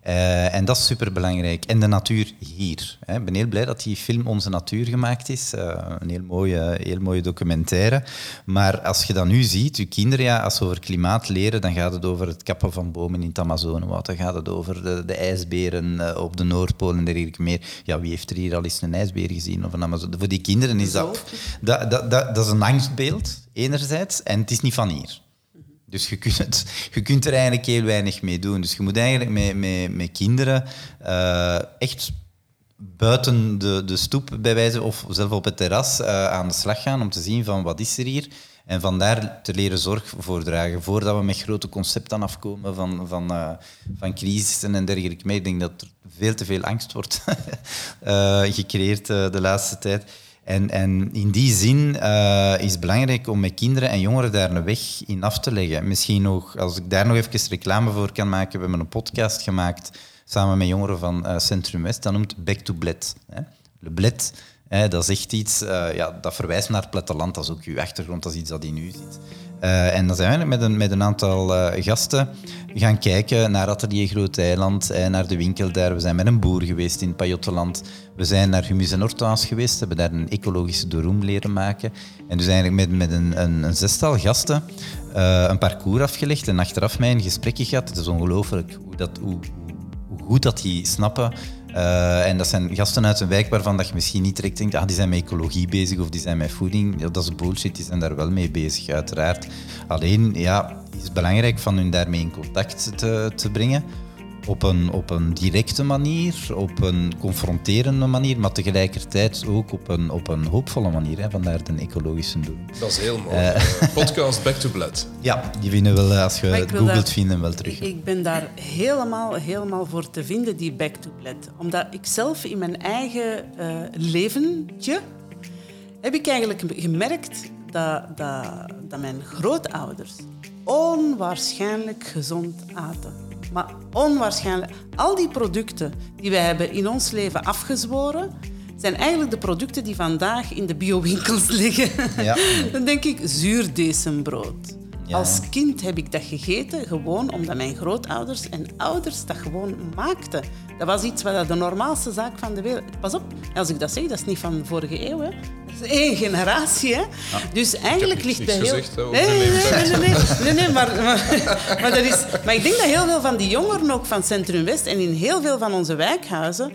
Uh, 0.08 0.54
en 0.54 0.66
dat 0.66 0.78
is 0.78 0.86
superbelangrijk. 0.86 1.66
En 1.66 1.80
de 1.80 1.88
natuur 1.88 2.32
hier. 2.40 2.98
Hè. 3.06 3.16
Ik 3.16 3.26
ben 3.26 3.36
heel 3.36 3.48
blij 3.48 3.66
dat 3.66 3.84
die 3.84 3.96
film 3.96 4.28
Onze 4.28 4.50
Natuur 4.50 4.86
gemaakt 4.86 5.30
is. 5.30 5.52
Uh, 5.56 5.86
een 6.00 6.10
heel 6.10 6.24
mooie, 6.24 6.78
heel 6.82 7.00
mooie 7.00 7.22
documentaire. 7.22 8.04
Maar 8.46 8.82
als 8.82 9.04
je 9.04 9.14
dat 9.14 9.26
nu 9.26 9.44
ziet, 9.44 9.78
je 9.78 9.86
kinderen, 9.86 10.26
ja, 10.26 10.40
als 10.40 10.56
ze 10.56 10.64
over 10.64 10.80
klimaat 10.80 11.30
leren, 11.30 11.62
dan 11.62 11.74
gaat 11.74 11.94
het 11.94 12.06
over 12.06 12.28
het 12.28 12.44
kappen 12.44 12.72
van 12.74 12.92
bomen 12.92 13.22
in 13.22 13.28
het 13.28 13.40
Amazonewoud. 13.40 14.06
Dan 14.06 14.16
gaat 14.16 14.36
het 14.36 14.50
over 14.50 14.84
de, 14.84 15.04
de 15.06 15.16
ijsberen 15.16 15.94
uh, 15.94 16.18
op 16.18 16.38
de 16.38 16.44
Noordpool 16.44 16.94
en 16.94 17.06
dergelijke 17.06 17.42
meer. 17.42 17.62
Ja, 17.84 18.00
wie 18.00 18.10
heeft 18.10 18.30
er 18.30 18.36
hier 18.36 18.56
al 18.56 18.64
eens 18.64 18.82
een 18.82 18.94
ijsbeer 18.94 19.32
gezien 19.32 19.66
of 19.66 19.74
een 19.74 19.84
Amazone? 19.84 20.18
Voor 20.18 20.28
die 20.28 20.42
kinderen 20.42 20.80
is 20.80 20.92
dat, 20.92 21.24
dat, 21.62 21.92
dat, 21.92 22.12
dat, 22.12 22.36
dat 22.36 22.46
is 22.46 22.52
een 22.52 22.62
angstbeeld, 22.62 23.40
enerzijds. 23.54 24.24
En 24.24 24.40
het 24.40 24.52
is 24.52 24.60
niet 24.60 24.74
van 24.74 24.90
hier. 24.90 25.24
Dus 25.86 26.10
je 26.10 26.18
kunt, 26.18 26.66
je 26.94 27.02
kunt 27.02 27.26
er 27.26 27.34
eigenlijk 27.34 27.66
heel 27.66 27.84
weinig 27.84 28.22
mee 28.22 28.40
doen. 28.40 28.62
Dus 28.62 28.76
je 28.76 28.84
moet 28.84 28.98
eigenlijk 28.98 29.32
met, 29.32 29.56
met, 29.56 29.96
met 29.96 30.12
kinderen 30.12 30.64
uh, 31.06 31.60
echt 31.80 32.12
buiten 32.78 33.58
de, 33.58 33.84
de 33.86 33.98
stoep 33.98 34.38
bij 34.40 34.80
of 34.80 35.06
zelf 35.10 35.32
op 35.32 35.46
het 35.46 35.58
terras 35.58 36.00
uh, 36.00 36.28
aan 36.28 36.48
de 36.48 36.54
slag 36.54 36.82
gaan 36.82 37.02
om 37.02 37.10
te 37.10 37.22
zien 37.22 37.44
van 37.44 37.64
wat 37.64 37.80
is 37.80 37.98
er 37.98 38.06
hier. 38.06 38.28
En 38.66 38.82
vandaar 38.82 39.42
te 39.44 39.54
leren 39.54 39.78
zorg 39.78 40.14
voordragen, 40.18 40.84
voordat 40.84 41.18
we 41.18 41.24
met 41.24 41.42
grote 41.42 41.70
concepten 41.70 42.24
afkomen 42.24 42.76
van, 42.76 43.08
van, 43.08 43.32
uh, 43.32 43.52
van 44.00 44.14
crisissen 44.14 44.76
en 44.76 44.86
dergelijke. 44.86 45.26
Maar 45.26 45.36
ik 45.36 45.44
denk 45.44 45.60
dat 45.60 45.82
er 45.82 45.88
veel 46.18 46.36
te 46.36 46.46
veel 46.46 46.62
angst 46.62 46.92
wordt 46.92 47.24
gecreëerd 48.58 49.06
de 49.08 49.42
laatste 49.42 49.78
tijd. 49.78 50.04
En, 50.46 50.70
en 50.70 51.10
in 51.14 51.32
die 51.32 51.54
zin 51.54 51.96
uh, 51.96 52.56
is 52.60 52.72
het 52.72 52.80
belangrijk 52.80 53.28
om 53.28 53.40
met 53.40 53.54
kinderen 53.54 53.90
en 53.90 54.00
jongeren 54.00 54.32
daar 54.32 54.52
een 54.52 54.64
weg 54.64 54.80
in 55.06 55.24
af 55.24 55.40
te 55.40 55.52
leggen. 55.52 55.88
Misschien 55.88 56.22
nog, 56.22 56.58
als 56.58 56.78
ik 56.78 56.90
daar 56.90 57.06
nog 57.06 57.16
even 57.16 57.50
reclame 57.50 57.92
voor 57.92 58.12
kan 58.12 58.30
maken, 58.30 58.52
we 58.52 58.60
hebben 58.60 58.80
een 58.80 58.88
podcast 58.88 59.42
gemaakt 59.42 59.92
samen 60.26 60.58
met 60.58 60.68
jongeren 60.68 61.00
van 61.00 61.28
uh, 61.28 61.38
Centrum 61.40 61.84
West, 61.84 62.04
dat 62.04 62.14
noemt 62.14 62.44
Back 62.44 62.58
to 62.58 62.74
Bled. 62.74 63.16
Hè. 63.32 63.42
Le 63.80 63.92
Bled 63.92 64.34
Dat 64.70 65.10
is 65.10 65.10
echt 65.10 65.34
iets, 65.34 65.62
eh, 65.62 65.96
ja, 65.96 66.18
dat 66.22 66.36
verwijst 66.36 66.70
naar 66.70 66.82
het 66.82 66.90
platteland. 66.90 67.36
Dat 67.36 67.44
is 67.44 67.50
ook 67.50 67.64
uw 67.64 67.80
achtergrond, 67.80 68.24
dat 68.24 68.34
is 68.34 68.40
iets 68.40 68.50
dat 68.50 68.64
in 68.64 68.78
u 68.78 68.92
zit. 68.92 69.20
Eh, 69.60 69.98
en 69.98 70.08
dan 70.08 70.16
zijn 70.16 70.40
we 70.40 70.46
met 70.46 70.62
een, 70.62 70.78
met 70.78 70.92
een 70.92 71.04
aantal 71.04 71.56
eh, 71.56 71.84
gasten 71.84 72.30
gaan 72.74 73.00
kijken 73.00 73.52
naar 73.52 73.68
Atelier 73.68 74.08
Groot 74.08 74.38
Eiland, 74.38 74.90
eh, 74.90 75.08
naar 75.08 75.28
de 75.28 75.38
winkel 75.38 75.72
daar. 75.72 75.94
We 75.94 76.00
zijn 76.00 76.16
met 76.16 76.28
een 76.28 76.40
boer 76.40 76.64
geweest 76.64 77.02
in 77.02 77.16
Pajottenland. 77.16 77.84
We 78.16 78.24
zijn 78.24 78.50
naar 78.50 78.66
Humus 78.66 78.92
en 78.92 79.00
Hortaas 79.00 79.46
geweest, 79.46 79.80
hebben 79.80 79.98
daar 79.98 80.12
een 80.12 80.30
ecologische 80.30 80.88
dooroem 80.88 81.24
leren 81.24 81.54
maken. 81.54 81.94
En 82.28 82.38
dus 82.38 82.48
eigenlijk 82.48 82.76
met, 82.76 82.98
met 82.98 83.12
een, 83.12 83.42
een, 83.42 83.76
zestal 83.76 84.18
gasten 84.18 84.64
een 85.50 85.58
parcours 85.58 86.02
afgelegd 86.02 86.48
en 86.48 86.60
achteraf 86.60 87.00
mij 87.00 87.12
een 87.12 87.22
gesprekje 87.22 87.66
gehad. 87.66 87.90
Het 87.90 87.98
is 87.98 88.08
ongelooflijk 88.08 88.78
hoe, 88.86 88.96
dat, 88.96 89.10
hoe, 89.22 89.40
hoe 90.08 90.20
goed 90.28 90.42
dat 90.42 90.62
die 90.62 90.88
snappen 90.88 91.34
uh, 91.76 92.28
en 92.28 92.38
dat 92.38 92.48
zijn 92.48 92.76
gasten 92.76 93.06
uit 93.06 93.20
een 93.20 93.28
wijk 93.28 93.50
waarvan 93.50 93.78
dat 93.78 93.88
je 93.88 93.94
misschien 93.94 94.22
niet 94.22 94.36
direct 94.36 94.58
denkt, 94.58 94.76
ah, 94.76 94.86
die 94.86 94.96
zijn 94.96 95.10
met 95.10 95.22
ecologie 95.22 95.68
bezig 95.68 96.00
of 96.00 96.10
die 96.10 96.22
zijn 96.22 96.38
met 96.38 96.52
voeding. 96.52 97.02
Ja, 97.02 97.10
dat 97.10 97.24
is 97.24 97.36
bullshit, 97.36 97.76
die 97.76 97.86
zijn 97.86 98.00
daar 98.00 98.16
wel 98.16 98.32
mee 98.32 98.52
bezig, 98.52 98.90
uiteraard. 98.90 99.48
Alleen, 99.88 100.34
ja, 100.34 100.82
het 100.92 101.04
is 101.04 101.12
belangrijk 101.12 101.60
van 101.60 101.78
hun 101.78 101.90
daarmee 101.90 102.20
in 102.20 102.32
contact 102.32 102.98
te, 102.98 103.32
te 103.36 103.50
brengen 103.50 103.84
op 104.46 104.64
een, 104.64 104.92
op 104.92 105.10
een 105.10 105.34
directe 105.34 105.84
manier, 105.84 106.56
op 106.56 106.82
een 106.82 107.14
confronterende 107.20 108.06
manier, 108.06 108.40
maar 108.40 108.52
tegelijkertijd 108.52 109.46
ook 109.48 109.72
op 109.72 109.90
een, 109.90 110.10
op 110.10 110.28
een 110.28 110.46
hoopvolle 110.46 110.92
manier. 110.92 111.20
Hè, 111.20 111.30
vandaar 111.30 111.64
de 111.64 111.74
ecologische 111.80 112.40
doel. 112.40 112.58
Dat 112.80 112.90
is 112.90 112.98
heel 112.98 113.20
mooi. 113.20 113.38
Uh, 113.38 113.62
Podcast 113.94 114.44
Back 114.44 114.56
to 114.56 114.70
Blood. 114.70 115.08
Ja, 115.20 115.52
die 115.60 115.70
vinden 115.70 115.96
wel, 115.96 116.14
als 116.14 116.40
je 116.40 116.48
het 116.48 116.72
googelt, 116.72 117.10
vinden 117.10 117.42
wel 117.42 117.54
terug. 117.54 117.80
Ik 117.80 118.04
ben 118.04 118.24
daar 118.24 118.50
helemaal, 118.62 119.34
helemaal 119.34 119.86
voor 119.86 120.10
te 120.10 120.24
vinden, 120.24 120.58
die 120.58 120.72
Back 120.72 120.96
to 120.96 121.10
Blood. 121.22 121.50
Omdat 121.58 121.88
ik 121.92 122.06
zelf 122.06 122.44
in 122.44 122.58
mijn 122.58 122.82
eigen 122.82 123.46
uh, 123.60 123.78
leventje 123.92 125.00
heb 126.02 126.14
ik 126.14 126.28
eigenlijk 126.28 126.64
gemerkt 126.76 127.52
dat, 127.72 128.18
dat, 128.18 128.46
dat 128.88 129.00
mijn 129.00 129.22
grootouders 129.22 130.14
onwaarschijnlijk 130.64 132.04
gezond 132.04 132.62
aten. 132.74 133.25
Maar 133.54 133.74
onwaarschijnlijk. 133.92 134.72
Al 134.96 135.16
die 135.16 135.28
producten 135.28 135.94
die 136.16 136.32
wij 136.32 136.42
hebben 136.42 136.72
in 136.72 136.88
ons 136.88 137.12
leven 137.12 137.44
afgezworen, 137.44 138.34
zijn 138.78 138.96
eigenlijk 138.96 139.32
de 139.32 139.38
producten 139.38 139.84
die 139.84 139.96
vandaag 139.96 140.54
in 140.54 140.66
de 140.66 140.76
biowinkels 140.76 141.48
liggen. 141.62 141.90
Ja. 142.24 142.38
Dan 142.72 142.86
denk 142.86 143.04
ik 143.04 143.20
zuurdesembrood. 143.24 144.85
Ja. 145.08 145.18
Als 145.18 145.40
kind 145.50 145.82
heb 145.82 145.98
ik 145.98 146.12
dat 146.12 146.22
gegeten, 146.24 146.88
gewoon 146.88 147.34
omdat 147.34 147.56
mijn 147.56 147.76
grootouders 147.76 148.50
en 148.50 148.68
ouders 148.78 149.26
dat 149.26 149.38
gewoon 149.38 149.76
maakten. 149.96 150.44
Dat 150.78 150.88
was 150.88 151.04
iets 151.04 151.24
wat 151.24 151.48
de 151.48 151.56
normaalste 151.56 152.12
zaak 152.12 152.40
van 152.40 152.54
de 152.54 152.62
wereld... 152.62 153.00
Pas 153.00 153.14
op, 153.14 153.22
als 153.56 153.70
ik 153.70 153.80
dat 153.80 153.92
zeg, 153.92 154.04
dat 154.04 154.20
is 154.20 154.26
niet 154.26 154.40
van 154.40 154.58
de 154.58 154.66
vorige 154.66 155.10
eeuw. 155.10 155.20
Hè. 155.20 155.30
Dat 155.66 155.90
is 155.90 155.90
één 155.90 156.16
generatie. 156.16 156.96
Hè. 156.96 157.02
Ah. 157.02 157.42
Dus 157.54 157.76
eigenlijk 157.76 158.24
ligt 158.24 158.46
bij 158.46 158.56
heel... 158.56 158.64
Gezegd, 158.64 158.96
nee, 158.96 159.12
nee, 159.12 159.38
nee, 159.38 159.98
nee, 159.98 160.16
nee, 160.44 160.54
nee, 160.54 160.70
maar, 160.70 161.04
maar, 161.04 161.44
maar, 161.82 161.92
dat 161.92 162.04
is... 162.04 162.26
maar 162.46 162.56
ik 162.56 162.64
denk 162.64 162.76
dat 162.76 162.86
heel 162.86 163.06
veel 163.06 163.22
van 163.22 163.38
die 163.38 163.50
jongeren 163.50 163.92
ook 163.92 164.06
van 164.06 164.24
Centrum 164.24 164.66
West 164.66 164.86
en 164.86 165.00
in 165.00 165.14
heel 165.14 165.42
veel 165.42 165.58
van 165.58 165.74
onze 165.74 165.96
wijkhuizen 165.96 166.74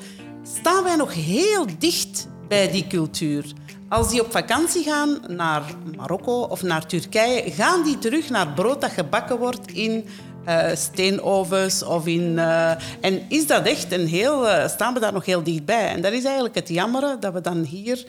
staan 0.59 0.85
wij 0.85 0.97
nog 0.97 1.15
heel 1.15 1.67
dicht 1.79 2.29
bij 2.49 2.71
die 2.71 2.87
cultuur. 2.87 3.45
Als 3.91 4.09
die 4.11 4.25
op 4.25 4.31
vakantie 4.31 4.85
gaan 4.85 5.19
naar 5.27 5.63
Marokko 5.97 6.43
of 6.43 6.63
naar 6.63 6.87
Turkije, 6.87 7.51
gaan 7.51 7.83
die 7.83 7.99
terug 7.99 8.31
naar 8.31 8.49
brood 8.49 8.81
dat 8.81 8.91
gebakken 8.91 9.39
wordt 9.39 9.71
in 9.71 10.09
uh, 10.49 10.75
steenovens 10.75 11.83
of 11.83 12.07
in... 12.07 12.33
Uh, 12.33 12.71
en 13.01 13.23
is 13.29 13.47
dat 13.47 13.67
echt 13.67 13.93
een 13.93 14.07
heel... 14.07 14.47
Uh, 14.47 14.69
staan 14.69 14.95
we 14.95 15.01
daar 15.01 15.13
nog 15.13 15.25
heel 15.25 15.43
dichtbij? 15.43 15.89
En 15.89 16.01
dat 16.01 16.13
is 16.13 16.25
eigenlijk 16.25 16.55
het 16.55 16.69
jammere, 16.69 17.17
dat 17.19 17.33
we 17.33 17.41
dan 17.41 17.63
hier 17.63 18.05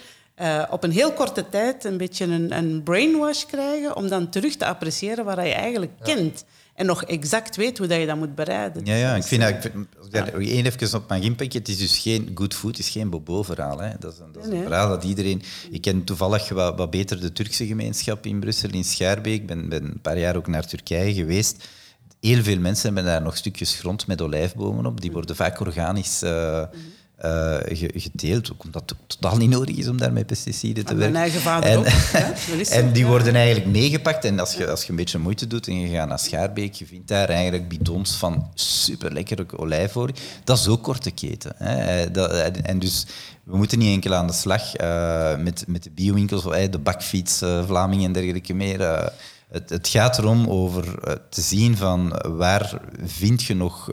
op 0.70 0.84
een 0.84 0.92
heel 0.92 1.12
korte 1.12 1.50
tijd 1.50 1.84
een 1.84 1.98
beetje 1.98 2.26
een, 2.26 2.58
een, 2.58 2.84
brainwash 2.84 3.44
krijgen 3.46 3.96
om 3.96 4.08
dan 4.08 4.30
terug 4.30 4.56
te 4.56 4.66
appreciëren 4.66 5.26
wat 5.26 5.36
je 5.36 5.54
eigenlijk 5.54 5.92
kent 6.04 6.46
en 6.76 6.86
nog 6.86 7.04
exact 7.04 7.56
weet 7.56 7.78
hoe 7.78 7.88
dat 7.88 8.00
je 8.00 8.06
dat 8.06 8.18
moet 8.18 8.36
bereiden. 8.36 8.86
Ja, 8.86 8.96
ja 8.96 9.16
ik 9.16 9.24
vind 9.24 9.42
dat... 9.42 9.66
Ik, 9.66 9.74
ja. 10.12 10.28
Eén 10.34 10.66
even 10.66 10.98
op 11.00 11.10
mijn 11.10 11.22
inpakken. 11.22 11.60
Het 11.60 11.70
is 11.70 11.78
dus 11.78 11.98
geen 11.98 12.32
good 12.36 12.54
food, 12.54 12.78
het 12.78 12.86
is 12.86 12.90
geen 12.90 13.10
bobo-verhaal. 13.10 13.78
Dat 14.00 14.14
is, 14.14 14.20
een, 14.20 14.32
dat 14.32 14.46
is 14.46 14.52
een 14.52 14.64
verhaal 14.64 14.90
dat 14.90 15.04
iedereen... 15.04 15.42
Ik 15.72 15.82
ken 15.82 16.04
toevallig 16.04 16.50
wat, 16.50 16.78
wat 16.78 16.90
beter 16.90 17.22
de 17.22 17.34
Turkse 17.34 17.68
gemeenschap 17.68 18.26
in 18.26 18.40
Brussel, 18.40 18.70
in 18.70 18.84
Schaarbeek. 18.84 19.42
Ik 19.42 19.48
ben, 19.48 19.70
ben 19.70 19.84
een 19.84 20.02
paar 20.02 20.18
jaar 20.18 20.36
ook 20.36 20.48
naar 20.48 20.68
Turkije 20.68 21.14
geweest. 21.14 21.68
Heel 22.20 22.44
veel 22.44 22.60
mensen 22.60 22.86
hebben 22.86 23.12
daar 23.12 23.22
nog 23.22 23.38
stukjes 23.38 23.76
grond 23.76 24.08
met 24.08 24.22
olijfbomen 24.22 24.86
op. 24.86 25.02
Die 25.02 25.12
worden 25.12 25.36
vaak 25.36 25.60
organisch... 25.60 26.24
Uh, 26.24 26.64
uh, 27.26 27.58
geteeld, 27.94 28.52
ook 28.52 28.64
omdat 28.64 28.84
het 28.86 29.20
totaal 29.20 29.38
niet 29.38 29.50
nodig 29.50 29.76
is 29.76 29.88
om 29.88 29.98
daar 29.98 30.14
met 30.14 30.26
pesticiden 30.26 30.86
te 30.86 30.96
werken. 30.96 31.12
Mijn 31.12 31.24
eigen 31.24 31.42
vader 31.42 31.70
en, 31.70 31.78
ook. 31.78 31.86
en 32.80 32.92
die 32.92 33.06
worden 33.06 33.36
eigenlijk 33.36 33.66
meegepakt. 33.66 34.26
En 34.26 34.40
als 34.40 34.54
je, 34.54 34.70
als 34.70 34.84
je 34.84 34.90
een 34.90 34.96
beetje 34.96 35.18
moeite 35.18 35.48
doet 35.48 35.68
en 35.68 35.80
je 35.80 35.88
gaat 35.88 36.08
naar 36.08 36.20
Schaarbeek, 36.20 36.74
je 36.74 36.86
vindt 36.86 37.08
daar 37.08 37.30
eigenlijk 37.30 37.68
bidons 37.68 38.16
van 38.16 38.50
super 38.54 39.14
lekkere 39.14 39.46
olijfolie. 39.58 40.16
Dat 40.44 40.58
is 40.58 40.68
ook 40.68 40.84
korte 40.84 41.12
keten. 41.12 41.54
Hè. 41.56 42.12
Dat, 42.12 42.32
en 42.58 42.80
dus 42.80 43.06
we 43.44 43.58
moeten 43.58 43.80
niet 43.80 43.94
enkel 43.94 44.14
aan 44.14 44.28
de 44.28 44.34
slag 44.34 44.82
uh, 44.82 45.38
met, 45.38 45.64
met 45.68 45.84
de 45.84 45.92
biowinkels, 45.92 46.44
de 46.44 46.80
bakfiets, 46.84 47.42
uh, 47.42 47.66
Vlamingen 47.66 48.06
en 48.06 48.14
dergelijke 48.14 48.54
meer. 48.54 49.12
Het, 49.50 49.70
het, 49.70 49.88
gaat 49.88 50.18
erom 50.18 50.48
over 50.48 51.00
te 51.30 51.42
zien 51.42 51.78
van 51.78 52.22
waar 52.28 52.82
vind 53.04 53.44
je 53.44 53.56
nog 53.56 53.90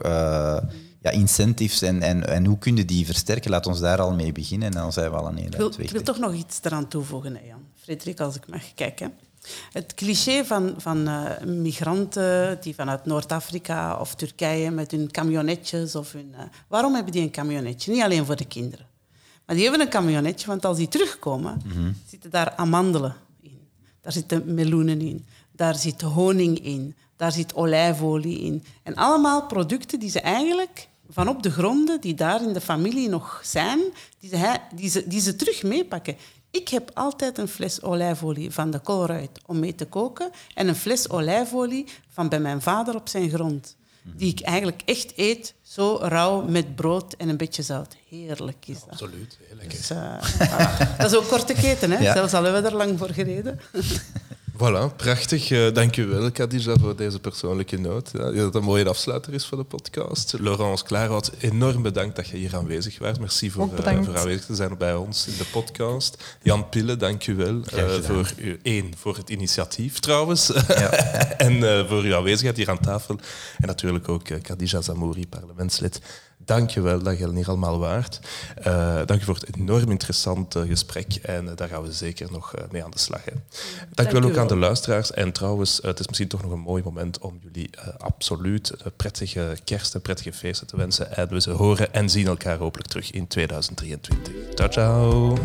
ja, 1.01 1.11
incentives 1.11 1.81
en, 1.81 2.01
en, 2.01 2.27
en 2.27 2.45
hoe 2.45 2.57
kun 2.57 2.75
je 2.75 2.85
die 2.85 3.05
versterken? 3.05 3.51
Laat 3.51 3.65
ons 3.65 3.79
daar 3.79 4.01
al 4.01 4.13
mee 4.13 4.31
beginnen 4.31 4.67
en 4.67 4.73
dan 4.73 4.93
zijn 4.93 5.11
we 5.11 5.17
al 5.17 5.27
een 5.27 5.37
hele 5.37 5.57
wil, 5.57 5.73
ik 5.77 5.91
wil 5.91 6.01
toch 6.01 6.19
nog 6.19 6.33
iets 6.33 6.59
eraan 6.61 6.87
toevoegen, 6.87 7.39
Jan. 7.47 7.63
Frederik, 7.75 8.19
als 8.19 8.35
ik 8.35 8.47
mag 8.47 8.73
kijken. 8.73 9.13
Het 9.71 9.93
cliché 9.93 10.45
van, 10.45 10.73
van 10.77 11.07
uh, 11.07 11.39
migranten 11.45 12.57
die 12.61 12.75
vanuit 12.75 13.05
Noord-Afrika 13.05 13.99
of 13.99 14.15
Turkije 14.15 14.71
met 14.71 14.91
hun 14.91 15.11
camionetjes 15.11 15.95
of 15.95 16.11
hun... 16.11 16.29
Uh, 16.31 16.39
waarom 16.67 16.93
hebben 16.93 17.11
die 17.11 17.21
een 17.21 17.31
camionetje? 17.31 17.91
Niet 17.91 18.03
alleen 18.03 18.25
voor 18.25 18.35
de 18.35 18.45
kinderen. 18.45 18.85
Maar 19.45 19.55
die 19.55 19.67
hebben 19.67 19.85
een 19.85 19.93
camionetje, 19.93 20.47
want 20.47 20.65
als 20.65 20.77
die 20.77 20.87
terugkomen, 20.87 21.61
mm 21.65 21.95
zitten 22.09 22.29
daar 22.29 22.53
amandelen 22.55 23.15
in. 23.41 23.59
Daar 24.01 24.11
zitten 24.11 24.53
meloenen 24.53 25.01
in. 25.01 25.25
Daar 25.51 25.75
zit 25.75 26.01
honing 26.01 26.59
in. 26.63 26.95
Daar 27.19 27.31
zit 27.31 27.55
olijfolie 27.55 28.39
in. 28.39 28.63
En 28.83 28.95
allemaal 28.95 29.45
producten 29.45 29.99
die 29.99 30.09
ze 30.09 30.19
eigenlijk 30.19 30.87
van 31.09 31.27
op 31.27 31.43
de 31.43 31.51
gronden 31.51 32.01
die 32.01 32.13
daar 32.13 32.41
in 32.41 32.53
de 32.53 32.61
familie 32.61 33.09
nog 33.09 33.41
zijn, 33.43 33.79
die 34.19 34.29
ze, 34.29 34.59
die 34.75 34.89
ze, 34.89 35.07
die 35.07 35.21
ze 35.21 35.35
terug 35.35 35.63
meepakken. 35.63 36.17
Ik 36.51 36.67
heb 36.67 36.91
altijd 36.93 37.37
een 37.37 37.47
fles 37.47 37.81
olijfolie 37.81 38.51
van 38.51 38.71
de 38.71 38.81
Colruyt 38.81 39.39
om 39.45 39.59
mee 39.59 39.75
te 39.75 39.85
koken 39.85 40.31
en 40.53 40.67
een 40.67 40.75
fles 40.75 41.09
olijfolie 41.09 41.85
van 42.09 42.29
bij 42.29 42.39
mijn 42.39 42.61
vader 42.61 42.95
op 42.95 43.07
zijn 43.09 43.29
grond. 43.29 43.75
Die 44.03 44.31
ik 44.31 44.41
eigenlijk 44.41 44.81
echt 44.85 45.13
eet, 45.15 45.53
zo 45.61 45.97
rauw 46.01 46.41
met 46.41 46.75
brood 46.75 47.13
en 47.13 47.29
een 47.29 47.37
beetje 47.37 47.63
zout. 47.63 47.95
Heerlijk 48.09 48.67
is 48.67 48.79
dat. 48.79 48.89
Absoluut, 48.89 49.37
heel 49.47 49.55
lekker. 49.55 49.77
Dus, 49.77 49.91
uh, 50.49 50.97
dat 50.97 51.11
is 51.11 51.17
ook 51.17 51.27
korte 51.27 51.53
keten, 51.53 51.91
hè? 51.91 51.97
Ja. 51.97 52.13
zelfs 52.13 52.33
al 52.33 52.43
hebben 52.43 52.61
we 52.63 52.69
er 52.69 52.75
lang 52.75 52.97
voor 52.97 53.09
gereden. 53.09 53.59
Voilà, 54.59 54.95
prachtig. 54.95 55.49
Uh, 55.49 55.73
dank 55.73 55.97
u 55.97 56.05
wel, 56.05 56.31
Khadija, 56.31 56.75
voor 56.79 56.95
deze 56.95 57.19
persoonlijke 57.19 57.77
noot. 57.77 58.09
Ja, 58.13 58.31
dat 58.31 58.55
een 58.55 58.63
mooie 58.63 58.89
afsluiter 58.89 59.33
is 59.33 59.45
voor 59.45 59.57
de 59.57 59.63
podcast. 59.63 60.35
Laurence 60.39 60.83
Klaarhout, 60.83 61.31
enorm 61.39 61.81
bedankt 61.81 62.15
dat 62.15 62.27
je 62.27 62.37
hier 62.37 62.55
aanwezig 62.55 62.99
was. 62.99 63.19
Merci 63.19 63.51
voor, 63.51 63.69
uh, 63.73 64.03
voor 64.03 64.17
aanwezig 64.17 64.45
te 64.45 64.55
zijn 64.55 64.77
bij 64.77 64.95
ons 64.95 65.27
in 65.27 65.37
de 65.37 65.45
podcast. 65.51 66.37
Jan 66.41 66.69
Pille, 66.69 66.95
dank 66.95 67.27
u 67.27 67.35
wel. 67.35 67.61
Uh, 67.75 67.93
voor 68.01 68.31
u, 68.37 68.59
één, 68.63 68.93
voor 68.97 69.15
het 69.15 69.29
initiatief 69.29 69.99
trouwens. 69.99 70.47
Ja. 70.67 70.91
en 71.47 71.87
voor 71.87 72.01
uw 72.01 72.15
aanwezigheid 72.15 72.57
hier 72.57 72.69
aan 72.69 72.79
tafel. 72.79 73.15
En 73.57 73.67
natuurlijk 73.67 74.09
ook 74.09 74.23
Khadija 74.41 74.81
Zamouri, 74.81 75.27
parlementslid. 75.27 76.01
Dank 76.49 76.69
je 76.69 76.81
wel 76.81 77.03
dat 77.03 77.17
je 77.17 77.27
er 77.27 77.47
allemaal 77.47 77.79
waard. 77.79 78.19
Uh, 78.67 78.95
dank 79.05 79.19
je 79.19 79.25
voor 79.25 79.35
het 79.35 79.55
enorm 79.55 79.91
interessante 79.91 80.67
gesprek. 80.67 81.15
En 81.15 81.45
uh, 81.45 81.51
daar 81.55 81.67
gaan 81.67 81.81
we 81.81 81.91
zeker 81.91 82.31
nog 82.31 82.55
uh, 82.55 82.61
mee 82.71 82.83
aan 82.83 82.91
de 82.91 82.99
slag. 82.99 83.25
Hè. 83.25 83.31
Dank, 83.31 83.95
dank 83.95 84.11
je 84.11 84.19
wel 84.19 84.29
ook 84.29 84.37
aan 84.37 84.47
de 84.47 84.55
luisteraars. 84.55 85.11
En 85.11 85.31
trouwens, 85.31 85.79
het 85.81 85.99
is 85.99 86.07
misschien 86.07 86.27
toch 86.27 86.41
nog 86.41 86.51
een 86.51 86.59
mooi 86.59 86.83
moment 86.83 87.19
om 87.19 87.39
jullie 87.41 87.69
absoluut 87.97 88.73
prettige 88.95 89.57
kerst 89.63 89.95
en 89.95 90.01
prettige 90.01 90.33
feesten 90.33 90.67
te 90.67 90.77
wensen. 90.77 91.15
En 91.15 91.27
we 91.27 91.51
horen 91.51 91.93
en 91.93 92.09
zien 92.09 92.27
elkaar 92.27 92.57
hopelijk 92.57 92.89
terug 92.89 93.11
in 93.11 93.27
2023. 93.27 94.33
Ciao, 94.53 94.69
ciao. 94.69 95.37